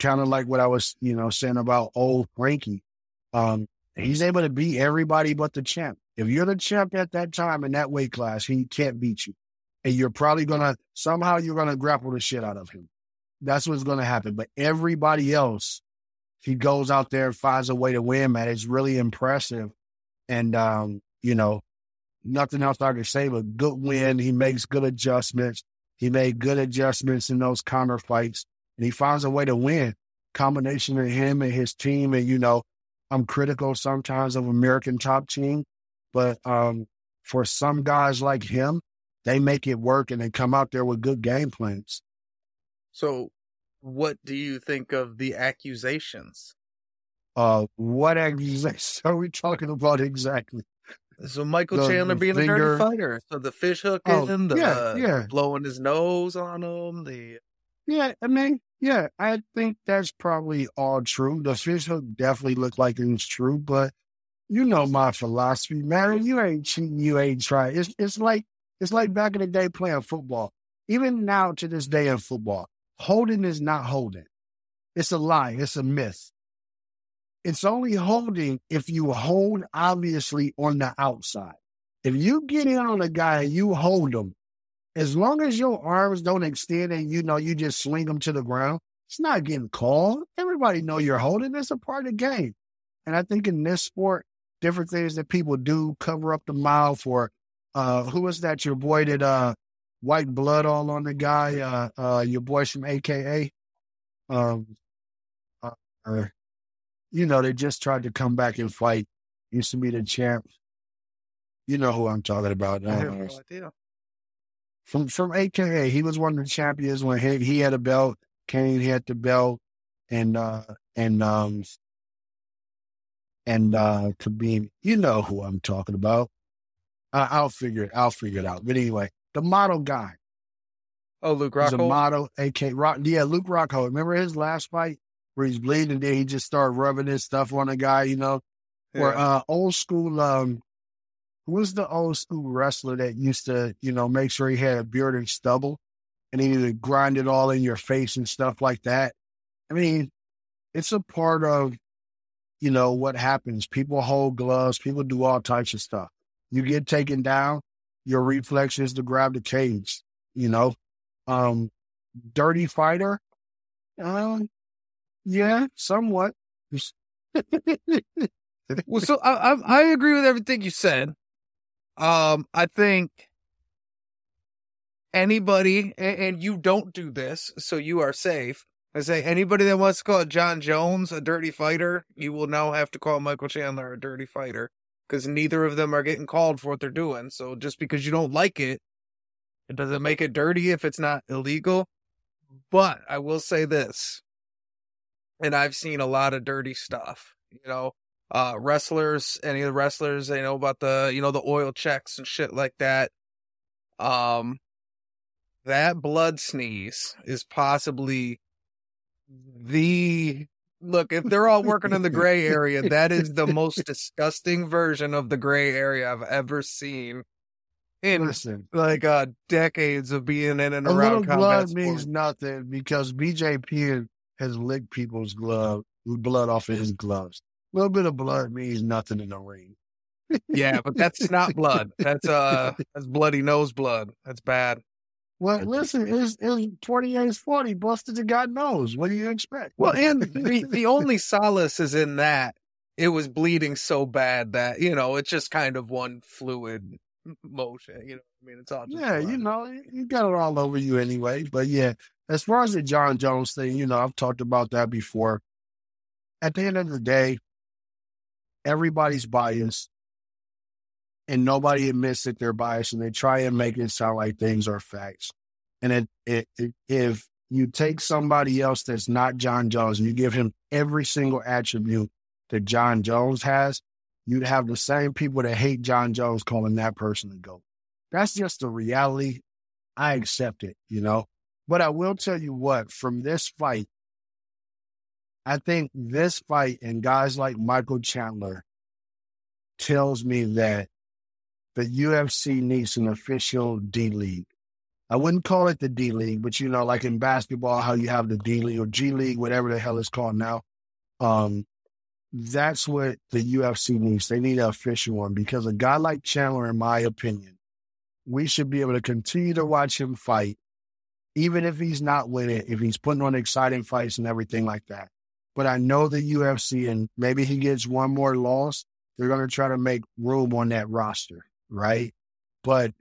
kind 0.00 0.20
of 0.20 0.26
like 0.26 0.46
what 0.46 0.58
I 0.58 0.66
was, 0.66 0.96
you 1.00 1.14
know, 1.14 1.30
saying 1.30 1.56
about 1.56 1.92
old 1.94 2.26
Frankie. 2.36 2.82
Um, 3.32 3.68
he's 3.94 4.22
able 4.22 4.40
to 4.40 4.50
beat 4.50 4.78
everybody 4.78 5.34
but 5.34 5.52
the 5.52 5.62
champ. 5.62 5.98
If 6.16 6.26
you're 6.26 6.46
the 6.46 6.56
champ 6.56 6.96
at 6.96 7.12
that 7.12 7.30
time 7.30 7.62
in 7.62 7.72
that 7.72 7.92
weight 7.92 8.10
class, 8.10 8.44
he 8.44 8.64
can't 8.64 8.98
beat 8.98 9.28
you 9.28 9.34
and 9.84 9.94
you're 9.94 10.10
probably 10.10 10.44
gonna 10.44 10.76
somehow 10.94 11.38
you're 11.38 11.54
gonna 11.54 11.76
grapple 11.76 12.10
the 12.10 12.20
shit 12.20 12.44
out 12.44 12.56
of 12.56 12.70
him. 12.70 12.88
That's 13.40 13.66
what's 13.66 13.84
gonna 13.84 14.04
happen. 14.04 14.34
But 14.34 14.48
everybody 14.56 15.32
else, 15.32 15.82
he 16.42 16.54
goes 16.54 16.90
out 16.90 17.10
there 17.10 17.26
and 17.26 17.36
finds 17.36 17.70
a 17.70 17.74
way 17.74 17.92
to 17.92 18.02
win, 18.02 18.32
man. 18.32 18.48
It's 18.48 18.66
really 18.66 18.98
impressive. 18.98 19.70
And 20.28 20.54
um, 20.54 21.00
you 21.22 21.34
know, 21.34 21.60
nothing 22.24 22.62
else 22.62 22.80
I 22.80 22.92
can 22.92 23.04
say 23.04 23.28
but 23.28 23.56
good 23.56 23.74
win. 23.74 24.18
He 24.18 24.32
makes 24.32 24.66
good 24.66 24.84
adjustments. 24.84 25.64
He 25.96 26.10
made 26.10 26.38
good 26.38 26.58
adjustments 26.58 27.30
in 27.30 27.38
those 27.38 27.60
counter 27.60 27.98
fights, 27.98 28.46
and 28.78 28.84
he 28.84 28.90
finds 28.90 29.24
a 29.24 29.30
way 29.30 29.44
to 29.44 29.56
win. 29.56 29.94
Combination 30.32 30.98
of 30.98 31.06
him 31.06 31.42
and 31.42 31.52
his 31.52 31.74
team, 31.74 32.14
and 32.14 32.26
you 32.26 32.38
know, 32.38 32.62
I'm 33.10 33.26
critical 33.26 33.74
sometimes 33.74 34.36
of 34.36 34.46
American 34.46 34.98
top 34.98 35.28
team, 35.28 35.64
but 36.12 36.38
um, 36.44 36.86
for 37.22 37.44
some 37.44 37.82
guys 37.82 38.22
like 38.22 38.44
him, 38.44 38.80
they 39.24 39.38
make 39.38 39.66
it 39.66 39.78
work 39.78 40.10
and 40.10 40.20
they 40.20 40.30
come 40.30 40.54
out 40.54 40.70
there 40.70 40.84
with 40.84 41.00
good 41.00 41.22
game 41.22 41.50
plans. 41.50 42.02
So, 42.92 43.30
what 43.80 44.18
do 44.24 44.34
you 44.34 44.58
think 44.58 44.92
of 44.92 45.18
the 45.18 45.34
accusations? 45.34 46.54
Uh, 47.36 47.66
what 47.76 48.18
accusations 48.18 49.00
are 49.04 49.16
we 49.16 49.30
talking 49.30 49.70
about 49.70 50.00
exactly? 50.00 50.62
So 51.26 51.44
Michael 51.44 51.78
the, 51.78 51.88
Chandler 51.88 52.14
being 52.14 52.34
finger. 52.34 52.54
a 52.54 52.78
dirty 52.78 52.82
fighter. 52.82 53.20
So 53.30 53.38
the 53.38 53.52
fish 53.52 53.82
hooking, 53.82 54.14
oh, 54.14 54.24
the 54.24 54.56
yeah, 54.56 54.96
yeah. 54.96 55.26
blowing 55.28 55.64
his 55.64 55.78
nose 55.78 56.34
on 56.34 56.62
him, 56.62 57.04
the 57.04 57.38
yeah, 57.86 58.12
I 58.22 58.26
mean, 58.26 58.60
yeah, 58.80 59.08
I 59.18 59.42
think 59.54 59.76
that's 59.86 60.12
probably 60.12 60.68
all 60.76 61.02
true. 61.02 61.42
The 61.42 61.54
fish 61.54 61.86
hook 61.86 62.04
definitely 62.14 62.54
looked 62.54 62.78
like 62.78 62.98
it 62.98 63.06
was 63.06 63.26
true, 63.26 63.58
but 63.58 63.92
you 64.48 64.64
know 64.64 64.86
my 64.86 65.12
philosophy, 65.12 65.82
man. 65.82 66.24
You 66.24 66.40
ain't 66.40 66.66
cheating, 66.66 66.98
you 66.98 67.18
ain't 67.18 67.42
trying. 67.42 67.76
It's 67.76 67.94
it's 67.98 68.18
like 68.18 68.44
it's 68.80 68.92
like 68.92 69.12
back 69.12 69.34
in 69.34 69.40
the 69.40 69.46
day 69.46 69.68
playing 69.68 70.02
football. 70.02 70.52
Even 70.88 71.24
now 71.24 71.52
to 71.52 71.68
this 71.68 71.86
day 71.86 72.08
in 72.08 72.18
football, 72.18 72.66
holding 72.98 73.44
is 73.44 73.60
not 73.60 73.84
holding. 73.84 74.24
It's 74.96 75.12
a 75.12 75.18
lie. 75.18 75.56
It's 75.58 75.76
a 75.76 75.82
myth. 75.82 76.32
It's 77.44 77.64
only 77.64 77.94
holding 77.94 78.60
if 78.68 78.88
you 78.88 79.12
hold 79.12 79.64
obviously 79.72 80.52
on 80.58 80.78
the 80.78 80.94
outside. 80.98 81.54
If 82.02 82.14
you 82.16 82.42
get 82.46 82.66
in 82.66 82.78
on 82.78 83.00
a 83.00 83.08
guy 83.08 83.42
and 83.42 83.52
you 83.52 83.74
hold 83.74 84.14
him, 84.14 84.34
as 84.96 85.16
long 85.16 85.40
as 85.40 85.58
your 85.58 85.82
arms 85.84 86.22
don't 86.22 86.42
extend 86.42 86.92
and 86.92 87.10
you 87.10 87.22
know 87.22 87.36
you 87.36 87.54
just 87.54 87.82
swing 87.82 88.06
them 88.06 88.18
to 88.20 88.32
the 88.32 88.42
ground, 88.42 88.80
it's 89.08 89.20
not 89.20 89.44
getting 89.44 89.68
called. 89.68 90.24
Everybody 90.36 90.82
know 90.82 90.98
you're 90.98 91.18
holding. 91.18 91.54
It's 91.54 91.70
a 91.70 91.76
part 91.76 92.06
of 92.06 92.12
the 92.12 92.16
game. 92.16 92.54
And 93.06 93.14
I 93.14 93.22
think 93.22 93.46
in 93.46 93.62
this 93.62 93.82
sport, 93.82 94.26
different 94.60 94.90
things 94.90 95.14
that 95.14 95.28
people 95.28 95.56
do 95.56 95.96
cover 96.00 96.34
up 96.34 96.42
the 96.46 96.52
mouth 96.52 97.06
or 97.06 97.30
uh, 97.74 98.04
who 98.04 98.22
was 98.22 98.40
that? 98.40 98.64
Your 98.64 98.74
boy 98.74 99.04
did 99.04 99.22
uh, 99.22 99.54
white 100.00 100.28
blood 100.28 100.66
all 100.66 100.90
on 100.90 101.04
the 101.04 101.14
guy. 101.14 101.60
Uh, 101.60 101.88
uh, 101.96 102.20
your 102.20 102.40
boy 102.40 102.64
from 102.64 102.84
AKA. 102.84 103.50
Um, 104.28 104.76
uh, 105.62 106.24
you 107.10 107.26
know, 107.26 107.42
they 107.42 107.52
just 107.52 107.82
tried 107.82 108.04
to 108.04 108.10
come 108.10 108.36
back 108.36 108.58
and 108.58 108.72
fight 108.72 109.06
used 109.50 109.70
to 109.72 109.76
be 109.76 109.90
the 109.90 110.02
champ. 110.02 110.46
You 111.66 111.78
know 111.78 111.92
who 111.92 112.08
I'm 112.08 112.22
talking 112.22 112.52
about. 112.52 112.84
Uh, 112.84 113.02
no 113.02 113.28
from 114.84 115.06
from 115.06 115.32
AKA, 115.32 115.88
he 115.90 116.02
was 116.02 116.18
one 116.18 116.36
of 116.36 116.44
the 116.44 116.50
champions 116.50 117.04
when 117.04 117.18
he, 117.18 117.38
he 117.38 117.58
had 117.60 117.74
a 117.74 117.78
belt. 117.78 118.16
Cain 118.48 118.80
had 118.80 119.04
the 119.06 119.14
belt, 119.14 119.60
and 120.10 120.36
uh 120.36 120.64
and 120.96 121.22
um 121.22 121.62
and 123.46 123.74
uh 123.74 124.10
Khabib. 124.18 124.68
You 124.82 124.96
know 124.96 125.22
who 125.22 125.44
I'm 125.44 125.60
talking 125.60 125.94
about. 125.94 126.28
I, 127.12 127.28
I'll 127.30 127.48
figure 127.48 127.84
it. 127.84 127.90
I'll 127.94 128.10
figure 128.10 128.40
it 128.40 128.46
out. 128.46 128.64
But 128.64 128.76
anyway, 128.76 129.10
the 129.34 129.42
model 129.42 129.78
guy. 129.80 130.14
Oh, 131.22 131.34
Luke 131.34 131.54
He's 131.60 131.72
a 131.72 131.78
model, 131.78 132.30
AK 132.38 132.70
Rock. 132.72 132.98
Yeah, 133.02 133.24
Luke 133.24 133.44
Rockhold. 133.44 133.86
Remember 133.86 134.14
his 134.14 134.36
last 134.36 134.70
fight 134.70 134.98
where 135.34 135.46
he's 135.46 135.58
bleeding 135.58 135.92
and 135.92 136.00
then 136.00 136.14
he 136.14 136.24
just 136.24 136.46
started 136.46 136.72
rubbing 136.72 137.06
his 137.06 137.24
stuff 137.24 137.52
on 137.52 137.66
the 137.66 137.76
guy, 137.76 138.04
you 138.04 138.16
know? 138.16 138.40
Or 138.94 139.14
uh 139.14 139.42
old 139.46 139.74
school 139.74 140.20
um 140.20 140.62
who 141.46 141.52
was 141.52 141.74
the 141.74 141.86
old 141.86 142.16
school 142.16 142.48
wrestler 142.50 142.96
that 142.96 143.16
used 143.16 143.46
to, 143.46 143.74
you 143.80 143.92
know, 143.92 144.08
make 144.08 144.30
sure 144.30 144.48
he 144.48 144.56
had 144.56 144.78
a 144.78 144.84
beard 144.84 145.14
and 145.14 145.28
stubble 145.28 145.78
and 146.32 146.40
he 146.40 146.56
would 146.56 146.80
grind 146.80 147.18
it 147.18 147.28
all 147.28 147.50
in 147.50 147.62
your 147.62 147.76
face 147.76 148.16
and 148.16 148.28
stuff 148.28 148.60
like 148.60 148.82
that. 148.82 149.14
I 149.70 149.74
mean, 149.74 150.10
it's 150.74 150.92
a 150.92 151.00
part 151.00 151.44
of, 151.44 151.74
you 152.60 152.70
know, 152.70 152.92
what 152.92 153.16
happens. 153.16 153.66
People 153.66 154.00
hold 154.00 154.36
gloves, 154.36 154.78
people 154.78 155.02
do 155.02 155.22
all 155.24 155.40
types 155.40 155.74
of 155.74 155.80
stuff. 155.80 156.08
You 156.50 156.62
get 156.62 156.86
taken 156.86 157.22
down, 157.22 157.60
your 158.04 158.22
reflex 158.22 158.78
is 158.78 158.94
to 158.94 159.02
grab 159.02 159.34
the 159.34 159.40
cage, 159.40 160.02
you 160.34 160.48
know. 160.48 160.74
Um 161.26 161.70
dirty 162.34 162.66
fighter. 162.66 163.20
Um 164.02 164.48
yeah, 165.24 165.66
somewhat. 165.74 166.34
Well, 168.86 169.00
so 169.00 169.18
I, 169.22 169.52
I 169.52 169.56
I 169.66 169.82
agree 169.92 170.14
with 170.14 170.24
everything 170.24 170.62
you 170.62 170.70
said. 170.70 171.14
Um, 171.96 172.46
I 172.54 172.66
think 172.66 173.10
anybody, 175.12 175.92
and, 175.98 176.18
and 176.18 176.42
you 176.42 176.56
don't 176.56 176.92
do 176.92 177.10
this, 177.10 177.52
so 177.58 177.76
you 177.76 178.00
are 178.00 178.12
safe. 178.12 178.64
I 178.94 179.00
say 179.00 179.22
anybody 179.22 179.64
that 179.66 179.78
wants 179.78 179.98
to 179.98 180.04
call 180.04 180.24
Jon 180.24 180.60
Jones 180.60 181.12
a 181.12 181.20
dirty 181.20 181.50
fighter, 181.50 182.04
you 182.16 182.32
will 182.32 182.46
now 182.46 182.72
have 182.72 182.90
to 182.92 182.98
call 182.98 183.20
Michael 183.20 183.48
Chandler 183.48 183.92
a 183.92 184.00
dirty 184.00 184.26
fighter 184.26 184.70
because 185.10 185.26
neither 185.26 185.64
of 185.64 185.74
them 185.74 185.92
are 185.92 186.04
getting 186.04 186.26
called 186.26 186.60
for 186.60 186.70
what 186.70 186.80
they're 186.80 186.88
doing. 186.88 187.30
So 187.30 187.56
just 187.56 187.80
because 187.80 188.06
you 188.06 188.12
don't 188.12 188.32
like 188.32 188.60
it, 188.60 188.80
it 189.68 189.74
doesn't 189.74 190.02
make 190.02 190.20
it 190.20 190.32
dirty 190.32 190.70
if 190.70 190.84
it's 190.84 191.00
not 191.00 191.24
illegal. 191.28 191.88
But 192.70 193.00
I 193.08 193.18
will 193.18 193.40
say 193.40 193.64
this, 193.64 194.22
and 195.42 195.54
I've 195.54 195.74
seen 195.74 196.00
a 196.00 196.06
lot 196.06 196.32
of 196.32 196.44
dirty 196.44 196.74
stuff. 196.74 197.34
You 197.50 197.68
know, 197.68 197.92
uh 198.32 198.54
wrestlers 198.58 199.38
any 199.42 199.60
of 199.60 199.66
the 199.66 199.72
wrestlers 199.72 200.28
they 200.28 200.40
know 200.40 200.54
about 200.54 200.78
the 200.78 201.10
you 201.12 201.20
know 201.20 201.32
the 201.32 201.42
oil 201.44 201.72
checks 201.72 202.16
and 202.16 202.26
shit 202.26 202.52
like 202.52 202.72
that 202.78 203.10
um 203.98 204.58
that 205.64 205.96
blood 205.96 206.38
sneeze 206.38 207.16
is 207.24 207.42
possibly 207.42 208.38
the 209.28 210.46
look 210.80 211.12
if 211.12 211.24
they're 211.24 211.48
all 211.48 211.62
working 211.62 211.92
in 211.92 212.02
the 212.02 212.10
gray 212.10 212.46
area 212.48 212.82
that 212.82 213.12
is 213.12 213.34
the 213.34 213.46
most 213.46 213.84
disgusting 213.84 214.68
version 214.68 215.14
of 215.14 215.28
the 215.28 215.36
gray 215.36 215.72
area 215.72 216.10
i've 216.10 216.22
ever 216.22 216.62
seen 216.62 217.22
in 218.02 218.26
Listen, 218.26 218.66
like 218.72 219.04
uh 219.04 219.26
decades 219.48 220.10
of 220.10 220.24
being 220.24 220.60
in 220.60 220.72
and 220.72 220.86
around 220.86 221.26
blood 221.26 221.66
combat 221.66 221.68
means 221.68 222.06
nothing 222.06 222.64
because 222.70 223.12
BJ 223.12 223.62
Penn 223.66 224.08
has 224.38 224.56
licked 224.56 224.90
people's 224.90 225.34
glove 225.34 225.84
blood 226.06 226.48
off 226.48 226.68
of 226.68 226.78
his 226.78 226.92
gloves. 226.92 227.42
A 227.74 227.76
little 227.76 227.90
bit 227.90 228.06
of 228.06 228.16
blood 228.16 228.52
means 228.52 228.82
nothing 228.82 229.20
in 229.20 229.28
the 229.28 229.38
ring. 229.38 229.76
yeah 230.48 230.80
but 230.82 230.96
that's 230.96 231.30
not 231.30 231.54
blood. 231.54 231.90
That's 231.98 232.26
uh 232.26 232.72
that's 232.94 233.06
bloody 233.06 233.42
nose 233.42 233.72
blood. 233.72 234.10
That's 234.24 234.40
bad 234.40 234.80
Well, 235.40 235.60
listen, 235.60 236.06
it's, 236.06 236.36
it's 236.38 236.76
28 236.82 237.26
is 237.26 237.38
40, 237.38 237.74
busted 237.74 238.16
to 238.16 238.24
God 238.24 238.50
knows. 238.50 238.94
What 238.94 239.08
do 239.08 239.16
you 239.16 239.30
expect? 239.30 239.72
Well, 239.78 239.96
and 239.96 240.22
the, 240.34 240.64
the 240.68 240.86
only 240.86 241.16
solace 241.16 241.80
is 241.80 241.94
in 241.94 242.16
that 242.16 242.54
it 242.98 243.08
was 243.08 243.26
bleeding 243.26 243.74
so 243.74 244.04
bad 244.04 244.52
that, 244.52 244.80
you 244.80 244.94
know, 244.94 245.16
it's 245.16 245.30
just 245.30 245.50
kind 245.50 245.78
of 245.78 245.90
one 245.90 246.20
fluid 246.22 246.98
motion. 247.42 248.02
You 248.06 248.16
know, 248.16 248.20
I 248.20 248.46
mean, 248.46 248.58
it's 248.60 248.70
all 248.70 248.86
just 248.86 249.00
yeah, 249.00 249.18
blood. 249.18 249.30
you 249.30 249.38
know, 249.38 249.80
you 249.90 250.06
got 250.06 250.28
it 250.28 250.34
all 250.34 250.58
over 250.58 250.76
you 250.76 250.98
anyway. 250.98 251.44
But 251.44 251.68
yeah, 251.68 251.94
as 252.28 252.42
far 252.42 252.62
as 252.62 252.74
the 252.74 252.82
Jon 252.82 253.16
Jones 253.16 253.52
thing, 253.52 253.78
you 253.78 253.86
know, 253.86 253.98
I've 253.98 254.16
talked 254.16 254.42
about 254.42 254.72
that 254.72 254.90
before. 254.90 255.40
At 256.42 256.52
the 256.54 256.64
end 256.64 256.76
of 256.76 256.90
the 256.90 257.00
day, 257.00 257.38
everybody's 258.66 259.24
biased 259.24 259.88
and 261.30 261.44
nobody 261.44 261.88
admits 261.88 262.24
that 262.24 262.40
they're 262.40 262.52
biased 262.52 262.92
and 262.92 263.00
they 263.00 263.10
try 263.10 263.40
and 263.40 263.56
make 263.56 263.78
it 263.78 263.92
sound 263.92 264.16
like 264.16 264.36
things 264.36 264.66
are 264.66 264.80
facts. 264.80 265.30
And 265.80 265.92
it, 265.92 266.08
it, 266.26 266.48
it, 266.58 266.74
if 266.88 267.28
you 267.48 267.68
take 267.68 268.00
somebody 268.00 268.60
else 268.60 268.82
that's 268.82 269.08
not 269.08 269.36
Jon 269.36 269.70
Jones 269.70 270.00
and 270.00 270.08
you 270.08 270.12
give 270.12 270.32
him 270.32 270.52
every 270.72 271.04
single 271.04 271.40
attribute 271.46 272.10
that 272.48 272.64
Jon 272.64 273.04
Jones 273.04 273.44
has, 273.44 273.80
you'd 274.26 274.44
have 274.44 274.66
the 274.66 274.76
same 274.76 275.14
people 275.14 275.42
that 275.42 275.54
hate 275.54 275.82
Jon 275.82 276.14
Jones 276.14 276.42
calling 276.42 276.74
that 276.74 276.96
person 276.96 277.30
a 277.30 277.36
goat. 277.36 277.62
That's 278.10 278.34
just 278.34 278.58
the 278.60 278.68
reality. 278.68 279.42
I 279.96 280.14
accept 280.14 280.64
it, 280.64 280.76
you 280.88 281.00
know. 281.00 281.26
But 281.68 281.80
I 281.80 281.90
will 281.90 282.16
tell 282.16 282.42
you 282.42 282.52
what, 282.52 282.90
from 282.90 283.20
this 283.20 283.46
fight, 283.56 283.86
I 285.46 285.58
think 285.58 285.92
this 285.94 286.40
fight 286.40 286.80
and 286.82 287.04
guys 287.04 287.38
like 287.38 287.56
Michael 287.56 288.00
Chandler 288.00 288.64
tells 289.78 290.24
me 290.24 290.44
that 290.54 290.88
the 291.74 291.84
UFC 291.84 292.60
needs 292.60 292.96
an 292.96 293.08
official 293.08 293.78
D 293.78 294.10
League. 294.10 294.46
I 295.08 295.16
wouldn't 295.16 295.44
call 295.44 295.68
it 295.68 295.78
the 295.78 295.88
D 295.88 296.12
League, 296.12 296.42
but 296.42 296.60
you 296.60 296.68
know, 296.68 296.84
like 296.84 297.04
in 297.04 297.18
basketball, 297.18 297.80
how 297.80 297.94
you 297.94 298.08
have 298.08 298.28
the 298.28 298.38
D 298.38 298.60
League 298.60 298.78
or 298.78 298.86
G 298.86 299.12
League, 299.12 299.38
whatever 299.38 299.72
the 299.72 299.78
hell 299.78 299.98
it's 299.98 300.08
called 300.08 300.36
now. 300.36 300.62
Um, 301.18 301.66
that's 302.32 302.86
what 302.86 303.18
the 303.30 303.42
UFC 303.54 303.98
needs. 303.98 304.28
They 304.28 304.40
need 304.40 304.58
an 304.58 304.68
official 304.68 305.16
one 305.16 305.34
because 305.34 305.66
a 305.66 305.72
guy 305.72 305.96
like 305.96 306.22
Chandler, 306.22 306.68
in 306.68 306.78
my 306.78 307.00
opinion, 307.00 307.58
we 308.26 308.46
should 308.46 308.70
be 308.70 308.80
able 308.80 308.92
to 308.92 309.00
continue 309.00 309.54
to 309.54 309.66
watch 309.66 310.00
him 310.00 310.14
fight, 310.14 310.56
even 311.34 311.64
if 311.64 311.78
he's 311.78 312.00
not 312.00 312.30
winning, 312.30 312.62
if 312.68 312.78
he's 312.78 312.96
putting 312.96 313.22
on 313.22 313.34
exciting 313.34 313.82
fights 313.82 314.18
and 314.18 314.26
everything 314.26 314.64
like 314.64 314.86
that. 314.86 315.08
But 315.56 315.66
I 315.66 315.78
know 315.78 316.06
the 316.06 316.22
UFC, 316.34 316.88
and 316.88 317.08
maybe 317.16 317.44
he 317.44 317.56
gets 317.56 317.86
one 317.86 318.12
more 318.12 318.36
loss, 318.36 318.84
they're 319.18 319.28
going 319.28 319.46
to 319.46 319.52
try 319.52 319.68
to 319.68 319.76
make 319.76 320.02
room 320.16 320.54
on 320.54 320.68
that 320.68 320.88
roster, 320.88 321.44
right? 321.70 322.14
But 322.62 322.92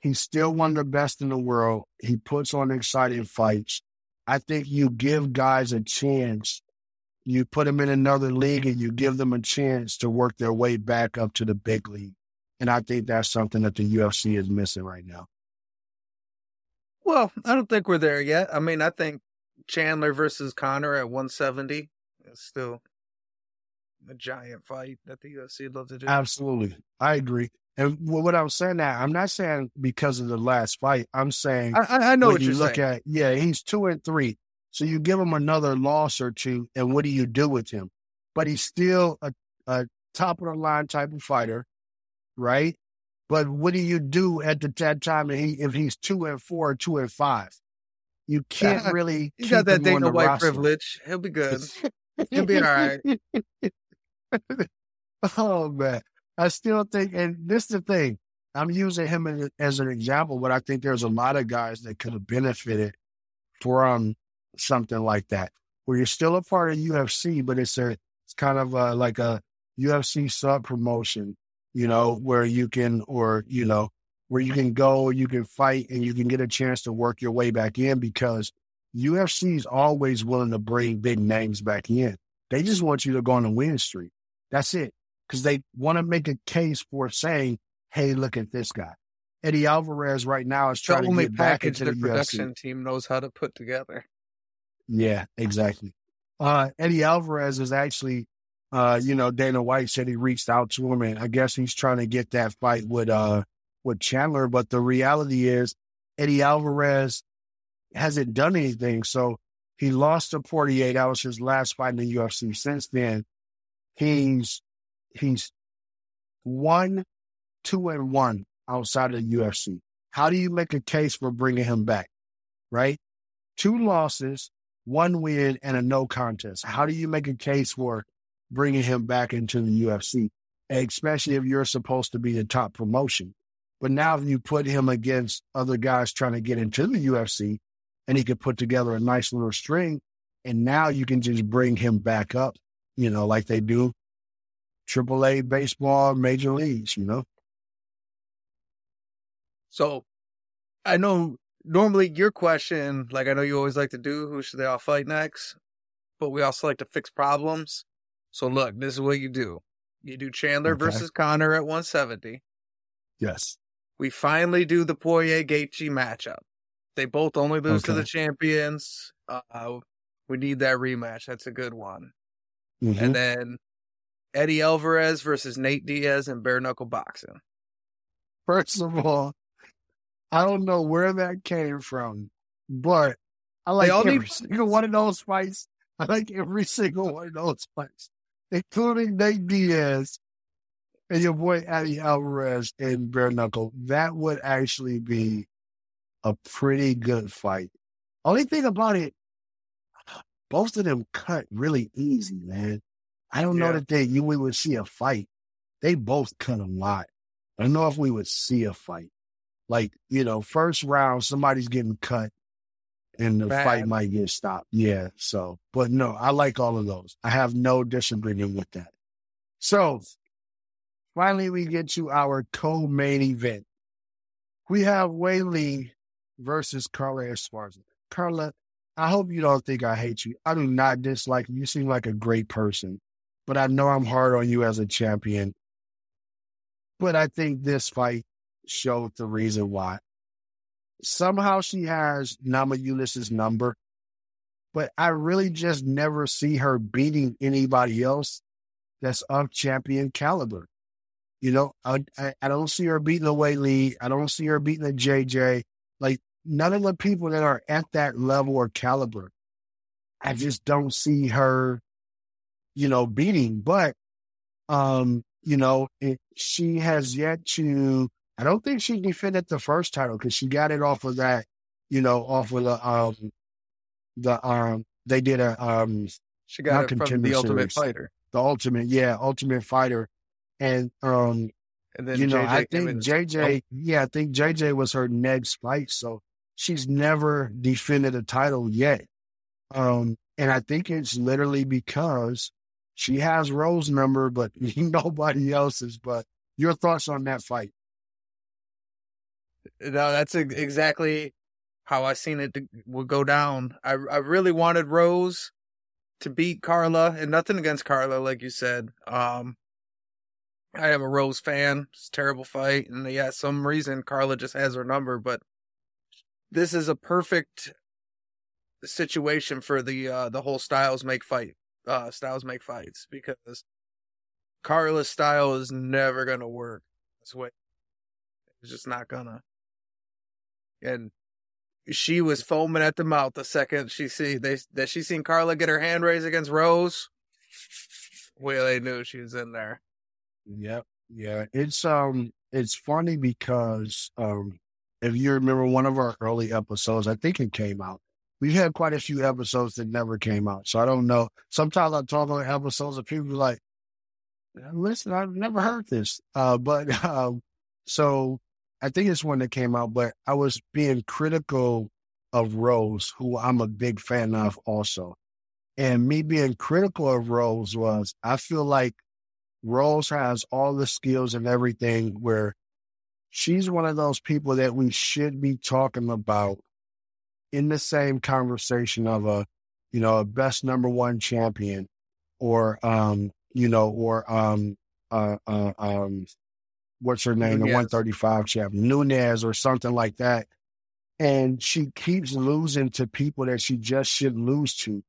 he's 0.00 0.20
still 0.20 0.52
one 0.52 0.70
of 0.70 0.76
the 0.76 0.84
best 0.84 1.22
in 1.22 1.28
the 1.28 1.38
world. 1.38 1.84
He 2.00 2.16
puts 2.16 2.52
on 2.52 2.70
exciting 2.70 3.24
fights. 3.24 3.82
I 4.26 4.38
think 4.38 4.68
you 4.68 4.90
give 4.90 5.32
guys 5.32 5.72
a 5.72 5.80
chance. 5.80 6.62
You 7.24 7.44
put 7.44 7.66
them 7.66 7.80
in 7.80 7.88
another 7.88 8.32
league 8.32 8.66
and 8.66 8.80
you 8.80 8.92
give 8.92 9.16
them 9.16 9.32
a 9.32 9.40
chance 9.40 9.96
to 9.98 10.10
work 10.10 10.36
their 10.38 10.52
way 10.52 10.76
back 10.76 11.16
up 11.16 11.34
to 11.34 11.44
the 11.44 11.54
big 11.54 11.88
league. 11.88 12.14
And 12.60 12.68
I 12.68 12.80
think 12.80 13.06
that's 13.06 13.28
something 13.28 13.62
that 13.62 13.76
the 13.76 13.96
UFC 13.96 14.38
is 14.38 14.48
missing 14.48 14.84
right 14.84 15.04
now. 15.06 15.26
Well, 17.04 17.32
I 17.44 17.54
don't 17.54 17.68
think 17.68 17.88
we're 17.88 17.98
there 17.98 18.20
yet. 18.20 18.54
I 18.54 18.60
mean, 18.60 18.80
I 18.80 18.90
think 18.90 19.22
Chandler 19.66 20.12
versus 20.12 20.52
Conor 20.52 20.94
at 20.94 21.10
170 21.10 21.90
is 22.30 22.40
still 22.40 22.82
a 24.08 24.14
giant 24.14 24.64
fight 24.64 24.98
that 25.06 25.20
the 25.20 25.34
UFC 25.34 25.64
would 25.64 25.74
love 25.74 25.88
to 25.88 25.98
do. 25.98 26.06
Absolutely. 26.06 26.76
I 27.00 27.14
agree. 27.16 27.50
And 27.76 27.96
what 28.00 28.34
I'm 28.34 28.50
saying 28.50 28.76
that 28.78 29.00
I'm 29.00 29.12
not 29.12 29.30
saying 29.30 29.70
because 29.80 30.20
of 30.20 30.28
the 30.28 30.36
last 30.36 30.78
fight. 30.80 31.06
I'm 31.14 31.30
saying 31.30 31.74
I, 31.74 32.12
I 32.12 32.16
know 32.16 32.28
what 32.28 32.40
you 32.40 32.48
you're 32.48 32.56
look 32.56 32.76
saying. 32.76 32.96
at, 32.96 33.02
yeah, 33.06 33.34
he's 33.34 33.62
two 33.62 33.86
and 33.86 34.04
three. 34.04 34.36
So 34.70 34.84
you 34.84 34.98
give 35.00 35.18
him 35.18 35.34
another 35.34 35.76
loss 35.76 36.20
or 36.20 36.30
two, 36.30 36.68
and 36.74 36.94
what 36.94 37.04
do 37.04 37.10
you 37.10 37.26
do 37.26 37.48
with 37.48 37.70
him? 37.70 37.90
But 38.34 38.46
he's 38.46 38.62
still 38.62 39.18
a, 39.20 39.32
a 39.66 39.86
top 40.14 40.40
of 40.40 40.46
the 40.46 40.54
line 40.54 40.86
type 40.86 41.12
of 41.12 41.22
fighter, 41.22 41.66
right? 42.36 42.76
But 43.28 43.48
what 43.48 43.72
do 43.74 43.80
you 43.80 43.98
do 43.98 44.42
at 44.42 44.60
the 44.60 44.68
that 44.78 45.00
time 45.00 45.30
if, 45.30 45.38
he, 45.38 45.52
if 45.52 45.72
he's 45.72 45.96
two 45.96 46.26
and 46.26 46.40
four 46.40 46.70
or 46.70 46.74
two 46.74 46.98
and 46.98 47.10
five? 47.10 47.50
You 48.26 48.40
uh, 48.40 48.42
can't 48.48 48.84
Yeah, 48.84 48.90
really. 48.92 49.32
He's 49.38 49.50
got 49.50 49.66
that 49.66 49.82
thing 49.82 50.00
the 50.00 50.10
White 50.10 50.26
roster. 50.26 50.52
privilege. 50.52 51.00
He'll 51.06 51.18
be 51.18 51.30
good. 51.30 51.60
He'll 52.30 52.46
be 52.46 52.56
all 52.56 52.62
right. 52.62 53.00
oh 55.36 55.68
man, 55.70 56.00
I 56.38 56.48
still 56.48 56.84
think, 56.84 57.12
and 57.14 57.36
this 57.46 57.64
is 57.64 57.68
the 57.68 57.80
thing. 57.80 58.18
I'm 58.54 58.70
using 58.70 59.06
him 59.06 59.48
as, 59.58 59.80
an 59.80 59.88
example, 59.88 60.38
but 60.38 60.52
I 60.52 60.60
think 60.60 60.82
there's 60.82 61.02
a 61.02 61.08
lot 61.08 61.36
of 61.36 61.46
guys 61.46 61.82
that 61.82 61.98
could 61.98 62.12
have 62.12 62.26
benefited 62.26 62.94
from 63.60 64.14
something 64.58 64.98
like 64.98 65.28
that, 65.28 65.52
where 65.84 65.96
you're 65.96 66.06
still 66.06 66.36
a 66.36 66.42
part 66.42 66.72
of 66.72 66.78
UFC, 66.78 67.44
but 67.44 67.58
it's 67.58 67.78
a, 67.78 67.96
it's 68.26 68.34
kind 68.36 68.58
of 68.58 68.74
a, 68.74 68.94
like 68.94 69.18
a 69.18 69.40
UFC 69.80 70.30
sub 70.30 70.64
promotion, 70.64 71.36
you 71.72 71.88
know, 71.88 72.14
where 72.14 72.44
you 72.44 72.68
can, 72.68 73.02
or 73.08 73.44
you 73.46 73.64
know, 73.64 73.88
where 74.28 74.42
you 74.42 74.52
can 74.52 74.74
go, 74.74 75.10
you 75.10 75.28
can 75.28 75.44
fight, 75.44 75.88
and 75.88 76.04
you 76.04 76.12
can 76.12 76.28
get 76.28 76.40
a 76.40 76.48
chance 76.48 76.82
to 76.82 76.92
work 76.92 77.22
your 77.22 77.32
way 77.32 77.50
back 77.50 77.78
in 77.78 77.98
because 78.00 78.52
UFC 78.94 79.56
is 79.56 79.66
always 79.66 80.24
willing 80.24 80.50
to 80.50 80.58
bring 80.58 80.98
big 80.98 81.18
names 81.18 81.62
back 81.62 81.88
in. 81.88 82.16
They 82.50 82.62
just 82.62 82.82
want 82.82 83.06
you 83.06 83.14
to 83.14 83.22
go 83.22 83.32
on 83.32 83.46
a 83.46 83.50
win 83.50 83.78
streak. 83.78 84.10
That's 84.50 84.74
it. 84.74 84.92
Because 85.32 85.42
they 85.44 85.62
want 85.74 85.96
to 85.96 86.02
make 86.02 86.28
a 86.28 86.36
case 86.44 86.84
for 86.90 87.08
saying, 87.08 87.58
"Hey, 87.90 88.12
look 88.12 88.36
at 88.36 88.52
this 88.52 88.70
guy." 88.70 88.92
Eddie 89.42 89.66
Alvarez 89.66 90.26
right 90.26 90.46
now 90.46 90.70
is 90.70 90.80
trying 90.80 91.04
to 91.04 91.22
get 91.22 91.34
back 91.34 91.64
into 91.64 91.86
the, 91.86 91.92
the 91.92 92.00
production 92.00 92.50
UFC. 92.50 92.56
team 92.56 92.82
knows 92.82 93.06
how 93.06 93.18
to 93.18 93.30
put 93.30 93.54
together. 93.54 94.04
Yeah, 94.86 95.24
exactly. 95.38 95.94
Uh, 96.38 96.68
Eddie 96.78 97.02
Alvarez 97.02 97.58
is 97.60 97.72
actually, 97.72 98.26
uh, 98.72 99.00
you 99.02 99.14
know, 99.14 99.30
Dana 99.30 99.62
White 99.62 99.88
said 99.88 100.06
he 100.06 100.16
reached 100.16 100.50
out 100.50 100.70
to 100.72 100.92
him, 100.92 101.00
and 101.00 101.18
I 101.18 101.28
guess 101.28 101.54
he's 101.54 101.74
trying 101.74 101.96
to 101.96 102.06
get 102.06 102.32
that 102.32 102.52
fight 102.60 102.84
with 102.86 103.08
uh 103.08 103.44
with 103.84 104.00
Chandler. 104.00 104.48
But 104.48 104.68
the 104.68 104.80
reality 104.80 105.48
is, 105.48 105.74
Eddie 106.18 106.42
Alvarez 106.42 107.22
hasn't 107.94 108.34
done 108.34 108.54
anything. 108.54 109.02
So 109.02 109.38
he 109.78 109.92
lost 109.92 110.32
to 110.32 110.42
48. 110.42 110.92
That 110.92 111.06
was 111.06 111.22
his 111.22 111.40
last 111.40 111.74
fight 111.76 111.90
in 111.90 111.96
the 111.96 112.14
UFC. 112.16 112.54
Since 112.54 112.88
then, 112.88 113.24
he's 113.96 114.60
he's 115.14 115.52
one, 116.44 117.04
two, 117.64 117.88
and 117.88 118.10
one 118.10 118.44
outside 118.68 119.14
of 119.14 119.28
the 119.28 119.36
UFC. 119.36 119.80
How 120.10 120.30
do 120.30 120.36
you 120.36 120.50
make 120.50 120.74
a 120.74 120.80
case 120.80 121.16
for 121.16 121.30
bringing 121.30 121.64
him 121.64 121.84
back? 121.84 122.08
Right? 122.70 122.98
Two 123.56 123.78
losses, 123.78 124.50
one 124.84 125.20
win, 125.20 125.58
and 125.62 125.76
a 125.76 125.82
no 125.82 126.06
contest. 126.06 126.64
How 126.64 126.86
do 126.86 126.94
you 126.94 127.08
make 127.08 127.28
a 127.28 127.34
case 127.34 127.72
for 127.72 128.04
bringing 128.50 128.82
him 128.82 129.06
back 129.06 129.32
into 129.32 129.60
the 129.60 129.82
UFC? 129.82 130.30
Especially 130.70 131.34
if 131.34 131.44
you're 131.44 131.64
supposed 131.64 132.12
to 132.12 132.18
be 132.18 132.32
the 132.32 132.44
top 132.44 132.74
promotion. 132.74 133.34
But 133.80 133.90
now 133.90 134.16
if 134.16 134.24
you 134.24 134.38
put 134.38 134.66
him 134.66 134.88
against 134.88 135.42
other 135.54 135.76
guys 135.76 136.12
trying 136.12 136.32
to 136.32 136.40
get 136.40 136.58
into 136.58 136.86
the 136.86 137.06
UFC, 137.06 137.58
and 138.08 138.16
he 138.16 138.24
could 138.24 138.40
put 138.40 138.56
together 138.56 138.94
a 138.94 139.00
nice 139.00 139.32
little 139.32 139.52
string, 139.52 140.00
and 140.44 140.64
now 140.64 140.88
you 140.88 141.06
can 141.06 141.20
just 141.20 141.48
bring 141.48 141.76
him 141.76 141.98
back 141.98 142.34
up, 142.34 142.56
you 142.96 143.10
know, 143.10 143.26
like 143.26 143.46
they 143.46 143.60
do 143.60 143.92
AAA 144.88 145.48
baseball, 145.48 146.14
major 146.14 146.52
leagues, 146.52 146.96
you 146.96 147.04
know. 147.04 147.24
So 149.70 150.04
I 150.84 150.96
know 150.96 151.36
normally 151.64 152.10
your 152.10 152.30
question, 152.30 153.08
like 153.10 153.28
I 153.28 153.32
know 153.32 153.42
you 153.42 153.56
always 153.56 153.76
like 153.76 153.90
to 153.90 153.98
do, 153.98 154.28
who 154.28 154.42
should 154.42 154.60
they 154.60 154.66
all 154.66 154.78
fight 154.78 155.06
next? 155.06 155.56
But 156.20 156.30
we 156.30 156.42
also 156.42 156.66
like 156.66 156.78
to 156.78 156.84
fix 156.84 157.10
problems. 157.10 157.84
So 158.30 158.48
look, 158.48 158.78
this 158.78 158.94
is 158.94 159.00
what 159.00 159.18
you 159.18 159.28
do. 159.28 159.60
You 160.02 160.16
do 160.16 160.30
Chandler 160.30 160.72
okay. 160.72 160.84
versus 160.84 161.10
Conor 161.10 161.54
at 161.54 161.62
170. 161.62 162.42
Yes. 163.18 163.56
We 163.98 164.10
finally 164.10 164.64
do 164.64 164.84
the 164.84 164.94
Poirier 164.94 165.44
Gaethje 165.44 165.88
matchup. 165.88 166.38
They 166.96 167.04
both 167.04 167.36
only 167.36 167.60
lose 167.60 167.84
okay. 167.84 167.92
to 167.92 167.98
the 167.98 168.04
champions. 168.04 169.12
Uh, 169.28 169.78
we 170.28 170.36
need 170.36 170.58
that 170.58 170.76
rematch. 170.76 171.26
That's 171.26 171.46
a 171.46 171.52
good 171.52 171.72
one. 171.72 172.12
Mm-hmm. 172.82 173.04
And 173.04 173.14
then 173.14 173.58
Eddie 174.34 174.62
Alvarez 174.62 175.22
versus 175.22 175.58
Nate 175.58 175.84
Diaz 175.84 176.28
in 176.28 176.40
bare 176.40 176.60
knuckle 176.60 176.86
boxing. 176.86 177.40
First 178.46 178.80
of 178.80 179.04
all, 179.06 179.34
I 180.30 180.44
don't 180.44 180.64
know 180.64 180.82
where 180.82 181.12
that 181.12 181.44
came 181.44 181.80
from, 181.80 182.30
but 182.68 183.16
I 183.66 183.72
like 183.72 183.90
every 183.90 184.18
need... 184.18 184.30
single 184.30 184.66
one 184.66 184.84
of 184.84 184.92
those 184.92 185.20
fights. 185.20 185.68
I 185.98 186.06
like 186.06 186.30
every 186.30 186.64
single 186.64 187.12
one 187.12 187.28
of 187.28 187.34
those 187.34 187.68
fights, 187.76 188.10
including 188.50 189.16
Nate 189.16 189.46
Diaz 189.46 190.18
and 191.10 191.22
your 191.22 191.34
boy 191.34 191.62
Eddie 191.66 192.00
Alvarez 192.00 192.72
in 192.78 193.10
bare 193.10 193.30
knuckle. 193.30 193.72
That 193.84 194.16
would 194.16 194.40
actually 194.42 194.98
be 194.98 195.46
a 196.24 196.34
pretty 196.48 196.94
good 196.94 197.30
fight. 197.32 197.70
Only 198.24 198.44
thing 198.44 198.64
about 198.64 198.96
it, 198.96 199.14
both 200.48 200.76
of 200.76 200.84
them 200.84 201.04
cut 201.12 201.46
really 201.50 201.90
easy, 201.94 202.40
man. 202.42 202.80
I 203.32 203.42
don't 203.42 203.56
yeah. 203.56 203.66
know 203.66 203.72
that 203.74 203.88
they 203.88 204.02
you 204.02 204.22
we 204.22 204.36
would 204.36 204.56
see 204.56 204.74
a 204.74 204.84
fight. 204.84 205.28
They 205.80 205.94
both 205.94 206.36
cut 206.38 206.60
a 206.60 206.64
lot. 206.64 207.06
I 207.58 207.64
don't 207.64 207.72
know 207.72 207.88
if 207.88 207.98
we 207.98 208.10
would 208.10 208.28
see 208.28 208.64
a 208.64 208.74
fight. 208.74 209.10
Like, 209.68 209.92
you 210.08 210.24
know, 210.24 210.42
first 210.42 210.84
round, 210.84 211.24
somebody's 211.24 211.68
getting 211.68 211.96
cut 211.96 212.30
and 213.18 213.40
the 213.40 213.46
Bad. 213.46 213.64
fight 213.64 213.86
might 213.86 214.10
get 214.10 214.30
stopped. 214.30 214.66
Yeah. 214.70 215.08
So, 215.16 215.58
but 215.72 215.90
no, 215.90 216.12
I 216.12 216.30
like 216.30 216.60
all 216.60 216.78
of 216.78 216.86
those. 216.86 217.16
I 217.22 217.30
have 217.30 217.54
no 217.54 217.84
disagreement 217.84 218.56
with 218.56 218.70
that. 218.72 218.88
So 219.58 220.02
finally, 221.14 221.50
we 221.50 221.66
get 221.66 221.90
to 221.90 222.10
our 222.10 222.44
co 222.52 222.86
main 222.86 223.22
event. 223.22 223.64
We 224.68 224.82
have 224.82 225.10
Weili 225.10 225.90
versus 226.38 226.86
Carla 226.86 227.24
Esparza. 227.24 227.82
Carla, 228.10 228.52
I 228.96 229.08
hope 229.08 229.30
you 229.30 229.40
don't 229.40 229.64
think 229.64 229.82
I 229.82 229.96
hate 229.96 230.24
you. 230.24 230.34
I 230.44 230.54
do 230.54 230.66
not 230.66 231.02
dislike 231.02 231.48
you. 231.48 231.56
You 231.56 231.66
seem 231.66 231.88
like 231.88 232.06
a 232.06 232.12
great 232.12 232.48
person, 232.48 233.00
but 233.46 233.56
I 233.56 233.66
know 233.66 233.88
I'm 233.88 234.04
hard 234.04 234.34
on 234.34 234.48
you 234.48 234.64
as 234.64 234.78
a 234.78 234.86
champion. 234.86 235.54
But 236.98 237.16
I 237.16 237.26
think 237.26 237.62
this 237.62 237.88
fight 237.88 238.24
showed 238.66 239.12
the 239.16 239.26
reason 239.26 239.70
why. 239.70 239.98
Somehow 241.02 241.60
she 241.60 241.84
has 241.84 242.36
Namajunas' 242.46 243.30
number, 243.30 243.74
but 244.72 244.92
I 244.96 245.08
really 245.08 245.50
just 245.50 245.84
never 245.84 246.26
see 246.26 246.56
her 246.56 246.78
beating 246.78 247.36
anybody 247.40 248.02
else 248.02 248.40
that's 249.00 249.22
of 249.22 249.50
champion 249.50 250.10
caliber. 250.12 250.68
You 251.40 251.50
know, 251.50 251.72
I, 251.84 252.04
I, 252.16 252.34
I 252.40 252.48
don't 252.48 252.70
see 252.70 252.86
her 252.86 253.00
beating 253.00 253.24
the 253.24 253.34
Weili. 253.34 253.96
I 254.00 254.08
don't 254.08 254.30
see 254.30 254.46
her 254.46 254.60
beating 254.60 254.84
the 254.84 254.92
JJ. 254.92 255.64
Like 255.98 256.20
none 256.44 256.72
of 256.72 256.82
the 256.82 256.94
people 256.94 257.30
that 257.30 257.42
are 257.42 257.62
at 257.68 257.84
that 257.92 258.16
level 258.16 258.56
or 258.56 258.68
caliber, 258.68 259.32
I 260.20 260.34
just 260.34 260.64
don't 260.64 260.94
see 260.94 261.28
her, 261.28 261.80
you 262.74 262.88
know, 262.88 263.06
beating. 263.06 263.60
But, 263.60 263.94
um, 264.68 265.24
you 265.42 265.56
know, 265.56 265.88
it, 266.00 266.18
she 266.36 266.78
has 266.78 267.16
yet 267.16 267.44
to 267.46 268.08
I 268.38 268.44
don't 268.44 268.64
think 268.64 268.80
she 268.80 269.00
defended 269.00 269.46
the 269.48 269.58
first 269.58 269.94
title 269.94 270.16
because 270.16 270.34
she 270.34 270.46
got 270.46 270.72
it 270.72 270.82
off 270.82 271.04
of 271.04 271.16
that, 271.16 271.46
you 271.90 272.00
know, 272.00 272.24
off 272.24 272.52
of 272.52 272.64
the 272.64 272.88
um 272.88 273.32
the 274.16 274.46
um 274.46 274.84
they 275.06 275.20
did 275.20 275.40
a 275.40 275.62
um 275.62 276.08
she 276.46 276.62
got 276.62 276.90
it 276.90 277.06
from 277.06 277.22
the 277.22 277.34
Ultimate 277.34 277.72
Fighter. 277.72 278.10
The 278.32 278.40
Ultimate, 278.40 278.86
yeah, 278.86 279.16
Ultimate 279.20 279.64
Fighter. 279.64 280.08
And 280.58 280.90
um 281.02 281.50
and 281.96 282.08
then 282.08 282.18
you 282.18 282.26
know, 282.26 282.38
JJ 282.38 282.48
I 282.48 282.64
think 282.64 282.90
JJ 282.90 283.62
oh. 283.62 283.66
yeah, 283.70 284.02
I 284.02 284.06
think 284.06 284.32
JJ 284.32 284.72
was 284.74 284.92
her 284.92 285.08
next 285.08 285.56
fight. 285.56 285.90
So 285.90 286.20
she's 286.56 286.88
never 286.88 287.52
defended 287.60 288.14
a 288.14 288.22
title 288.22 288.70
yet. 288.70 289.04
Um 289.74 290.16
and 290.38 290.50
I 290.50 290.60
think 290.60 290.90
it's 290.90 291.16
literally 291.16 291.64
because 291.64 292.50
she 292.94 293.18
has 293.20 293.50
Rose 293.50 293.90
number, 293.90 294.30
but 294.30 294.52
nobody 294.76 295.52
else's. 295.52 295.98
But 295.98 296.26
your 296.56 296.74
thoughts 296.74 297.08
on 297.08 297.24
that 297.24 297.42
fight? 297.42 297.72
No, 299.80 300.12
that's 300.12 300.34
exactly 300.34 301.34
how 301.84 302.04
I 302.04 302.14
seen 302.14 302.40
it 302.40 302.56
would 302.86 303.08
go 303.08 303.24
down. 303.24 303.76
I 303.84 303.92
I 303.92 304.16
really 304.18 304.52
wanted 304.52 304.86
Rose 304.86 305.52
to 306.20 306.30
beat 306.30 306.62
Carla, 306.62 307.14
and 307.18 307.30
nothing 307.30 307.58
against 307.58 307.84
Carla, 307.84 308.16
like 308.16 308.42
you 308.42 308.50
said. 308.50 308.90
Um, 309.06 309.56
I 310.74 310.88
am 310.90 311.02
a 311.02 311.08
Rose 311.08 311.40
fan. 311.40 311.88
It's 311.92 312.08
a 312.08 312.12
terrible 312.12 312.44
fight, 312.44 312.88
and 312.88 313.10
yeah, 313.10 313.30
some 313.30 313.66
reason 313.66 314.02
Carla 314.02 314.36
just 314.36 314.54
has 314.54 314.74
her 314.74 314.84
number. 314.84 315.18
But 315.18 315.42
this 316.50 316.74
is 316.74 316.88
a 316.88 316.96
perfect 316.96 317.72
situation 318.84 319.60
for 319.60 319.80
the 319.80 320.08
uh 320.08 320.28
the 320.28 320.42
whole 320.42 320.58
styles 320.58 321.04
make 321.04 321.22
fight 321.22 321.54
uh 321.86 322.10
styles 322.10 322.44
make 322.44 322.62
fights 322.62 323.06
because 323.10 323.64
Carla's 324.62 325.08
style 325.08 325.54
is 325.54 325.72
never 325.72 326.24
gonna 326.24 326.48
work 326.48 326.82
this 327.20 327.34
way. 327.34 327.50
It's 328.62 328.70
just 328.70 328.86
not 328.86 329.08
gonna 329.08 329.42
and 330.82 331.10
she 331.90 332.20
was 332.20 332.42
foaming 332.42 332.82
at 332.82 332.96
the 332.96 333.04
mouth 333.04 333.34
the 333.34 333.44
second 333.44 333.90
she 333.90 334.06
see 334.08 334.38
they 334.38 334.58
that 334.72 334.88
she 334.88 335.02
seen 335.02 335.24
Carla 335.24 335.56
get 335.56 335.68
her 335.68 335.80
hand 335.80 336.04
raised 336.04 336.26
against 336.26 336.50
Rose. 336.50 337.08
Well, 338.38 338.66
they 338.66 338.80
knew 338.80 339.04
she 339.04 339.18
was 339.18 339.34
in 339.34 339.52
there. 339.52 339.80
Yep, 340.46 340.84
yeah. 341.14 341.44
It's 341.52 341.84
um, 341.84 342.32
it's 342.52 342.74
funny 342.74 343.16
because 343.16 344.10
um, 344.16 344.58
if 345.00 345.16
you 345.16 345.32
remember 345.32 345.64
one 345.66 345.86
of 345.86 345.96
our 345.98 346.16
early 346.20 346.52
episodes, 346.52 347.06
I 347.06 347.14
think 347.14 347.40
it 347.40 347.52
came 347.52 347.80
out. 347.80 348.00
We've 348.42 348.54
had 348.54 348.74
quite 348.74 348.92
a 348.92 348.98
few 348.98 349.24
episodes 349.24 349.76
that 349.76 349.86
never 349.86 350.18
came 350.18 350.48
out, 350.48 350.66
so 350.66 350.80
I 350.80 350.84
don't 350.84 351.06
know. 351.06 351.28
Sometimes 351.48 351.94
I 351.94 352.02
talk 352.02 352.28
on 352.28 352.44
episodes 352.44 352.96
and 352.98 353.06
people 353.06 353.36
like, 353.36 353.60
"Listen, 354.72 355.12
I've 355.12 355.30
never 355.32 355.60
heard 355.60 355.86
this," 355.86 356.20
uh, 356.34 356.58
but 356.58 356.90
um, 357.04 357.40
so 357.86 358.40
I 358.82 358.88
think 358.88 359.08
it's 359.08 359.22
one 359.22 359.38
that 359.38 359.52
came 359.52 359.76
out, 359.76 359.94
but 359.94 360.14
I 360.26 360.34
was 360.34 360.60
being 360.74 361.04
critical 361.06 361.88
of 362.32 362.56
Rose, 362.56 363.14
who 363.16 363.38
I'm 363.38 363.60
a 363.60 363.68
big 363.68 364.00
fan 364.00 364.34
of 364.34 364.58
also. 364.66 365.14
And 365.76 366.08
me 366.08 366.22
being 366.22 366.54
critical 366.54 367.08
of 367.08 367.30
Rose 367.30 367.76
was 367.76 368.12
I 368.24 368.38
feel 368.38 368.64
like 368.64 368.94
Rose 369.62 370.08
has 370.08 370.44
all 370.50 370.74
the 370.74 370.88
skills 370.88 371.34
and 371.34 371.46
everything 371.46 372.20
where 372.20 372.56
she's 373.30 373.70
one 373.70 373.86
of 373.86 373.94
those 373.94 374.18
people 374.18 374.56
that 374.56 374.74
we 374.74 374.90
should 374.90 375.40
be 375.40 375.58
talking 375.58 376.10
about 376.10 376.58
in 377.52 377.68
the 377.68 377.78
same 377.78 378.18
conversation 378.18 379.06
of 379.06 379.26
a, 379.26 379.46
you 379.92 380.00
know, 380.00 380.18
a 380.18 380.24
best 380.24 380.64
number 380.64 380.88
one 380.88 381.20
champion 381.20 381.88
or, 382.40 382.78
um, 382.84 383.30
you 383.52 383.68
know, 383.68 383.90
or, 383.90 384.30
um, 384.32 384.76
uh, 385.10 385.36
uh 385.46 385.72
um 385.78 386.26
what's 387.02 387.24
her 387.24 387.34
name, 387.34 387.58
Nunes. 387.58 387.64
the 387.64 387.74
135 387.74 388.46
champ, 388.46 388.72
Nunes 388.72 389.44
or 389.44 389.52
something 389.52 389.92
like 389.92 390.16
that. 390.16 390.46
And 391.18 391.62
she 391.62 391.90
keeps 391.94 392.32
losing 392.32 392.90
to 392.90 393.06
people 393.06 393.46
that 393.46 393.60
she 393.60 393.76
just 393.76 394.10
shouldn't 394.10 394.44
lose 394.44 394.74
to. 394.78 395.04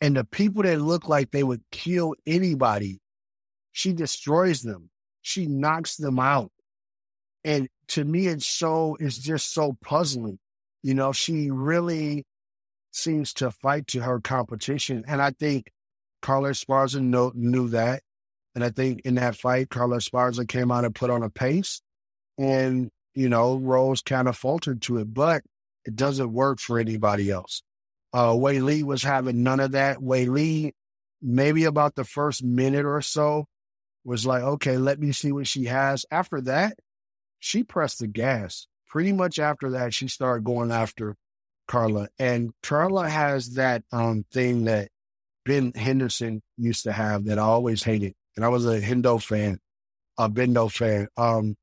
And 0.00 0.16
the 0.16 0.24
people 0.24 0.64
that 0.64 0.80
look 0.80 1.08
like 1.08 1.30
they 1.30 1.42
would 1.42 1.62
kill 1.70 2.14
anybody, 2.26 3.00
she 3.72 3.92
destroys 3.92 4.62
them. 4.62 4.90
She 5.22 5.46
knocks 5.46 5.96
them 5.96 6.18
out. 6.18 6.50
And 7.44 7.68
to 7.88 8.04
me, 8.04 8.26
it's 8.26 8.46
so, 8.46 8.96
it's 8.98 9.18
just 9.18 9.52
so 9.52 9.76
puzzling. 9.82 10.38
You 10.84 10.92
know, 10.92 11.12
she 11.12 11.50
really 11.50 12.26
seems 12.92 13.32
to 13.34 13.50
fight 13.50 13.86
to 13.88 14.00
her 14.02 14.20
competition. 14.20 15.02
And 15.08 15.22
I 15.22 15.30
think 15.30 15.72
Carla 16.20 16.50
Esparza 16.50 17.00
know, 17.00 17.32
knew 17.34 17.68
that. 17.70 18.02
And 18.54 18.62
I 18.62 18.68
think 18.68 19.00
in 19.06 19.14
that 19.14 19.34
fight, 19.34 19.70
Carla 19.70 19.96
Esparza 19.96 20.46
came 20.46 20.70
out 20.70 20.84
and 20.84 20.94
put 20.94 21.08
on 21.08 21.22
a 21.22 21.30
pace. 21.30 21.80
And, 22.36 22.90
you 23.14 23.30
know, 23.30 23.56
Rose 23.56 24.02
kind 24.02 24.28
of 24.28 24.36
faltered 24.36 24.82
to 24.82 24.98
it, 24.98 25.14
but 25.14 25.42
it 25.86 25.96
doesn't 25.96 26.34
work 26.34 26.60
for 26.60 26.78
anybody 26.78 27.30
else. 27.30 27.62
Uh, 28.12 28.32
Weili 28.32 28.82
was 28.82 29.02
having 29.02 29.42
none 29.42 29.60
of 29.60 29.72
that. 29.72 30.00
Weili, 30.00 30.72
maybe 31.22 31.64
about 31.64 31.94
the 31.94 32.04
first 32.04 32.44
minute 32.44 32.84
or 32.84 33.00
so, 33.00 33.46
was 34.04 34.26
like, 34.26 34.42
okay, 34.42 34.76
let 34.76 35.00
me 35.00 35.12
see 35.12 35.32
what 35.32 35.46
she 35.46 35.64
has. 35.64 36.04
After 36.10 36.42
that, 36.42 36.76
she 37.38 37.64
pressed 37.64 38.00
the 38.00 38.06
gas. 38.06 38.66
Pretty 38.94 39.10
much 39.10 39.40
after 39.40 39.70
that, 39.70 39.92
she 39.92 40.06
started 40.06 40.44
going 40.44 40.70
after 40.70 41.16
Carla. 41.66 42.06
And 42.16 42.52
Carla 42.62 43.08
has 43.08 43.54
that 43.54 43.82
um, 43.90 44.24
thing 44.32 44.66
that 44.66 44.88
Ben 45.44 45.72
Henderson 45.72 46.40
used 46.56 46.84
to 46.84 46.92
have 46.92 47.24
that 47.24 47.40
I 47.40 47.42
always 47.42 47.82
hated 47.82 48.14
and 48.36 48.44
I 48.44 48.48
was 48.50 48.66
a 48.66 48.80
Hendo 48.80 49.20
fan, 49.20 49.58
a 50.16 50.30
Bendo 50.30 50.70
fan. 50.70 51.08
Um, 51.16 51.56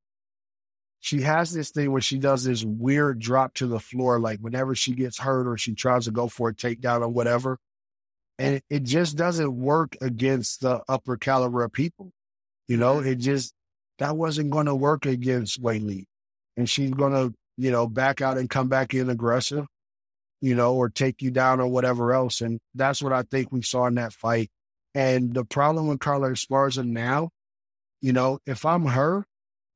she 0.99 1.21
has 1.21 1.53
this 1.53 1.71
thing 1.71 1.93
where 1.93 2.01
she 2.01 2.17
does 2.17 2.43
this 2.43 2.65
weird 2.65 3.19
drop 3.19 3.53
to 3.53 3.65
the 3.65 3.79
floor, 3.79 4.19
like 4.19 4.39
whenever 4.39 4.75
she 4.75 4.91
gets 4.91 5.17
hurt 5.17 5.47
or 5.47 5.57
she 5.57 5.73
tries 5.73 6.03
to 6.03 6.11
go 6.11 6.27
for 6.27 6.49
a 6.49 6.53
takedown 6.53 6.99
or 6.99 7.07
whatever. 7.07 7.57
And 8.39 8.61
it, 8.69 8.83
just 8.83 9.15
doesn't 9.15 9.55
work 9.55 9.95
against 10.01 10.59
the 10.59 10.81
upper 10.89 11.15
caliber 11.15 11.63
of 11.63 11.71
people. 11.71 12.11
You 12.67 12.75
know, 12.75 12.99
it 12.99 13.19
just, 13.19 13.53
that 13.99 14.17
wasn't 14.17 14.51
going 14.51 14.65
to 14.65 14.75
work 14.75 15.05
against 15.05 15.63
Weili. 15.63 16.07
And 16.61 16.69
she's 16.69 16.91
going 16.91 17.13
to, 17.13 17.33
you 17.57 17.71
know, 17.71 17.87
back 17.87 18.21
out 18.21 18.37
and 18.37 18.47
come 18.47 18.69
back 18.69 18.93
in 18.93 19.09
aggressive, 19.09 19.65
you 20.41 20.53
know, 20.53 20.75
or 20.75 20.89
take 20.89 21.23
you 21.23 21.31
down 21.31 21.59
or 21.59 21.65
whatever 21.65 22.13
else. 22.13 22.39
And 22.39 22.59
that's 22.75 23.01
what 23.01 23.13
I 23.13 23.23
think 23.23 23.51
we 23.51 23.63
saw 23.63 23.87
in 23.87 23.95
that 23.95 24.13
fight. 24.13 24.51
And 24.93 25.33
the 25.33 25.43
problem 25.43 25.87
with 25.87 25.99
Carla 25.99 26.29
Esparza 26.29 26.85
now, 26.85 27.29
you 27.99 28.13
know, 28.13 28.37
if 28.45 28.63
I'm 28.63 28.85
her, 28.85 29.25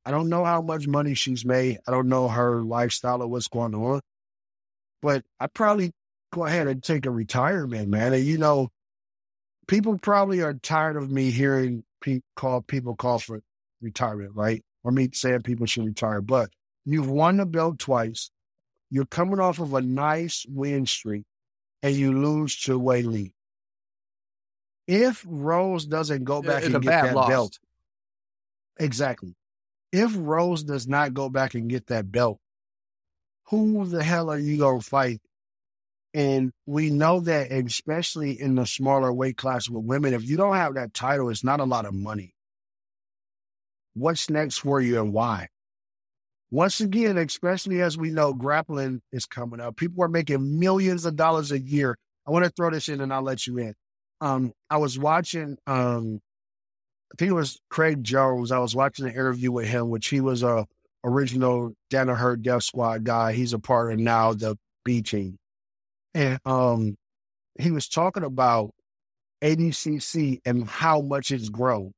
I 0.06 0.12
don't 0.12 0.30
know 0.30 0.46
how 0.46 0.62
much 0.62 0.88
money 0.88 1.16
she's 1.16 1.44
made. 1.44 1.80
I 1.88 1.92
don't 1.92 2.08
know 2.08 2.28
her 2.28 2.62
lifestyle 2.62 3.24
or 3.24 3.28
what's 3.28 3.48
going 3.48 3.74
on, 3.74 4.02
but 5.02 5.24
I'd 5.40 5.56
probably 5.56 5.92
go 6.32 6.46
ahead 6.46 6.68
and 6.68 6.84
take 6.84 7.08
a 7.08 7.12
retirement, 7.12 7.90
man. 7.90 8.14
And 8.14 8.24
you 8.24 8.38
know, 8.38 8.70
people 9.68 9.98
probably 9.98 10.42
are 10.42 10.54
tired 10.54 10.98
of 10.98 11.10
me 11.10 11.32
hearing 11.32 11.84
pe- 12.00 12.22
call 12.36 12.62
people 12.62 12.96
call 12.96 13.18
for 13.18 13.42
retirement, 13.82 14.34
right? 14.36 14.64
Or 14.84 14.92
me 14.92 15.10
saying 15.14 15.42
people 15.42 15.66
should 15.66 15.86
retire. 15.86 16.22
But 16.22 16.52
you've 16.86 17.10
won 17.10 17.38
the 17.38 17.46
belt 17.46 17.80
twice. 17.80 18.30
You're 18.90 19.06
coming 19.06 19.40
off 19.40 19.60
of 19.60 19.74
a 19.74 19.82
nice 19.82 20.46
win 20.48 20.86
streak, 20.86 21.24
and 21.82 21.96
you 21.96 22.14
lose 22.14 22.60
to 22.62 22.80
Weili. 22.80 23.34
If 24.88 25.26
Rose 25.28 25.86
doesn't 25.86 26.24
go 26.24 26.42
back 26.42 26.64
it's 26.64 26.74
and 26.74 26.84
get 26.84 26.90
that 26.90 27.16
loss. 27.16 27.30
belt, 27.30 27.60
exactly. 28.80 29.36
If 29.92 30.14
Rose 30.16 30.64
does 30.64 30.88
not 30.88 31.14
go 31.14 31.30
back 31.30 31.56
and 31.56 31.70
get 31.70 31.88
that 31.88 32.12
belt, 32.12 32.40
who 33.46 33.86
the 33.86 34.04
hell 34.04 34.30
are 34.30 34.38
you 34.38 34.58
gonna 34.58 34.82
fight? 34.82 35.22
And 36.14 36.52
we 36.66 36.92
know 36.92 37.20
that, 37.22 37.52
especially 37.52 38.40
in 38.40 38.56
the 38.56 38.66
smaller 38.66 39.12
weight 39.12 39.38
class 39.38 39.68
with 39.68 39.84
women, 39.84 40.14
if 40.14 40.24
you 40.24 40.38
don't 40.38 40.56
have 40.56 40.76
that 40.76 40.94
title, 40.94 41.30
it's 41.30 41.44
not 41.44 41.60
a 41.60 41.66
lot 41.66 41.86
of 41.86 41.94
money. 41.94 42.34
What's 43.96 44.30
next 44.30 44.60
for 44.60 44.80
you 44.80 45.02
and 45.02 45.12
why? 45.12 45.50
Once 46.52 46.80
again, 46.80 47.18
especially 47.18 47.82
as 47.82 47.98
we 47.98 48.12
know, 48.12 48.34
grappling 48.34 49.02
is 49.12 49.26
coming 49.26 49.60
up. 49.60 49.76
People 49.76 50.04
are 50.04 50.10
making 50.10 50.60
millions 50.60 51.06
of 51.06 51.16
dollars 51.16 51.52
a 51.52 51.60
year. 51.60 51.98
I 52.28 52.32
want 52.32 52.46
to 52.46 52.52
throw 52.52 52.70
this 52.72 52.88
in 52.90 53.02
and 53.02 53.14
I'll 53.14 53.22
let 53.22 53.46
you 53.46 53.58
in 53.58 53.74
um, 54.22 54.54
I 54.70 54.78
was 54.78 54.98
watching, 54.98 55.58
um, 55.68 56.22
I 57.12 57.16
think 57.18 57.32
it 57.32 57.36
was 57.36 57.60
Craig 57.70 58.04
Jones. 58.04 58.52
I 58.52 58.60
was 58.60 58.76
watching 58.76 59.06
an 59.06 59.12
interview 59.12 59.52
with 59.52 59.68
him, 59.68 59.90
which 59.90 60.08
he 60.08 60.22
was 60.22 60.44
a 60.44 60.66
original 61.04 61.74
Danaher 61.92 62.42
Death 62.42 62.64
Squad 62.64 63.04
guy. 63.04 63.34
He's 63.34 63.54
a 63.54 63.60
part 63.60 63.94
of 63.94 64.00
now 64.00 64.34
the 64.34 64.58
B 64.84 65.02
team. 65.02 65.38
And 66.14 66.40
um, 66.46 66.96
he 67.60 67.72
was 67.72 67.88
talking 67.88 68.24
about 68.24 68.72
ADCC 69.44 70.40
and 70.46 70.68
how 70.68 71.02
much 71.02 71.32
it's 71.32 71.50
grown. 71.50 71.92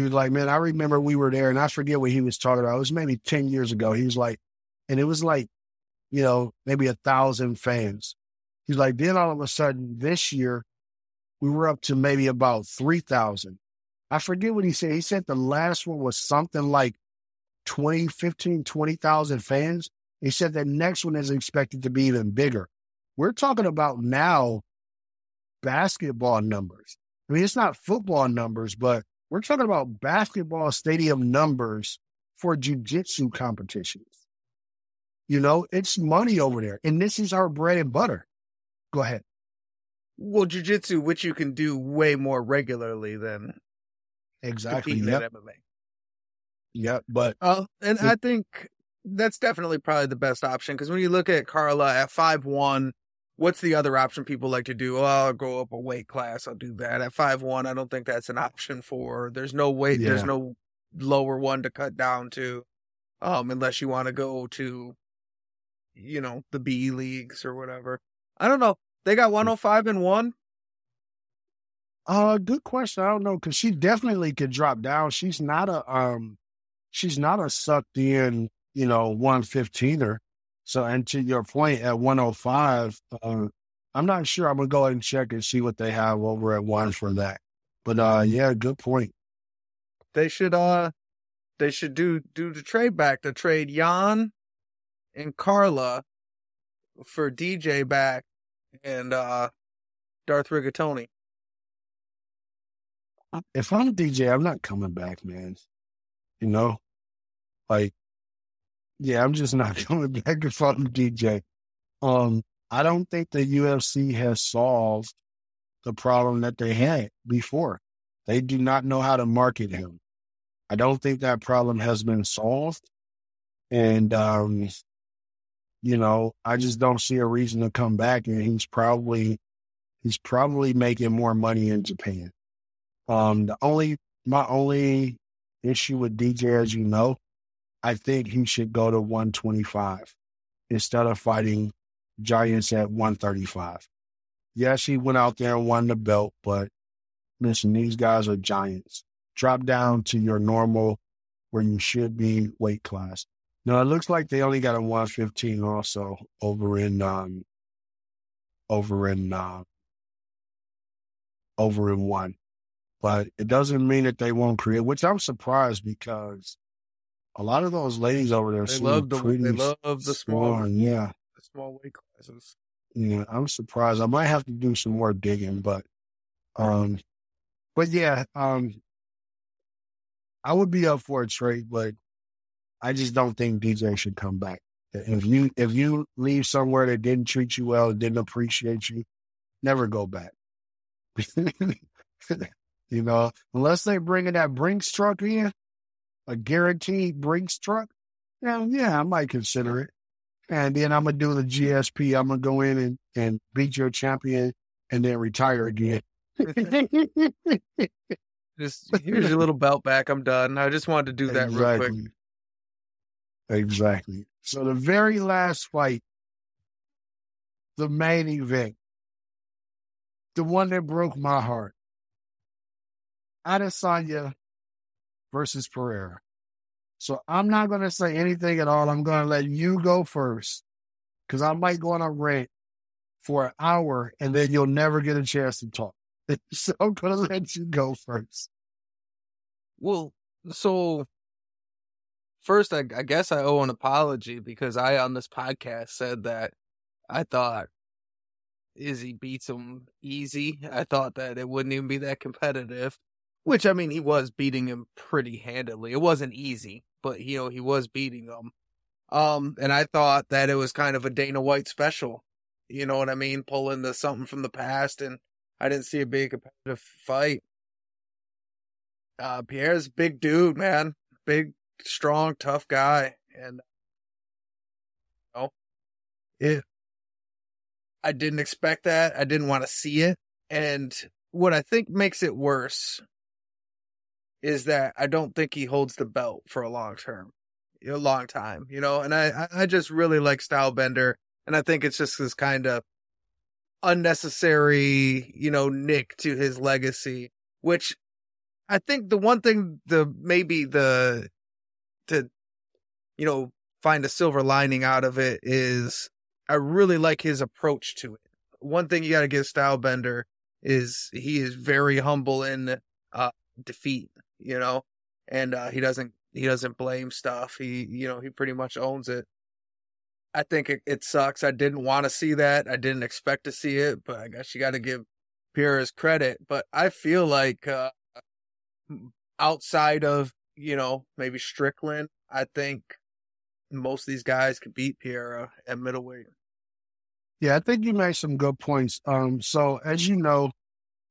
He 0.00 0.04
was 0.04 0.14
like, 0.14 0.32
man, 0.32 0.48
I 0.48 0.56
remember 0.56 0.98
we 0.98 1.14
were 1.14 1.30
there 1.30 1.50
and 1.50 1.58
I 1.58 1.68
forget 1.68 2.00
what 2.00 2.10
he 2.10 2.22
was 2.22 2.38
talking 2.38 2.64
about. 2.64 2.74
It 2.74 2.78
was 2.78 2.90
maybe 2.90 3.18
10 3.18 3.48
years 3.48 3.70
ago. 3.70 3.92
He 3.92 4.06
was 4.06 4.16
like, 4.16 4.40
and 4.88 4.98
it 4.98 5.04
was 5.04 5.22
like, 5.22 5.48
you 6.10 6.22
know, 6.22 6.54
maybe 6.64 6.86
a 6.86 6.94
thousand 6.94 7.56
fans. 7.56 8.16
He's 8.66 8.78
like, 8.78 8.96
then 8.96 9.18
all 9.18 9.30
of 9.30 9.42
a 9.42 9.46
sudden 9.46 9.98
this 9.98 10.32
year, 10.32 10.64
we 11.42 11.50
were 11.50 11.68
up 11.68 11.82
to 11.82 11.94
maybe 11.94 12.28
about 12.28 12.66
3,000. 12.66 13.58
I 14.10 14.20
forget 14.20 14.54
what 14.54 14.64
he 14.64 14.72
said. 14.72 14.92
He 14.92 15.02
said 15.02 15.26
the 15.26 15.34
last 15.34 15.86
one 15.86 15.98
was 15.98 16.16
something 16.16 16.70
like 16.70 16.96
20, 17.66 18.06
15, 18.06 18.64
20,000 18.64 19.38
fans. 19.40 19.90
He 20.22 20.30
said 20.30 20.54
the 20.54 20.64
next 20.64 21.04
one 21.04 21.14
is 21.14 21.28
expected 21.28 21.82
to 21.82 21.90
be 21.90 22.04
even 22.04 22.30
bigger. 22.30 22.70
We're 23.18 23.32
talking 23.32 23.66
about 23.66 24.02
now 24.02 24.62
basketball 25.62 26.40
numbers. 26.40 26.96
I 27.28 27.34
mean, 27.34 27.44
it's 27.44 27.54
not 27.54 27.76
football 27.76 28.28
numbers, 28.30 28.74
but 28.74 29.04
we're 29.30 29.40
talking 29.40 29.64
about 29.64 30.00
basketball 30.00 30.72
stadium 30.72 31.30
numbers 31.30 31.98
for 32.36 32.56
jujitsu 32.56 33.32
competitions. 33.32 34.26
You 35.28 35.40
know, 35.40 35.66
it's 35.72 35.98
money 35.98 36.40
over 36.40 36.60
there. 36.60 36.80
And 36.82 37.00
this 37.00 37.18
is 37.18 37.32
our 37.32 37.48
bread 37.48 37.78
and 37.78 37.92
butter. 37.92 38.26
Go 38.92 39.02
ahead 39.02 39.22
well, 40.20 40.46
jujitsu, 40.46 41.02
which 41.02 41.24
you 41.24 41.34
can 41.34 41.54
do 41.54 41.76
way 41.76 42.14
more 42.14 42.42
regularly 42.42 43.16
than 43.16 43.54
exactly 44.42 44.94
yep. 44.94 45.32
MMA. 45.32 45.54
Yeah, 46.74 47.00
but 47.08 47.36
uh, 47.40 47.64
and 47.80 47.98
it, 47.98 48.04
I 48.04 48.14
think 48.14 48.44
that's 49.04 49.38
definitely 49.38 49.78
probably 49.78 50.06
the 50.06 50.16
best 50.16 50.44
option 50.44 50.76
because 50.76 50.90
when 50.90 51.00
you 51.00 51.08
look 51.08 51.28
at 51.28 51.46
Carla 51.46 51.92
at 51.92 52.10
five 52.10 52.44
one, 52.44 52.92
what's 53.40 53.62
the 53.62 53.74
other 53.74 53.96
option 53.96 54.22
people 54.22 54.50
like 54.50 54.66
to 54.66 54.74
do? 54.74 54.98
Oh, 54.98 55.04
I'll 55.04 55.32
go 55.32 55.60
up 55.60 55.72
a 55.72 55.80
weight 55.80 56.06
class. 56.06 56.46
I'll 56.46 56.54
do 56.54 56.74
that 56.74 57.00
at 57.00 57.14
five 57.14 57.40
one. 57.40 57.64
I 57.64 57.72
don't 57.72 57.90
think 57.90 58.06
that's 58.06 58.28
an 58.28 58.36
option 58.36 58.82
for. 58.82 59.30
There's 59.32 59.54
no 59.54 59.70
weight. 59.70 59.98
Yeah. 59.98 60.10
There's 60.10 60.24
no 60.24 60.54
lower 60.94 61.38
one 61.38 61.62
to 61.62 61.70
cut 61.70 61.96
down 61.96 62.28
to, 62.30 62.64
um, 63.22 63.50
unless 63.50 63.80
you 63.80 63.88
want 63.88 64.06
to 64.06 64.12
go 64.12 64.46
to, 64.48 64.94
you 65.94 66.20
know, 66.20 66.42
the 66.52 66.60
B 66.60 66.90
leagues 66.90 67.44
or 67.46 67.54
whatever. 67.54 67.98
I 68.38 68.46
don't 68.46 68.60
know. 68.60 68.76
They 69.06 69.14
got 69.14 69.32
105 69.32 69.86
and 69.86 70.02
one. 70.02 70.34
Uh, 72.06 72.36
good 72.36 72.62
question. 72.62 73.04
I 73.04 73.08
don't 73.08 73.22
know 73.22 73.36
because 73.36 73.56
she 73.56 73.70
definitely 73.70 74.34
could 74.34 74.50
drop 74.50 74.82
down. 74.82 75.10
She's 75.10 75.40
not 75.40 75.70
a 75.70 75.90
um, 75.90 76.36
she's 76.90 77.18
not 77.18 77.40
a 77.40 77.48
sucked 77.48 77.96
in, 77.96 78.50
you 78.74 78.86
know, 78.86 79.16
115er. 79.16 80.18
So, 80.70 80.84
and 80.84 81.04
to 81.08 81.20
your 81.20 81.42
point, 81.42 81.80
at 81.80 81.98
105, 81.98 83.00
uh, 83.20 83.46
I'm 83.92 84.06
not 84.06 84.28
sure. 84.28 84.48
I'm 84.48 84.56
gonna 84.56 84.68
go 84.68 84.84
ahead 84.84 84.92
and 84.92 85.02
check 85.02 85.32
and 85.32 85.44
see 85.44 85.60
what 85.60 85.76
they 85.78 85.90
have 85.90 86.20
over 86.20 86.54
at 86.54 86.62
one 86.62 86.92
for 86.92 87.12
that. 87.14 87.40
But 87.84 87.98
uh, 87.98 88.22
yeah, 88.24 88.54
good 88.54 88.78
point. 88.78 89.10
They 90.14 90.28
should 90.28 90.54
uh, 90.54 90.92
they 91.58 91.72
should 91.72 91.94
do 91.94 92.20
do 92.36 92.52
the 92.52 92.62
trade 92.62 92.96
back 92.96 93.22
to 93.22 93.32
trade 93.32 93.70
Jan 93.70 94.30
and 95.12 95.36
Carla 95.36 96.04
for 97.04 97.32
DJ 97.32 97.88
back 97.88 98.22
and 98.84 99.12
uh, 99.12 99.50
Darth 100.28 100.50
Rigatoni. 100.50 101.08
If 103.56 103.72
I'm 103.72 103.88
a 103.88 103.92
DJ, 103.92 104.32
I'm 104.32 104.44
not 104.44 104.62
coming 104.62 104.92
back, 104.92 105.24
man. 105.24 105.56
You 106.40 106.46
know, 106.46 106.78
like, 107.68 107.92
yeah, 109.00 109.24
I'm 109.24 109.32
just 109.32 109.54
not 109.54 109.76
coming 109.76 110.12
back 110.12 110.44
if 110.44 110.60
I'm 110.60 110.88
DJ. 110.88 111.40
Um, 112.02 112.42
I 112.70 112.82
don't 112.82 113.08
think 113.10 113.30
the 113.30 113.44
UFC 113.44 114.14
has 114.14 114.42
solved 114.42 115.12
the 115.84 115.92
problem 115.92 116.42
that 116.42 116.58
they 116.58 116.74
had 116.74 117.08
before. 117.26 117.80
They 118.26 118.40
do 118.40 118.58
not 118.58 118.84
know 118.84 119.00
how 119.00 119.16
to 119.16 119.26
market 119.26 119.70
him. 119.70 119.98
I 120.68 120.76
don't 120.76 121.02
think 121.02 121.20
that 121.20 121.40
problem 121.40 121.80
has 121.80 122.04
been 122.04 122.24
solved. 122.24 122.82
And 123.70 124.12
um, 124.14 124.68
you 125.82 125.96
know, 125.96 126.32
I 126.44 126.58
just 126.58 126.78
don't 126.78 127.00
see 127.00 127.16
a 127.16 127.26
reason 127.26 127.62
to 127.62 127.70
come 127.70 127.96
back. 127.96 128.26
And 128.26 128.42
he's 128.42 128.66
probably 128.66 129.38
he's 130.02 130.18
probably 130.18 130.74
making 130.74 131.12
more 131.12 131.34
money 131.34 131.70
in 131.70 131.82
Japan. 131.82 132.30
Um, 133.08 133.46
the 133.46 133.56
only 133.62 133.96
my 134.26 134.46
only 134.46 135.16
issue 135.62 135.96
with 135.96 136.16
DJ, 136.16 136.62
as 136.62 136.74
you 136.74 136.84
know. 136.84 137.16
I 137.82 137.94
think 137.94 138.28
he 138.28 138.44
should 138.44 138.72
go 138.72 138.90
to 138.90 139.00
125 139.00 140.14
instead 140.68 141.06
of 141.06 141.18
fighting 141.18 141.72
Giants 142.20 142.72
at 142.72 142.90
135. 142.90 143.88
Yes, 144.54 144.84
he 144.84 144.96
went 144.96 145.18
out 145.18 145.38
there 145.38 145.56
and 145.56 145.66
won 145.66 145.86
the 145.86 145.96
belt, 145.96 146.34
but 146.42 146.68
listen, 147.40 147.72
these 147.72 147.96
guys 147.96 148.28
are 148.28 148.36
giants. 148.36 149.04
Drop 149.34 149.64
down 149.64 150.02
to 150.04 150.18
your 150.18 150.38
normal, 150.38 150.98
where 151.50 151.62
you 151.62 151.78
should 151.78 152.16
be 152.16 152.50
weight 152.58 152.82
class. 152.82 153.26
Now 153.64 153.80
it 153.80 153.86
looks 153.86 154.10
like 154.10 154.28
they 154.28 154.42
only 154.42 154.60
got 154.60 154.74
a 154.74 154.80
115 154.80 155.62
also 155.62 156.16
over 156.42 156.78
in 156.78 157.00
um 157.00 157.44
over 158.68 159.08
in 159.08 159.32
uh, 159.32 159.64
over 161.58 161.92
in 161.92 162.02
one. 162.02 162.36
But 163.02 163.28
it 163.38 163.48
doesn't 163.48 163.86
mean 163.86 164.04
that 164.04 164.18
they 164.18 164.32
won't 164.32 164.58
create, 164.58 164.80
which 164.80 165.04
I'm 165.04 165.18
surprised 165.18 165.84
because 165.84 166.56
a 167.36 167.42
lot 167.42 167.64
of 167.64 167.72
those 167.72 167.98
ladies 167.98 168.32
over 168.32 168.52
there 168.52 168.66
they 168.66 168.78
love 168.78 169.08
the 169.08 169.16
they 169.22 169.52
love 169.52 170.04
the 170.04 170.14
small 170.14 170.66
yeah 170.68 171.12
the 171.36 171.42
small 171.52 171.78
weight 171.82 171.92
classes. 171.92 172.56
Yeah, 172.94 173.24
I'm 173.30 173.46
surprised. 173.46 174.00
I 174.00 174.06
might 174.06 174.26
have 174.26 174.44
to 174.44 174.50
do 174.50 174.74
some 174.74 174.92
more 174.92 175.12
digging, 175.12 175.60
but 175.60 175.84
um, 176.56 176.98
but 177.76 177.88
yeah, 177.88 178.24
um, 178.34 178.74
I 180.42 180.52
would 180.52 180.70
be 180.70 180.86
up 180.86 181.00
for 181.00 181.22
a 181.22 181.26
trade, 181.26 181.66
but 181.70 181.94
I 182.82 182.92
just 182.92 183.14
don't 183.14 183.36
think 183.36 183.62
DJ 183.62 183.96
should 183.96 184.16
come 184.16 184.38
back. 184.38 184.60
If 184.92 185.24
you 185.24 185.50
if 185.56 185.72
you 185.72 186.06
leave 186.16 186.46
somewhere 186.46 186.86
that 186.86 187.02
didn't 187.02 187.26
treat 187.28 187.56
you 187.56 187.66
well, 187.66 187.92
didn't 187.92 188.18
appreciate 188.18 188.88
you, 188.90 189.04
never 189.62 189.86
go 189.86 190.06
back. 190.06 190.32
you 192.88 193.02
know, 193.02 193.30
unless 193.54 193.84
they 193.84 193.98
bring 193.98 194.26
in 194.26 194.34
that 194.34 194.52
Brinks 194.52 194.90
truck 194.90 195.22
in, 195.22 195.52
a 196.30 196.36
guaranteed 196.36 197.20
Brinks 197.20 197.58
truck, 197.58 197.90
yeah, 198.40 198.64
yeah, 198.68 199.00
I 199.00 199.02
might 199.02 199.28
consider 199.28 199.80
it. 199.80 199.90
And 200.48 200.74
then 200.74 200.92
I'm 200.92 201.04
gonna 201.04 201.16
do 201.16 201.34
the 201.34 201.42
GSP. 201.42 202.18
I'm 202.18 202.28
gonna 202.28 202.40
go 202.40 202.60
in 202.60 202.78
and, 202.78 202.98
and 203.16 203.40
beat 203.52 203.76
your 203.76 203.90
champion 203.90 204.52
and 204.90 205.04
then 205.04 205.18
retire 205.18 205.66
again. 205.66 206.00
just 208.58 208.96
here's 209.04 209.28
your 209.28 209.38
little 209.38 209.54
belt 209.54 209.82
back. 209.82 210.08
I'm 210.08 210.22
done. 210.22 210.56
I 210.56 210.68
just 210.70 210.88
wanted 210.88 211.06
to 211.06 211.12
do 211.12 211.32
that 211.32 211.48
exactly. 211.48 211.90
real 211.90 212.00
quick. 212.00 212.12
Exactly. 213.58 214.26
So 214.42 214.64
the 214.64 214.74
very 214.74 215.18
last 215.20 215.66
fight, 215.66 216.02
the 217.76 217.88
main 217.88 218.28
event, 218.28 218.76
the 220.36 220.44
one 220.44 220.70
that 220.70 220.82
broke 220.82 221.16
my 221.16 221.40
heart, 221.40 221.74
Adesanya 223.46 224.34
versus 225.32 225.68
Pereira. 225.68 226.20
So 226.98 227.20
I'm 227.26 227.48
not 227.48 227.68
going 227.68 227.80
to 227.80 227.90
say 227.90 228.16
anything 228.16 228.60
at 228.60 228.68
all. 228.68 228.88
I'm 228.88 229.02
going 229.02 229.22
to 229.22 229.28
let 229.28 229.46
you 229.46 229.80
go 229.80 230.04
first 230.04 230.62
because 231.26 231.42
I 231.42 231.52
might 231.54 231.80
go 231.80 231.92
on 231.92 232.02
a 232.02 232.10
rant 232.10 232.50
for 233.22 233.46
an 233.46 233.52
hour 233.58 234.12
and 234.20 234.34
then 234.34 234.52
you'll 234.52 234.66
never 234.66 235.00
get 235.00 235.16
a 235.16 235.22
chance 235.22 235.60
to 235.60 235.70
talk. 235.70 235.94
so 236.52 236.74
I'm 236.78 236.94
going 236.94 237.14
to 237.14 237.32
let 237.32 237.54
you 237.56 237.64
go 237.64 237.94
first. 237.94 238.50
Well, 239.78 240.12
so 240.50 241.06
first, 242.42 242.72
I, 242.72 242.84
I 242.94 243.02
guess 243.02 243.32
I 243.32 243.42
owe 243.42 243.62
an 243.62 243.70
apology 243.70 244.38
because 244.38 244.76
I, 244.76 244.98
on 244.98 245.14
this 245.14 245.28
podcast, 245.28 245.90
said 245.90 246.24
that 246.24 246.52
I 247.08 247.24
thought 247.24 247.68
Izzy 248.74 249.12
beats 249.12 249.48
him 249.48 249.86
easy. 250.02 250.60
I 250.70 250.84
thought 250.84 251.14
that 251.16 251.38
it 251.38 251.48
wouldn't 251.48 251.72
even 251.72 251.88
be 251.88 251.98
that 251.98 252.20
competitive. 252.20 252.98
Which 253.44 253.64
I 253.66 253.72
mean, 253.72 253.90
he 253.90 254.00
was 254.00 254.30
beating 254.30 254.66
him 254.66 254.86
pretty 254.96 255.38
handily. 255.38 255.92
It 255.92 256.00
wasn't 256.00 256.34
easy, 256.34 256.84
but 257.02 257.20
you 257.20 257.38
know 257.38 257.48
he 257.48 257.60
was 257.60 257.88
beating 257.88 258.24
him. 258.24 258.52
Um, 259.10 259.56
and 259.60 259.72
I 259.72 259.84
thought 259.84 260.26
that 260.30 260.50
it 260.50 260.54
was 260.54 260.72
kind 260.72 260.94
of 260.94 261.04
a 261.04 261.10
Dana 261.10 261.40
White 261.40 261.68
special. 261.68 262.24
You 262.68 262.86
know 262.86 262.98
what 262.98 263.08
I 263.10 263.14
mean? 263.14 263.42
Pulling 263.42 263.82
the 263.82 263.94
something 263.94 264.26
from 264.26 264.42
the 264.42 264.50
past, 264.50 265.00
and 265.00 265.18
I 265.58 265.68
didn't 265.68 265.86
see 265.86 266.00
a 266.00 266.06
big 266.06 266.30
competitive 266.30 266.80
fight. 267.04 267.42
Uh, 269.18 269.42
Pierre's 269.42 269.88
big 269.88 270.20
dude, 270.20 270.56
man, 270.56 270.94
big, 271.26 271.52
strong, 271.82 272.36
tough 272.38 272.68
guy, 272.68 273.16
and 273.34 273.60
you 275.34 275.50
know. 276.46 276.62
I 278.02 278.12
didn't 278.12 278.38
expect 278.38 278.84
that. 278.84 279.14
I 279.18 279.24
didn't 279.24 279.48
want 279.48 279.62
to 279.62 279.68
see 279.68 280.02
it, 280.02 280.16
and 280.48 280.94
what 281.32 281.52
I 281.52 281.62
think 281.62 281.88
makes 281.88 282.22
it 282.22 282.36
worse 282.36 283.00
is 284.42 284.64
that 284.64 284.94
I 284.96 285.06
don't 285.06 285.34
think 285.34 285.54
he 285.54 285.66
holds 285.66 285.96
the 285.96 286.06
belt 286.06 286.42
for 286.48 286.62
a 286.62 286.70
long 286.70 286.96
term, 286.96 287.32
a 287.86 287.96
long 287.96 288.26
time, 288.26 288.66
you 288.70 288.80
know. 288.80 289.00
And 289.00 289.14
I, 289.14 289.48
I 289.52 289.66
just 289.66 289.90
really 289.90 290.18
like 290.18 290.40
Stylebender, 290.40 291.14
and 291.46 291.56
I 291.56 291.62
think 291.62 291.84
it's 291.84 291.98
just 291.98 292.18
this 292.18 292.34
kind 292.34 292.66
of 292.66 292.82
unnecessary, 293.82 295.32
you 295.34 295.50
know, 295.50 295.68
nick 295.68 296.16
to 296.18 296.36
his 296.36 296.58
legacy. 296.58 297.30
Which 297.60 297.96
I 298.68 298.78
think 298.78 299.10
the 299.10 299.18
one 299.18 299.40
thing, 299.40 299.80
the 299.86 300.12
maybe 300.20 300.64
the 300.64 301.28
to, 302.08 302.30
you 303.18 303.26
know, 303.26 303.50
find 303.82 304.04
a 304.04 304.08
silver 304.08 304.42
lining 304.42 304.84
out 304.84 305.04
of 305.04 305.18
it 305.18 305.40
is 305.42 306.08
I 306.48 306.54
really 306.54 306.98
like 306.98 307.22
his 307.22 307.40
approach 307.40 307.94
to 307.96 308.14
it. 308.14 308.20
One 308.60 308.88
thing 308.88 309.04
you 309.04 309.10
got 309.10 309.20
to 309.20 309.28
give 309.28 309.46
Stylebender 309.46 310.22
is 310.62 311.08
he 311.12 311.38
is 311.38 311.54
very 311.54 311.98
humble 311.98 312.42
in 312.42 312.78
uh, 313.12 313.30
defeat 313.62 314.10
you 314.42 314.58
know, 314.58 314.82
and 315.28 315.54
uh, 315.54 315.70
he 315.70 315.80
doesn't 315.80 316.12
he 316.32 316.44
doesn't 316.44 316.76
blame 316.76 317.10
stuff. 317.10 317.56
He 317.58 317.86
you 317.90 318.08
know 318.08 318.20
he 318.20 318.30
pretty 318.30 318.52
much 318.52 318.76
owns 318.76 319.08
it. 319.08 319.26
I 320.34 320.44
think 320.44 320.70
it, 320.70 320.80
it 320.86 321.02
sucks. 321.02 321.42
I 321.42 321.50
didn't 321.50 321.82
want 321.82 322.04
to 322.04 322.10
see 322.10 322.34
that. 322.34 322.68
I 322.68 322.76
didn't 322.76 323.02
expect 323.02 323.44
to 323.44 323.52
see 323.52 323.78
it, 323.78 324.04
but 324.04 324.20
I 324.20 324.28
guess 324.28 324.54
you 324.54 324.60
got 324.60 324.72
to 324.72 324.78
give 324.78 325.02
Pierre 325.54 325.80
his 325.80 325.90
credit. 325.90 326.38
But 326.48 326.66
I 326.72 326.90
feel 326.90 327.26
like 327.26 327.66
uh, 327.66 327.90
outside 329.38 330.04
of 330.04 330.32
you 330.56 330.76
know 330.76 331.04
maybe 331.18 331.38
Strickland, 331.38 332.08
I 332.30 332.44
think 332.54 332.82
most 333.72 334.06
of 334.08 334.12
these 334.12 334.22
guys 334.22 334.58
could 334.58 334.74
beat 334.74 334.98
Pierre 334.98 335.50
at 335.66 335.78
middleweight. 335.78 336.26
Yeah, 337.40 337.56
I 337.56 337.60
think 337.60 337.84
you 337.84 337.94
made 337.94 338.16
some 338.16 338.36
good 338.36 338.58
points. 338.58 339.00
Um, 339.06 339.40
so 339.40 339.80
as 339.84 340.06
you 340.06 340.16
know, 340.16 340.50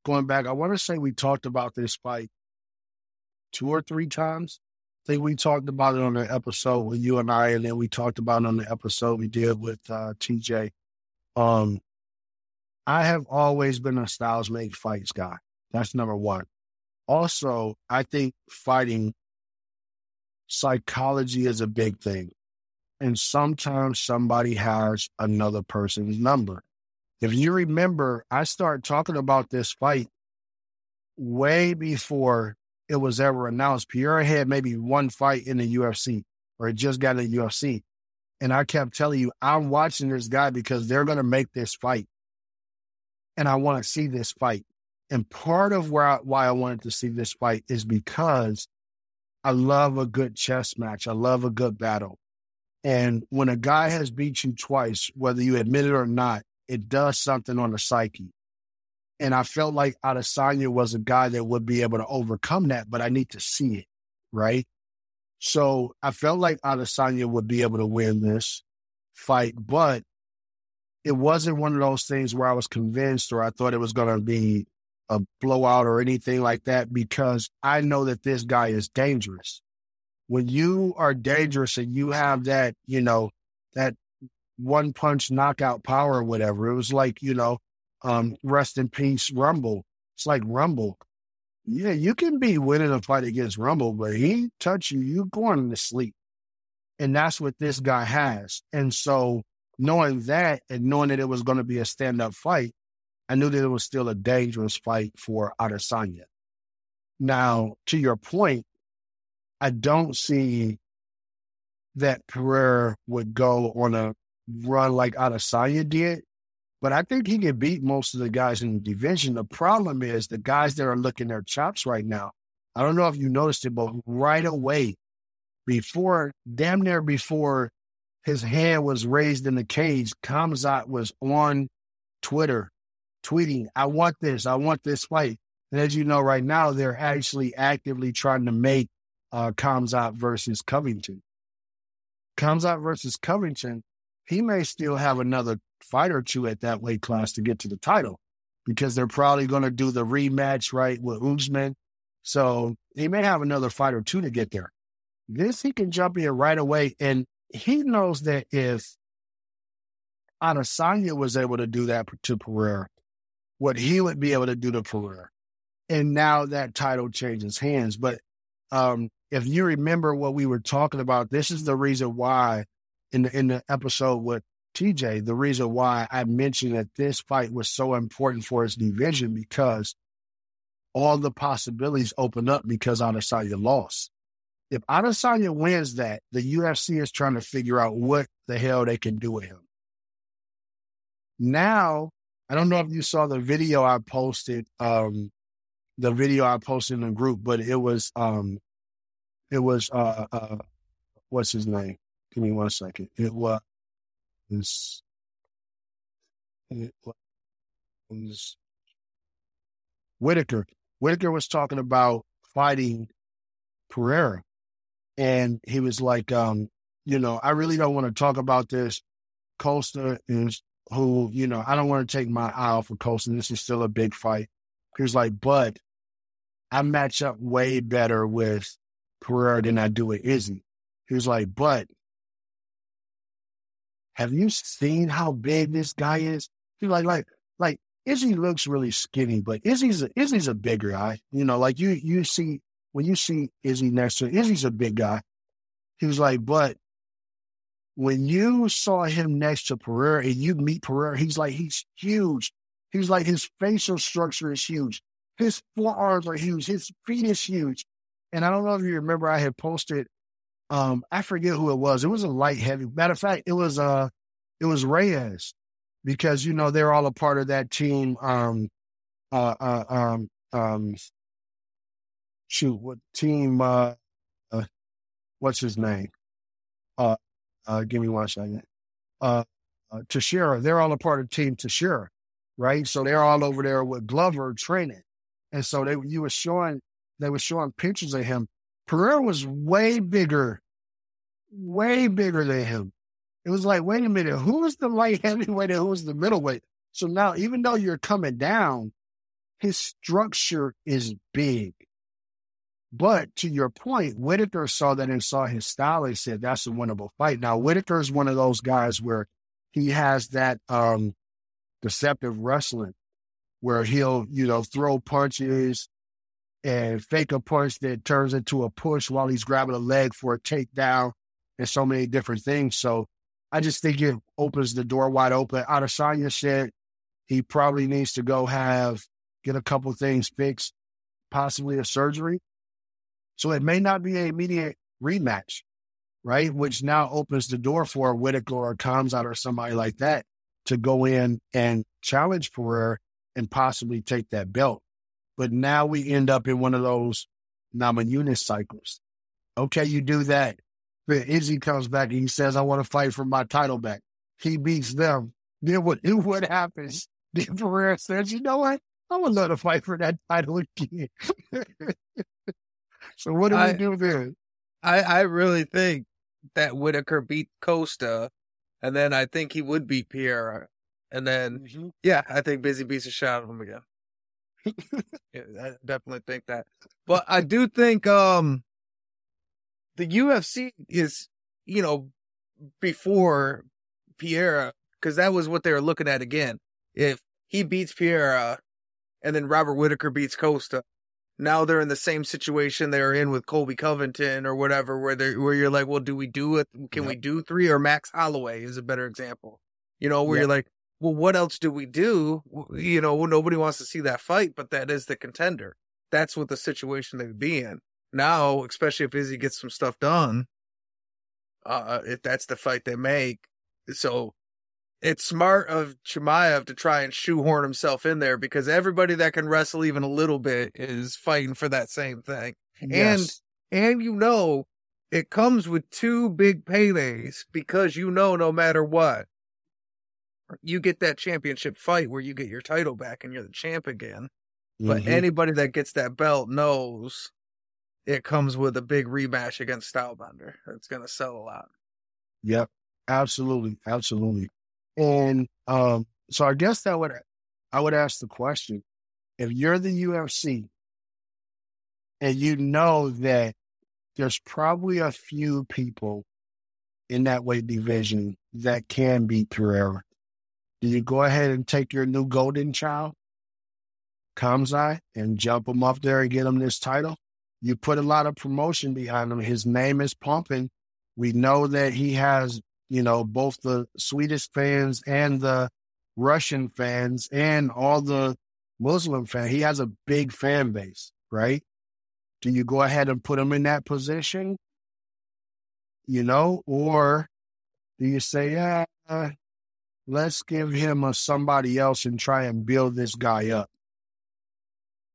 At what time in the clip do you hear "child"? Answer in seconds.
462.73-463.13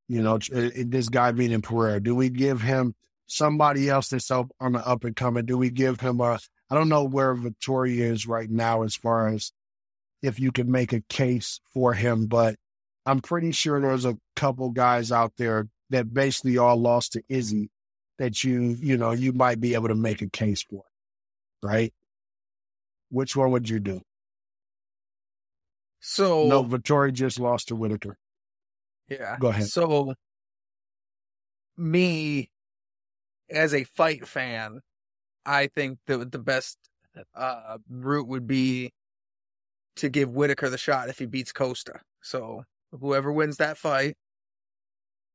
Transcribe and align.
You 0.08 0.22
know, 0.22 0.36
uh, 0.54 0.70
this 0.86 1.08
guy 1.08 1.32
being 1.32 1.52
in 1.52 1.62
Pereira. 1.62 2.00
Do 2.00 2.14
we 2.14 2.28
give 2.28 2.60
him 2.60 2.94
somebody 3.26 3.88
else 3.88 4.08
that's 4.08 4.30
up 4.30 4.50
on 4.60 4.72
the 4.72 4.86
up 4.86 5.04
and 5.04 5.16
coming? 5.16 5.46
Do 5.46 5.58
we 5.58 5.70
give 5.70 6.00
him 6.00 6.20
a 6.20 6.38
I 6.70 6.74
don't 6.74 6.88
know 6.88 7.04
where 7.04 7.34
Vettori 7.34 7.98
is 7.98 8.26
right 8.26 8.50
now 8.50 8.82
as 8.82 8.94
far 8.94 9.28
as 9.28 9.52
if 10.22 10.40
you 10.40 10.52
can 10.52 10.70
make 10.70 10.92
a 10.92 11.02
case 11.02 11.60
for 11.72 11.92
him, 11.92 12.26
but 12.26 12.56
I'm 13.04 13.20
pretty 13.20 13.52
sure 13.52 13.80
there's 13.80 14.06
a 14.06 14.18
couple 14.34 14.70
guys 14.70 15.12
out 15.12 15.32
there 15.36 15.68
that 15.90 16.14
basically 16.14 16.56
all 16.56 16.76
lost 16.76 17.12
to 17.12 17.22
Izzy 17.28 17.70
that 18.18 18.42
you, 18.42 18.76
you 18.80 18.96
know, 18.96 19.10
you 19.10 19.32
might 19.32 19.60
be 19.60 19.74
able 19.74 19.88
to 19.88 19.94
make 19.94 20.22
a 20.22 20.30
case 20.30 20.62
for, 20.62 20.84
right? 21.62 21.92
Which 23.10 23.36
one 23.36 23.50
would 23.50 23.68
you 23.68 23.80
do? 23.80 24.00
So 26.06 26.46
no, 26.46 26.62
Vettori 26.62 27.14
just 27.14 27.40
lost 27.40 27.68
to 27.68 27.76
Whittaker. 27.76 28.18
Yeah. 29.08 29.38
Go 29.40 29.48
ahead. 29.48 29.68
So 29.68 30.12
me 31.78 32.50
as 33.48 33.72
a 33.72 33.84
fight 33.84 34.28
fan, 34.28 34.80
I 35.46 35.68
think 35.68 35.98
that 36.06 36.30
the 36.30 36.38
best 36.38 36.76
uh, 37.34 37.78
route 37.88 38.28
would 38.28 38.46
be 38.46 38.92
to 39.96 40.10
give 40.10 40.28
Whittaker 40.28 40.68
the 40.68 40.76
shot 40.76 41.08
if 41.08 41.18
he 41.18 41.24
beats 41.24 41.52
Costa. 41.52 42.00
So 42.20 42.64
whoever 42.92 43.32
wins 43.32 43.56
that 43.56 43.78
fight. 43.78 44.14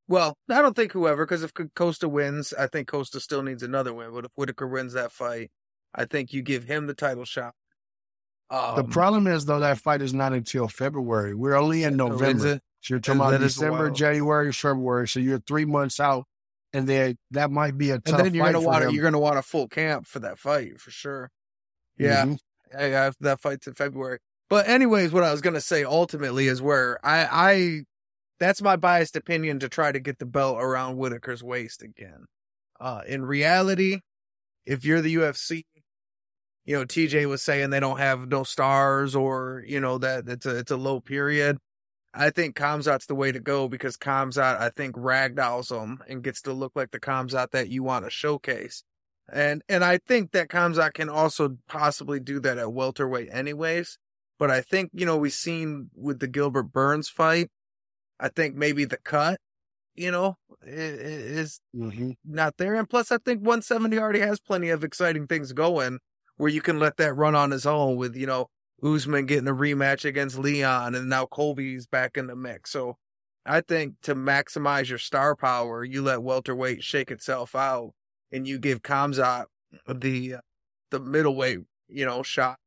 Well, 0.07 0.37
I 0.51 0.61
don't 0.61 0.75
think 0.75 0.91
whoever, 0.91 1.25
because 1.25 1.41
if 1.41 1.51
Costa 1.75 2.07
wins, 2.07 2.53
I 2.53 2.67
think 2.67 2.87
Costa 2.87 3.19
still 3.19 3.41
needs 3.41 3.63
another 3.63 3.93
win. 3.93 4.11
But 4.13 4.25
if 4.25 4.31
Whittaker 4.35 4.67
wins 4.67 4.93
that 4.93 5.11
fight, 5.11 5.49
I 5.95 6.05
think 6.05 6.31
you 6.31 6.43
give 6.43 6.65
him 6.65 6.85
the 6.85 6.93
title 6.93 7.25
shot. 7.25 7.55
Um, 8.51 8.75
the 8.77 8.83
problem 8.83 9.27
is 9.27 9.45
though 9.45 9.59
that 9.59 9.77
fight 9.77 10.01
is 10.01 10.13
not 10.13 10.33
until 10.33 10.67
February. 10.67 11.35
We're 11.35 11.55
only 11.55 11.83
in 11.83 11.97
November. 11.97 12.59
So 12.81 12.93
you're 12.93 12.99
talking 12.99 13.21
about 13.21 13.39
December, 13.39 13.91
January, 13.91 14.51
February. 14.53 15.07
So 15.07 15.19
you're 15.19 15.39
three 15.39 15.65
months 15.65 15.99
out 15.99 16.25
and 16.73 16.87
then 16.87 17.17
that 17.31 17.51
might 17.51 17.77
be 17.77 17.91
a 17.91 17.99
tough. 17.99 18.19
And 18.19 18.25
then 18.25 18.33
you're 18.33 18.45
gonna 18.51 18.65
want 18.65 18.83
him. 18.83 18.91
you're 18.91 19.03
gonna 19.03 19.19
want 19.19 19.37
a 19.37 19.41
full 19.41 19.67
camp 19.67 20.05
for 20.05 20.19
that 20.19 20.37
fight 20.37 20.79
for 20.79 20.91
sure. 20.91 21.31
Yeah, 21.97 22.25
mm-hmm. 22.25 22.35
yeah, 22.71 23.11
that 23.19 23.41
fight's 23.41 23.67
in 23.67 23.73
February. 23.73 24.19
But 24.49 24.67
anyways, 24.67 25.11
what 25.11 25.23
I 25.23 25.31
was 25.31 25.41
gonna 25.41 25.61
say 25.61 25.83
ultimately 25.83 26.47
is 26.47 26.61
where 26.61 26.99
I 27.03 27.27
I 27.31 27.81
that's 28.39 28.61
my 28.61 28.75
biased 28.75 29.15
opinion 29.15 29.59
to 29.59 29.69
try 29.69 29.91
to 29.91 29.99
get 29.99 30.19
the 30.19 30.25
belt 30.25 30.57
around 30.59 30.97
Whittaker's 30.97 31.43
waist 31.43 31.83
again. 31.83 32.25
Uh, 32.79 33.01
in 33.05 33.25
reality, 33.25 33.99
if 34.65 34.85
you're 34.85 35.01
the 35.01 35.15
UFC, 35.15 35.65
you 36.69 36.77
know 36.77 36.85
TJ 36.85 37.27
was 37.27 37.41
saying 37.41 37.71
they 37.71 37.79
don't 37.79 37.97
have 37.97 38.27
no 38.27 38.43
stars 38.43 39.15
or 39.15 39.63
you 39.65 39.79
know 39.79 39.97
that 39.97 40.29
it's 40.29 40.45
a 40.45 40.55
it's 40.55 40.69
a 40.69 40.77
low 40.77 40.99
period. 40.99 41.57
I 42.13 42.29
think 42.29 42.55
Khamzat's 42.55 43.07
the 43.07 43.15
way 43.15 43.31
to 43.31 43.39
go 43.39 43.67
because 43.67 43.97
Khamzat, 43.97 44.59
I 44.59 44.69
think, 44.69 44.95
ragdolls 44.95 45.69
them 45.69 46.03
and 46.07 46.23
gets 46.23 46.43
to 46.43 46.53
look 46.53 46.73
like 46.75 46.91
the 46.91 46.99
Khamzat 46.99 47.49
that 47.51 47.69
you 47.69 47.81
want 47.81 48.05
to 48.05 48.11
showcase. 48.11 48.83
And 49.33 49.63
and 49.67 49.83
I 49.83 49.97
think 49.97 50.31
that 50.33 50.49
Khamzat 50.49 50.93
can 50.93 51.09
also 51.09 51.57
possibly 51.67 52.19
do 52.19 52.39
that 52.41 52.59
at 52.59 52.71
welterweight 52.71 53.29
anyways. 53.31 53.97
But 54.37 54.51
I 54.51 54.61
think, 54.61 54.91
you 54.93 55.07
know, 55.07 55.17
we've 55.17 55.33
seen 55.33 55.89
with 55.95 56.19
the 56.19 56.27
Gilbert 56.27 56.71
Burns 56.71 57.09
fight, 57.09 57.49
I 58.19 58.29
think 58.29 58.55
maybe 58.55 58.85
the 58.85 58.97
cut, 58.97 59.39
you 59.95 60.11
know, 60.11 60.37
is 60.61 61.61
mm-hmm. 61.75 62.11
not 62.23 62.57
there. 62.57 62.75
And 62.75 62.87
plus, 62.87 63.11
I 63.11 63.17
think 63.17 63.39
170 63.39 63.97
already 63.97 64.19
has 64.19 64.39
plenty 64.39 64.69
of 64.69 64.83
exciting 64.83 65.25
things 65.25 65.51
going 65.51 65.97
where 66.39 66.49
you 66.49 66.61
can 66.61 66.79
let 66.79 66.95
that 66.95 67.13
run 67.15 67.35
on 67.35 67.51
his 67.51 67.65
own 67.65 67.97
with, 67.97 68.15
you 68.15 68.25
know, 68.25 68.47
Usman 68.81 69.25
getting 69.25 69.49
a 69.49 69.53
rematch 69.53 70.05
against 70.05 70.39
Leon, 70.39 70.95
and 70.95 71.09
now 71.09 71.25
Colby's 71.25 71.85
back 71.85 72.15
in 72.15 72.27
the 72.27 72.35
mix. 72.35 72.71
So 72.71 72.95
I 73.45 73.59
think 73.59 73.95
to 74.03 74.15
maximize 74.15 74.87
your 74.87 74.99
star 74.99 75.35
power, 75.35 75.83
you 75.83 76.01
let 76.01 76.23
welterweight 76.23 76.81
shake 76.81 77.11
itself 77.11 77.55
out, 77.55 77.91
and 78.31 78.47
you 78.47 78.57
give 78.57 78.81
Khamzat 78.81 79.47
the 79.85 80.37
the 80.91 80.99
middleweight, 81.01 81.59
you 81.89 82.05
know, 82.05 82.23
shot. 82.23 82.57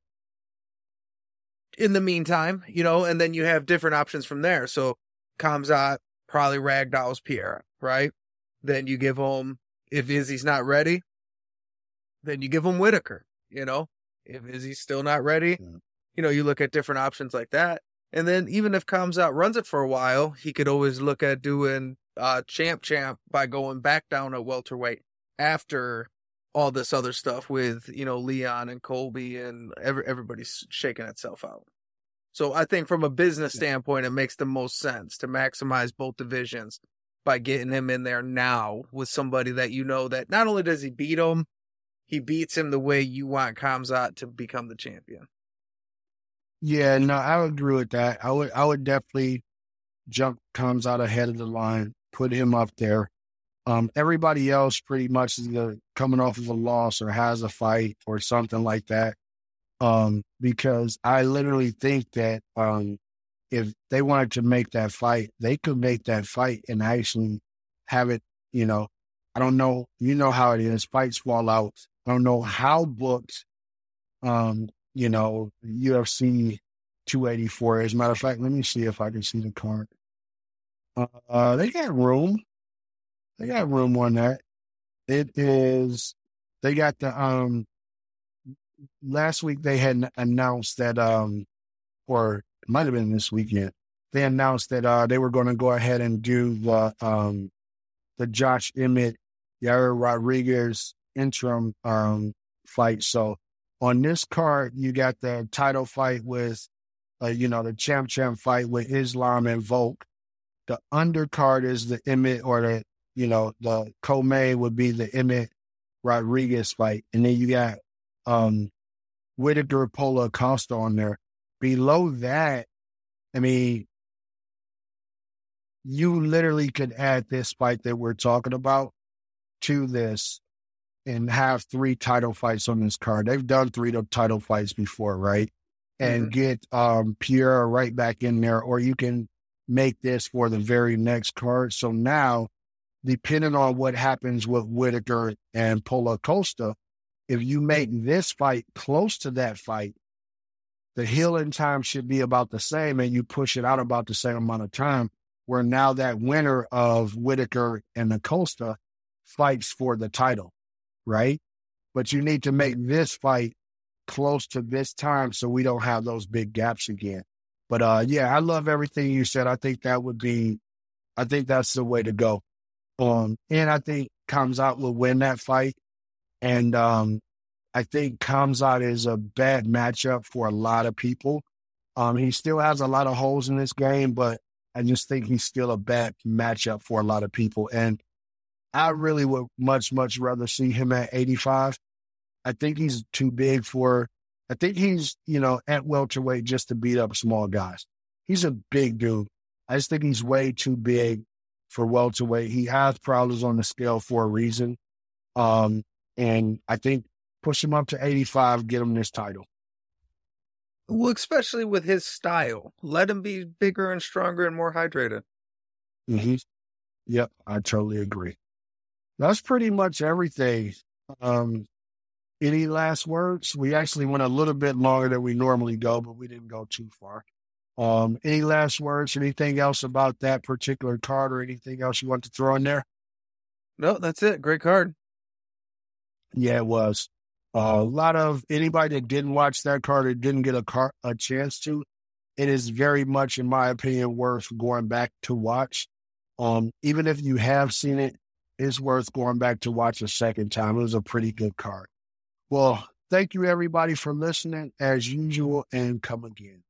In 1.78 1.94
the 1.94 2.00
meantime, 2.02 2.64
you 2.68 2.84
know, 2.84 3.06
and 3.06 3.18
then 3.18 3.32
you 3.32 3.44
have 3.44 3.64
different 3.64 3.94
options 3.94 4.26
from 4.26 4.42
there. 4.42 4.66
So 4.66 4.98
Khamzat 5.38 5.96
probably 6.28 6.58
ragdolls 6.58 7.24
Pierre, 7.24 7.64
right? 7.80 8.10
Then 8.62 8.86
you 8.86 8.98
give 8.98 9.16
him 9.16 9.60
if 9.90 10.10
Izzy's 10.10 10.44
not 10.44 10.66
ready, 10.66 11.00
then 12.22 12.42
you 12.42 12.50
give 12.50 12.66
him 12.66 12.78
Whittaker. 12.78 13.24
You 13.52 13.64
know, 13.64 13.88
if 14.24 14.46
Izzy 14.46 14.74
still 14.74 15.02
not 15.02 15.22
ready, 15.24 15.58
you 16.14 16.22
know, 16.22 16.30
you 16.30 16.44
look 16.44 16.60
at 16.60 16.70
different 16.70 16.98
options 17.00 17.34
like 17.34 17.50
that. 17.50 17.82
And 18.12 18.28
then 18.28 18.46
even 18.48 18.74
if 18.74 18.86
Khamzat 18.86 19.32
runs 19.32 19.56
it 19.56 19.66
for 19.66 19.80
a 19.80 19.88
while, 19.88 20.30
he 20.30 20.52
could 20.52 20.68
always 20.68 21.00
look 21.00 21.22
at 21.22 21.42
doing 21.42 21.96
uh, 22.16 22.42
champ 22.46 22.82
champ 22.82 23.18
by 23.30 23.46
going 23.46 23.80
back 23.80 24.08
down 24.10 24.34
at 24.34 24.44
welterweight 24.44 25.00
after 25.38 26.08
all 26.54 26.70
this 26.70 26.92
other 26.92 27.12
stuff 27.12 27.48
with, 27.48 27.88
you 27.88 28.04
know, 28.04 28.18
Leon 28.18 28.68
and 28.68 28.82
Colby 28.82 29.38
and 29.38 29.72
every, 29.82 30.04
everybody's 30.06 30.66
shaking 30.68 31.06
itself 31.06 31.44
out. 31.44 31.64
So 32.32 32.52
I 32.52 32.64
think 32.64 32.88
from 32.88 33.04
a 33.04 33.10
business 33.10 33.54
standpoint, 33.54 34.06
it 34.06 34.10
makes 34.10 34.36
the 34.36 34.46
most 34.46 34.78
sense 34.78 35.16
to 35.18 35.28
maximize 35.28 35.92
both 35.96 36.16
divisions 36.16 36.80
by 37.24 37.38
getting 37.38 37.70
him 37.70 37.88
in 37.88 38.02
there 38.02 38.22
now 38.22 38.82
with 38.92 39.08
somebody 39.08 39.52
that 39.52 39.70
you 39.70 39.84
know 39.84 40.08
that 40.08 40.28
not 40.28 40.46
only 40.46 40.62
does 40.62 40.82
he 40.82 40.90
beat 40.90 41.18
him, 41.18 41.46
he 42.12 42.20
beats 42.20 42.58
him 42.58 42.70
the 42.70 42.78
way 42.78 43.00
you 43.00 43.26
want 43.26 43.56
Khamzat 43.56 44.16
to 44.16 44.26
become 44.26 44.68
the 44.68 44.76
champion. 44.76 45.26
Yeah, 46.60 46.98
no, 46.98 47.14
I 47.14 47.42
agree 47.42 47.74
with 47.74 47.90
that. 47.90 48.22
I 48.22 48.30
would 48.30 48.52
I 48.52 48.66
would 48.66 48.84
definitely 48.84 49.42
jump 50.10 50.38
Khamzat 50.54 51.02
ahead 51.02 51.30
of 51.30 51.38
the 51.38 51.46
line, 51.46 51.94
put 52.12 52.30
him 52.30 52.54
up 52.54 52.68
there. 52.76 53.08
Um, 53.66 53.90
everybody 53.96 54.50
else 54.50 54.78
pretty 54.78 55.08
much 55.08 55.38
is 55.38 55.48
coming 55.96 56.20
off 56.20 56.36
of 56.36 56.48
a 56.48 56.52
loss 56.52 57.00
or 57.00 57.10
has 57.10 57.42
a 57.42 57.48
fight 57.48 57.96
or 58.06 58.18
something 58.20 58.62
like 58.62 58.86
that. 58.88 59.14
Um, 59.80 60.22
because 60.38 60.98
I 61.02 61.22
literally 61.22 61.70
think 61.70 62.10
that 62.12 62.42
um, 62.56 62.98
if 63.50 63.72
they 63.90 64.02
wanted 64.02 64.32
to 64.32 64.42
make 64.42 64.70
that 64.72 64.92
fight, 64.92 65.30
they 65.40 65.56
could 65.56 65.78
make 65.78 66.04
that 66.04 66.26
fight 66.26 66.62
and 66.68 66.82
actually 66.82 67.40
have 67.86 68.10
it, 68.10 68.20
you 68.52 68.66
know, 68.66 68.88
I 69.34 69.40
don't 69.40 69.56
know, 69.56 69.86
you 69.98 70.14
know 70.14 70.30
how 70.30 70.52
it 70.52 70.60
is. 70.60 70.84
Fights 70.84 71.18
fall 71.18 71.48
out. 71.48 71.72
I 72.06 72.10
don't 72.10 72.22
know 72.24 72.42
how 72.42 72.84
booked, 72.84 73.44
um, 74.22 74.68
you 74.94 75.08
know, 75.08 75.50
UFC 75.64 76.58
284 77.06 77.82
is. 77.82 77.94
Matter 77.94 78.12
of 78.12 78.18
fact, 78.18 78.40
let 78.40 78.52
me 78.52 78.62
see 78.62 78.84
if 78.84 79.00
I 79.00 79.10
can 79.10 79.22
see 79.22 79.40
the 79.40 79.52
card. 79.52 79.88
Uh, 81.28 81.56
they 81.56 81.70
got 81.70 81.94
room. 81.94 82.42
They 83.38 83.46
got 83.46 83.70
room 83.70 83.96
on 83.96 84.14
that. 84.14 84.40
It 85.08 85.36
is, 85.36 86.14
they 86.62 86.74
got 86.74 86.98
the, 86.98 87.20
um, 87.20 87.66
last 89.02 89.42
week 89.42 89.62
they 89.62 89.78
had 89.78 90.10
announced 90.16 90.78
that, 90.78 90.98
um, 90.98 91.46
or 92.06 92.36
it 92.62 92.68
might 92.68 92.84
have 92.84 92.94
been 92.94 93.12
this 93.12 93.32
weekend, 93.32 93.72
they 94.12 94.24
announced 94.24 94.70
that, 94.70 94.84
uh, 94.84 95.06
they 95.06 95.18
were 95.18 95.30
going 95.30 95.46
to 95.46 95.54
go 95.54 95.72
ahead 95.72 96.00
and 96.00 96.22
do 96.22 96.54
the, 96.54 96.94
um, 97.00 97.50
the 98.18 98.26
Josh 98.26 98.72
Emmett, 98.76 99.16
Yair 99.62 99.98
Rodriguez 99.98 100.94
interim, 101.14 101.74
um, 101.84 102.32
fight. 102.66 103.02
So 103.02 103.36
on 103.80 104.02
this 104.02 104.24
card, 104.24 104.72
you 104.76 104.92
got 104.92 105.20
the 105.20 105.48
title 105.50 105.86
fight 105.86 106.24
with, 106.24 106.68
uh, 107.22 107.28
you 107.28 107.48
know, 107.48 107.62
the 107.62 107.72
champ 107.72 108.08
champ 108.08 108.38
fight 108.38 108.68
with 108.68 108.90
Islam 108.90 109.46
and 109.46 109.62
Volk. 109.62 110.04
The 110.68 110.78
undercard 110.92 111.64
is 111.64 111.88
the 111.88 112.00
Emmett 112.06 112.44
or 112.44 112.62
the 112.62 112.84
you 113.14 113.26
know, 113.26 113.52
the 113.60 113.92
co-main 114.02 114.58
would 114.60 114.74
be 114.74 114.90
the 114.90 115.14
Emmett 115.14 115.50
Rodriguez 116.02 116.72
fight. 116.72 117.04
And 117.12 117.24
then 117.24 117.36
you 117.36 117.48
got 117.48 117.78
um 118.26 118.70
Whittaker 119.36 119.88
Paulo 119.88 120.28
Costa 120.28 120.74
on 120.74 120.96
there. 120.96 121.18
Below 121.60 122.10
that, 122.10 122.66
I 123.34 123.40
mean, 123.40 123.86
you 125.84 126.20
literally 126.24 126.70
could 126.70 126.92
add 126.92 127.26
this 127.28 127.52
fight 127.52 127.82
that 127.82 127.96
we're 127.96 128.14
talking 128.14 128.52
about 128.52 128.92
to 129.62 129.86
this 129.86 130.40
and 131.06 131.30
have 131.30 131.64
three 131.64 131.96
title 131.96 132.32
fights 132.32 132.68
on 132.68 132.80
this 132.80 132.96
card. 132.96 133.26
They've 133.26 133.46
done 133.46 133.70
three 133.70 133.92
title 134.10 134.40
fights 134.40 134.72
before, 134.72 135.16
right? 135.16 135.50
And 135.98 136.24
mm-hmm. 136.24 136.30
get 136.30 136.66
um 136.72 137.16
Pierre 137.18 137.68
right 137.68 137.94
back 137.94 138.22
in 138.22 138.40
there, 138.40 138.60
or 138.60 138.78
you 138.78 138.94
can 138.94 139.28
make 139.68 140.00
this 140.00 140.28
for 140.28 140.48
the 140.48 140.58
very 140.58 140.96
next 140.96 141.34
card. 141.34 141.72
So 141.72 141.92
now 141.92 142.48
depending 143.04 143.54
on 143.54 143.76
what 143.76 143.94
happens 143.94 144.46
with 144.46 144.64
Whittaker 144.64 145.34
and 145.54 145.84
Paulo 145.84 146.18
Costa, 146.18 146.74
if 147.28 147.42
you 147.42 147.60
make 147.60 147.88
this 147.90 148.32
fight 148.32 148.66
close 148.74 149.18
to 149.18 149.30
that 149.32 149.58
fight, 149.58 149.94
the 150.94 151.04
healing 151.04 151.50
time 151.50 151.82
should 151.82 152.06
be 152.06 152.20
about 152.20 152.50
the 152.50 152.60
same 152.60 153.00
and 153.00 153.12
you 153.12 153.22
push 153.22 153.56
it 153.56 153.64
out 153.64 153.78
about 153.78 154.06
the 154.06 154.14
same 154.14 154.36
amount 154.36 154.62
of 154.62 154.70
time. 154.70 155.10
Where 155.46 155.62
now 155.62 155.94
that 155.94 156.20
winner 156.20 156.68
of 156.70 157.16
Whittaker 157.16 157.82
and 157.96 158.12
the 158.12 158.20
Costa 158.20 158.76
fights 159.24 159.72
for 159.72 159.96
the 159.96 160.08
title, 160.08 160.52
right? 161.06 161.40
But 161.94 162.12
you 162.12 162.22
need 162.22 162.44
to 162.44 162.52
make 162.52 162.74
this 162.78 163.14
fight 163.14 163.54
close 164.06 164.46
to 164.48 164.62
this 164.62 164.92
time 164.92 165.32
so 165.32 165.48
we 165.48 165.62
don't 165.62 165.82
have 165.82 166.04
those 166.04 166.26
big 166.26 166.52
gaps 166.52 166.88
again. 166.88 167.22
But 167.68 167.82
uh 167.82 168.04
yeah, 168.06 168.34
I 168.34 168.40
love 168.40 168.68
everything 168.68 169.10
you 169.10 169.24
said. 169.24 169.46
I 169.46 169.56
think 169.56 169.82
that 169.82 170.02
would 170.02 170.18
be 170.18 170.58
I 171.16 171.24
think 171.24 171.46
that's 171.46 171.74
the 171.74 171.84
way 171.84 172.02
to 172.02 172.12
go. 172.12 172.42
Um, 172.98 173.36
and 173.50 173.70
I 173.70 173.78
think 173.78 174.08
Khamzat 174.28 174.78
will 174.78 174.94
win 174.94 175.20
that 175.20 175.40
fight. 175.40 175.74
And 176.40 176.74
um, 176.74 177.20
I 177.74 177.82
think 177.84 178.18
Khamzat 178.20 178.82
is 178.82 179.06
a 179.06 179.16
bad 179.16 179.66
matchup 179.66 180.26
for 180.26 180.46
a 180.46 180.52
lot 180.52 180.86
of 180.86 180.96
people. 180.96 181.42
Um, 181.96 182.16
he 182.16 182.30
still 182.30 182.58
has 182.58 182.80
a 182.80 182.86
lot 182.86 183.06
of 183.06 183.16
holes 183.16 183.48
in 183.48 183.56
this 183.56 183.72
game, 183.72 184.12
but 184.12 184.40
I 184.74 184.82
just 184.82 185.08
think 185.08 185.26
he's 185.26 185.44
still 185.44 185.70
a 185.70 185.76
bad 185.76 186.14
matchup 186.26 186.82
for 186.82 187.00
a 187.00 187.04
lot 187.04 187.22
of 187.22 187.32
people. 187.32 187.68
And 187.72 188.00
I 188.74 188.90
really 188.90 189.24
would 189.24 189.46
much, 189.58 189.92
much 189.92 190.18
rather 190.18 190.46
see 190.46 190.70
him 190.70 190.92
at 190.92 191.10
85. 191.12 191.78
I 192.44 192.52
think 192.52 192.78
he's 192.78 193.04
too 193.12 193.30
big 193.30 193.64
for, 193.64 194.08
I 194.50 194.54
think 194.54 194.76
he's, 194.76 195.16
you 195.26 195.40
know, 195.40 195.60
at 195.66 195.84
welterweight 195.84 196.44
just 196.44 196.68
to 196.68 196.74
beat 196.74 196.98
up 196.98 197.14
small 197.14 197.46
guys. 197.46 197.86
He's 198.24 198.44
a 198.44 198.50
big 198.50 198.98
dude. 198.98 199.28
I 199.68 199.76
just 199.76 199.90
think 199.90 200.02
he's 200.02 200.24
way 200.24 200.52
too 200.52 200.76
big 200.76 201.22
for 201.68 201.86
welterweight. 201.86 202.50
He 202.50 202.66
has 202.66 202.98
problems 202.98 203.44
on 203.44 203.56
the 203.56 203.64
scale 203.64 204.00
for 204.00 204.24
a 204.24 204.26
reason. 204.26 204.76
Um, 205.36 205.82
and 206.16 206.60
I 206.68 206.76
think 206.76 207.06
push 207.42 207.62
him 207.62 207.74
up 207.74 207.88
to 207.88 208.04
85, 208.04 208.66
get 208.66 208.82
him 208.82 208.94
this 208.94 209.10
title. 209.10 209.44
Well, 210.88 211.12
especially 211.12 211.64
with 211.64 211.84
his 211.84 212.04
style. 212.04 212.72
Let 212.82 213.08
him 213.08 213.22
be 213.22 213.44
bigger 213.44 213.90
and 213.90 214.02
stronger 214.02 214.46
and 214.46 214.56
more 214.56 214.74
hydrated. 214.74 215.22
Mm-hmm. 216.10 216.36
Yep, 217.06 217.30
I 217.46 217.60
totally 217.60 217.98
agree. 217.98 218.36
That's 219.18 219.40
pretty 219.40 219.70
much 219.70 220.02
everything. 220.02 220.74
Um, 221.20 221.66
any 222.40 222.66
last 222.66 223.06
words? 223.06 223.54
We 223.54 223.74
actually 223.74 224.06
went 224.06 224.22
a 224.22 224.28
little 224.28 224.54
bit 224.54 224.76
longer 224.76 225.08
than 225.08 225.22
we 225.22 225.34
normally 225.34 225.76
go, 225.76 226.00
but 226.00 226.16
we 226.16 226.26
didn't 226.26 226.48
go 226.48 226.66
too 226.68 226.88
far. 226.98 227.24
Um, 227.78 228.18
any 228.24 228.42
last 228.42 228.80
words? 228.80 229.16
Anything 229.16 229.58
else 229.58 229.82
about 229.82 230.18
that 230.20 230.42
particular 230.42 230.98
card, 230.98 231.32
or 231.32 231.40
anything 231.40 231.82
else 231.82 232.02
you 232.02 232.08
want 232.08 232.24
to 232.24 232.30
throw 232.30 232.56
in 232.56 232.64
there? 232.64 232.84
No, 233.78 233.98
that's 233.98 234.22
it. 234.22 234.42
Great 234.42 234.60
card. 234.60 234.94
Yeah, 236.34 236.56
it 236.56 236.66
was. 236.66 237.08
Uh, 237.54 237.76
a 237.78 237.84
lot 237.84 238.16
of 238.16 238.44
anybody 238.50 238.94
that 238.94 239.08
didn't 239.08 239.34
watch 239.34 239.62
that 239.62 239.82
card 239.82 240.06
or 240.06 240.14
didn't 240.14 240.42
get 240.42 240.54
a 240.54 240.62
car 240.62 240.92
a 241.04 241.14
chance 241.14 241.60
to, 241.60 241.84
it 242.36 242.48
is 242.48 242.70
very 242.70 243.04
much, 243.04 243.38
in 243.38 243.46
my 243.46 243.68
opinion, 243.68 244.16
worth 244.16 244.48
going 244.56 244.88
back 244.88 245.12
to 245.22 245.34
watch. 245.34 245.86
Um, 246.38 246.70
even 246.82 247.06
if 247.06 247.22
you 247.22 247.36
have 247.36 247.74
seen 247.74 247.98
it, 247.98 248.16
it's 248.58 248.80
worth 248.80 249.12
going 249.12 249.38
back 249.38 249.60
to 249.60 249.70
watch 249.70 250.02
a 250.02 250.08
second 250.08 250.52
time. 250.52 250.78
It 250.78 250.82
was 250.82 250.94
a 250.94 251.02
pretty 251.02 251.32
good 251.32 251.56
card. 251.56 251.86
Well, 252.50 252.86
thank 253.10 253.34
you 253.34 253.44
everybody 253.44 253.94
for 253.94 254.12
listening 254.12 254.72
as 254.80 255.10
usual, 255.10 255.66
and 255.72 256.02
come 256.02 256.24
again. 256.24 256.62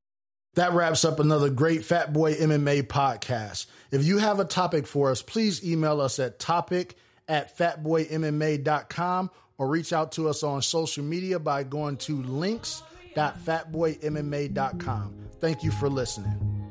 That 0.54 0.72
wraps 0.72 1.04
up 1.04 1.18
another 1.18 1.48
great 1.48 1.84
Fat 1.84 2.12
Boy 2.12 2.34
MMA 2.34 2.82
podcast. 2.82 3.66
If 3.90 4.04
you 4.04 4.18
have 4.18 4.38
a 4.38 4.44
topic 4.44 4.86
for 4.86 5.10
us, 5.10 5.22
please 5.22 5.66
email 5.66 6.00
us 6.00 6.18
at 6.18 6.38
topic 6.38 6.94
at 7.26 7.56
fatboymma.com 7.56 9.30
or 9.56 9.68
reach 9.68 9.94
out 9.94 10.12
to 10.12 10.28
us 10.28 10.42
on 10.42 10.60
social 10.60 11.04
media 11.04 11.38
by 11.38 11.62
going 11.62 11.96
to 11.98 12.22
links.fatboymma.com. 12.22 15.14
Thank 15.40 15.62
you 15.62 15.70
for 15.70 15.88
listening. 15.88 16.62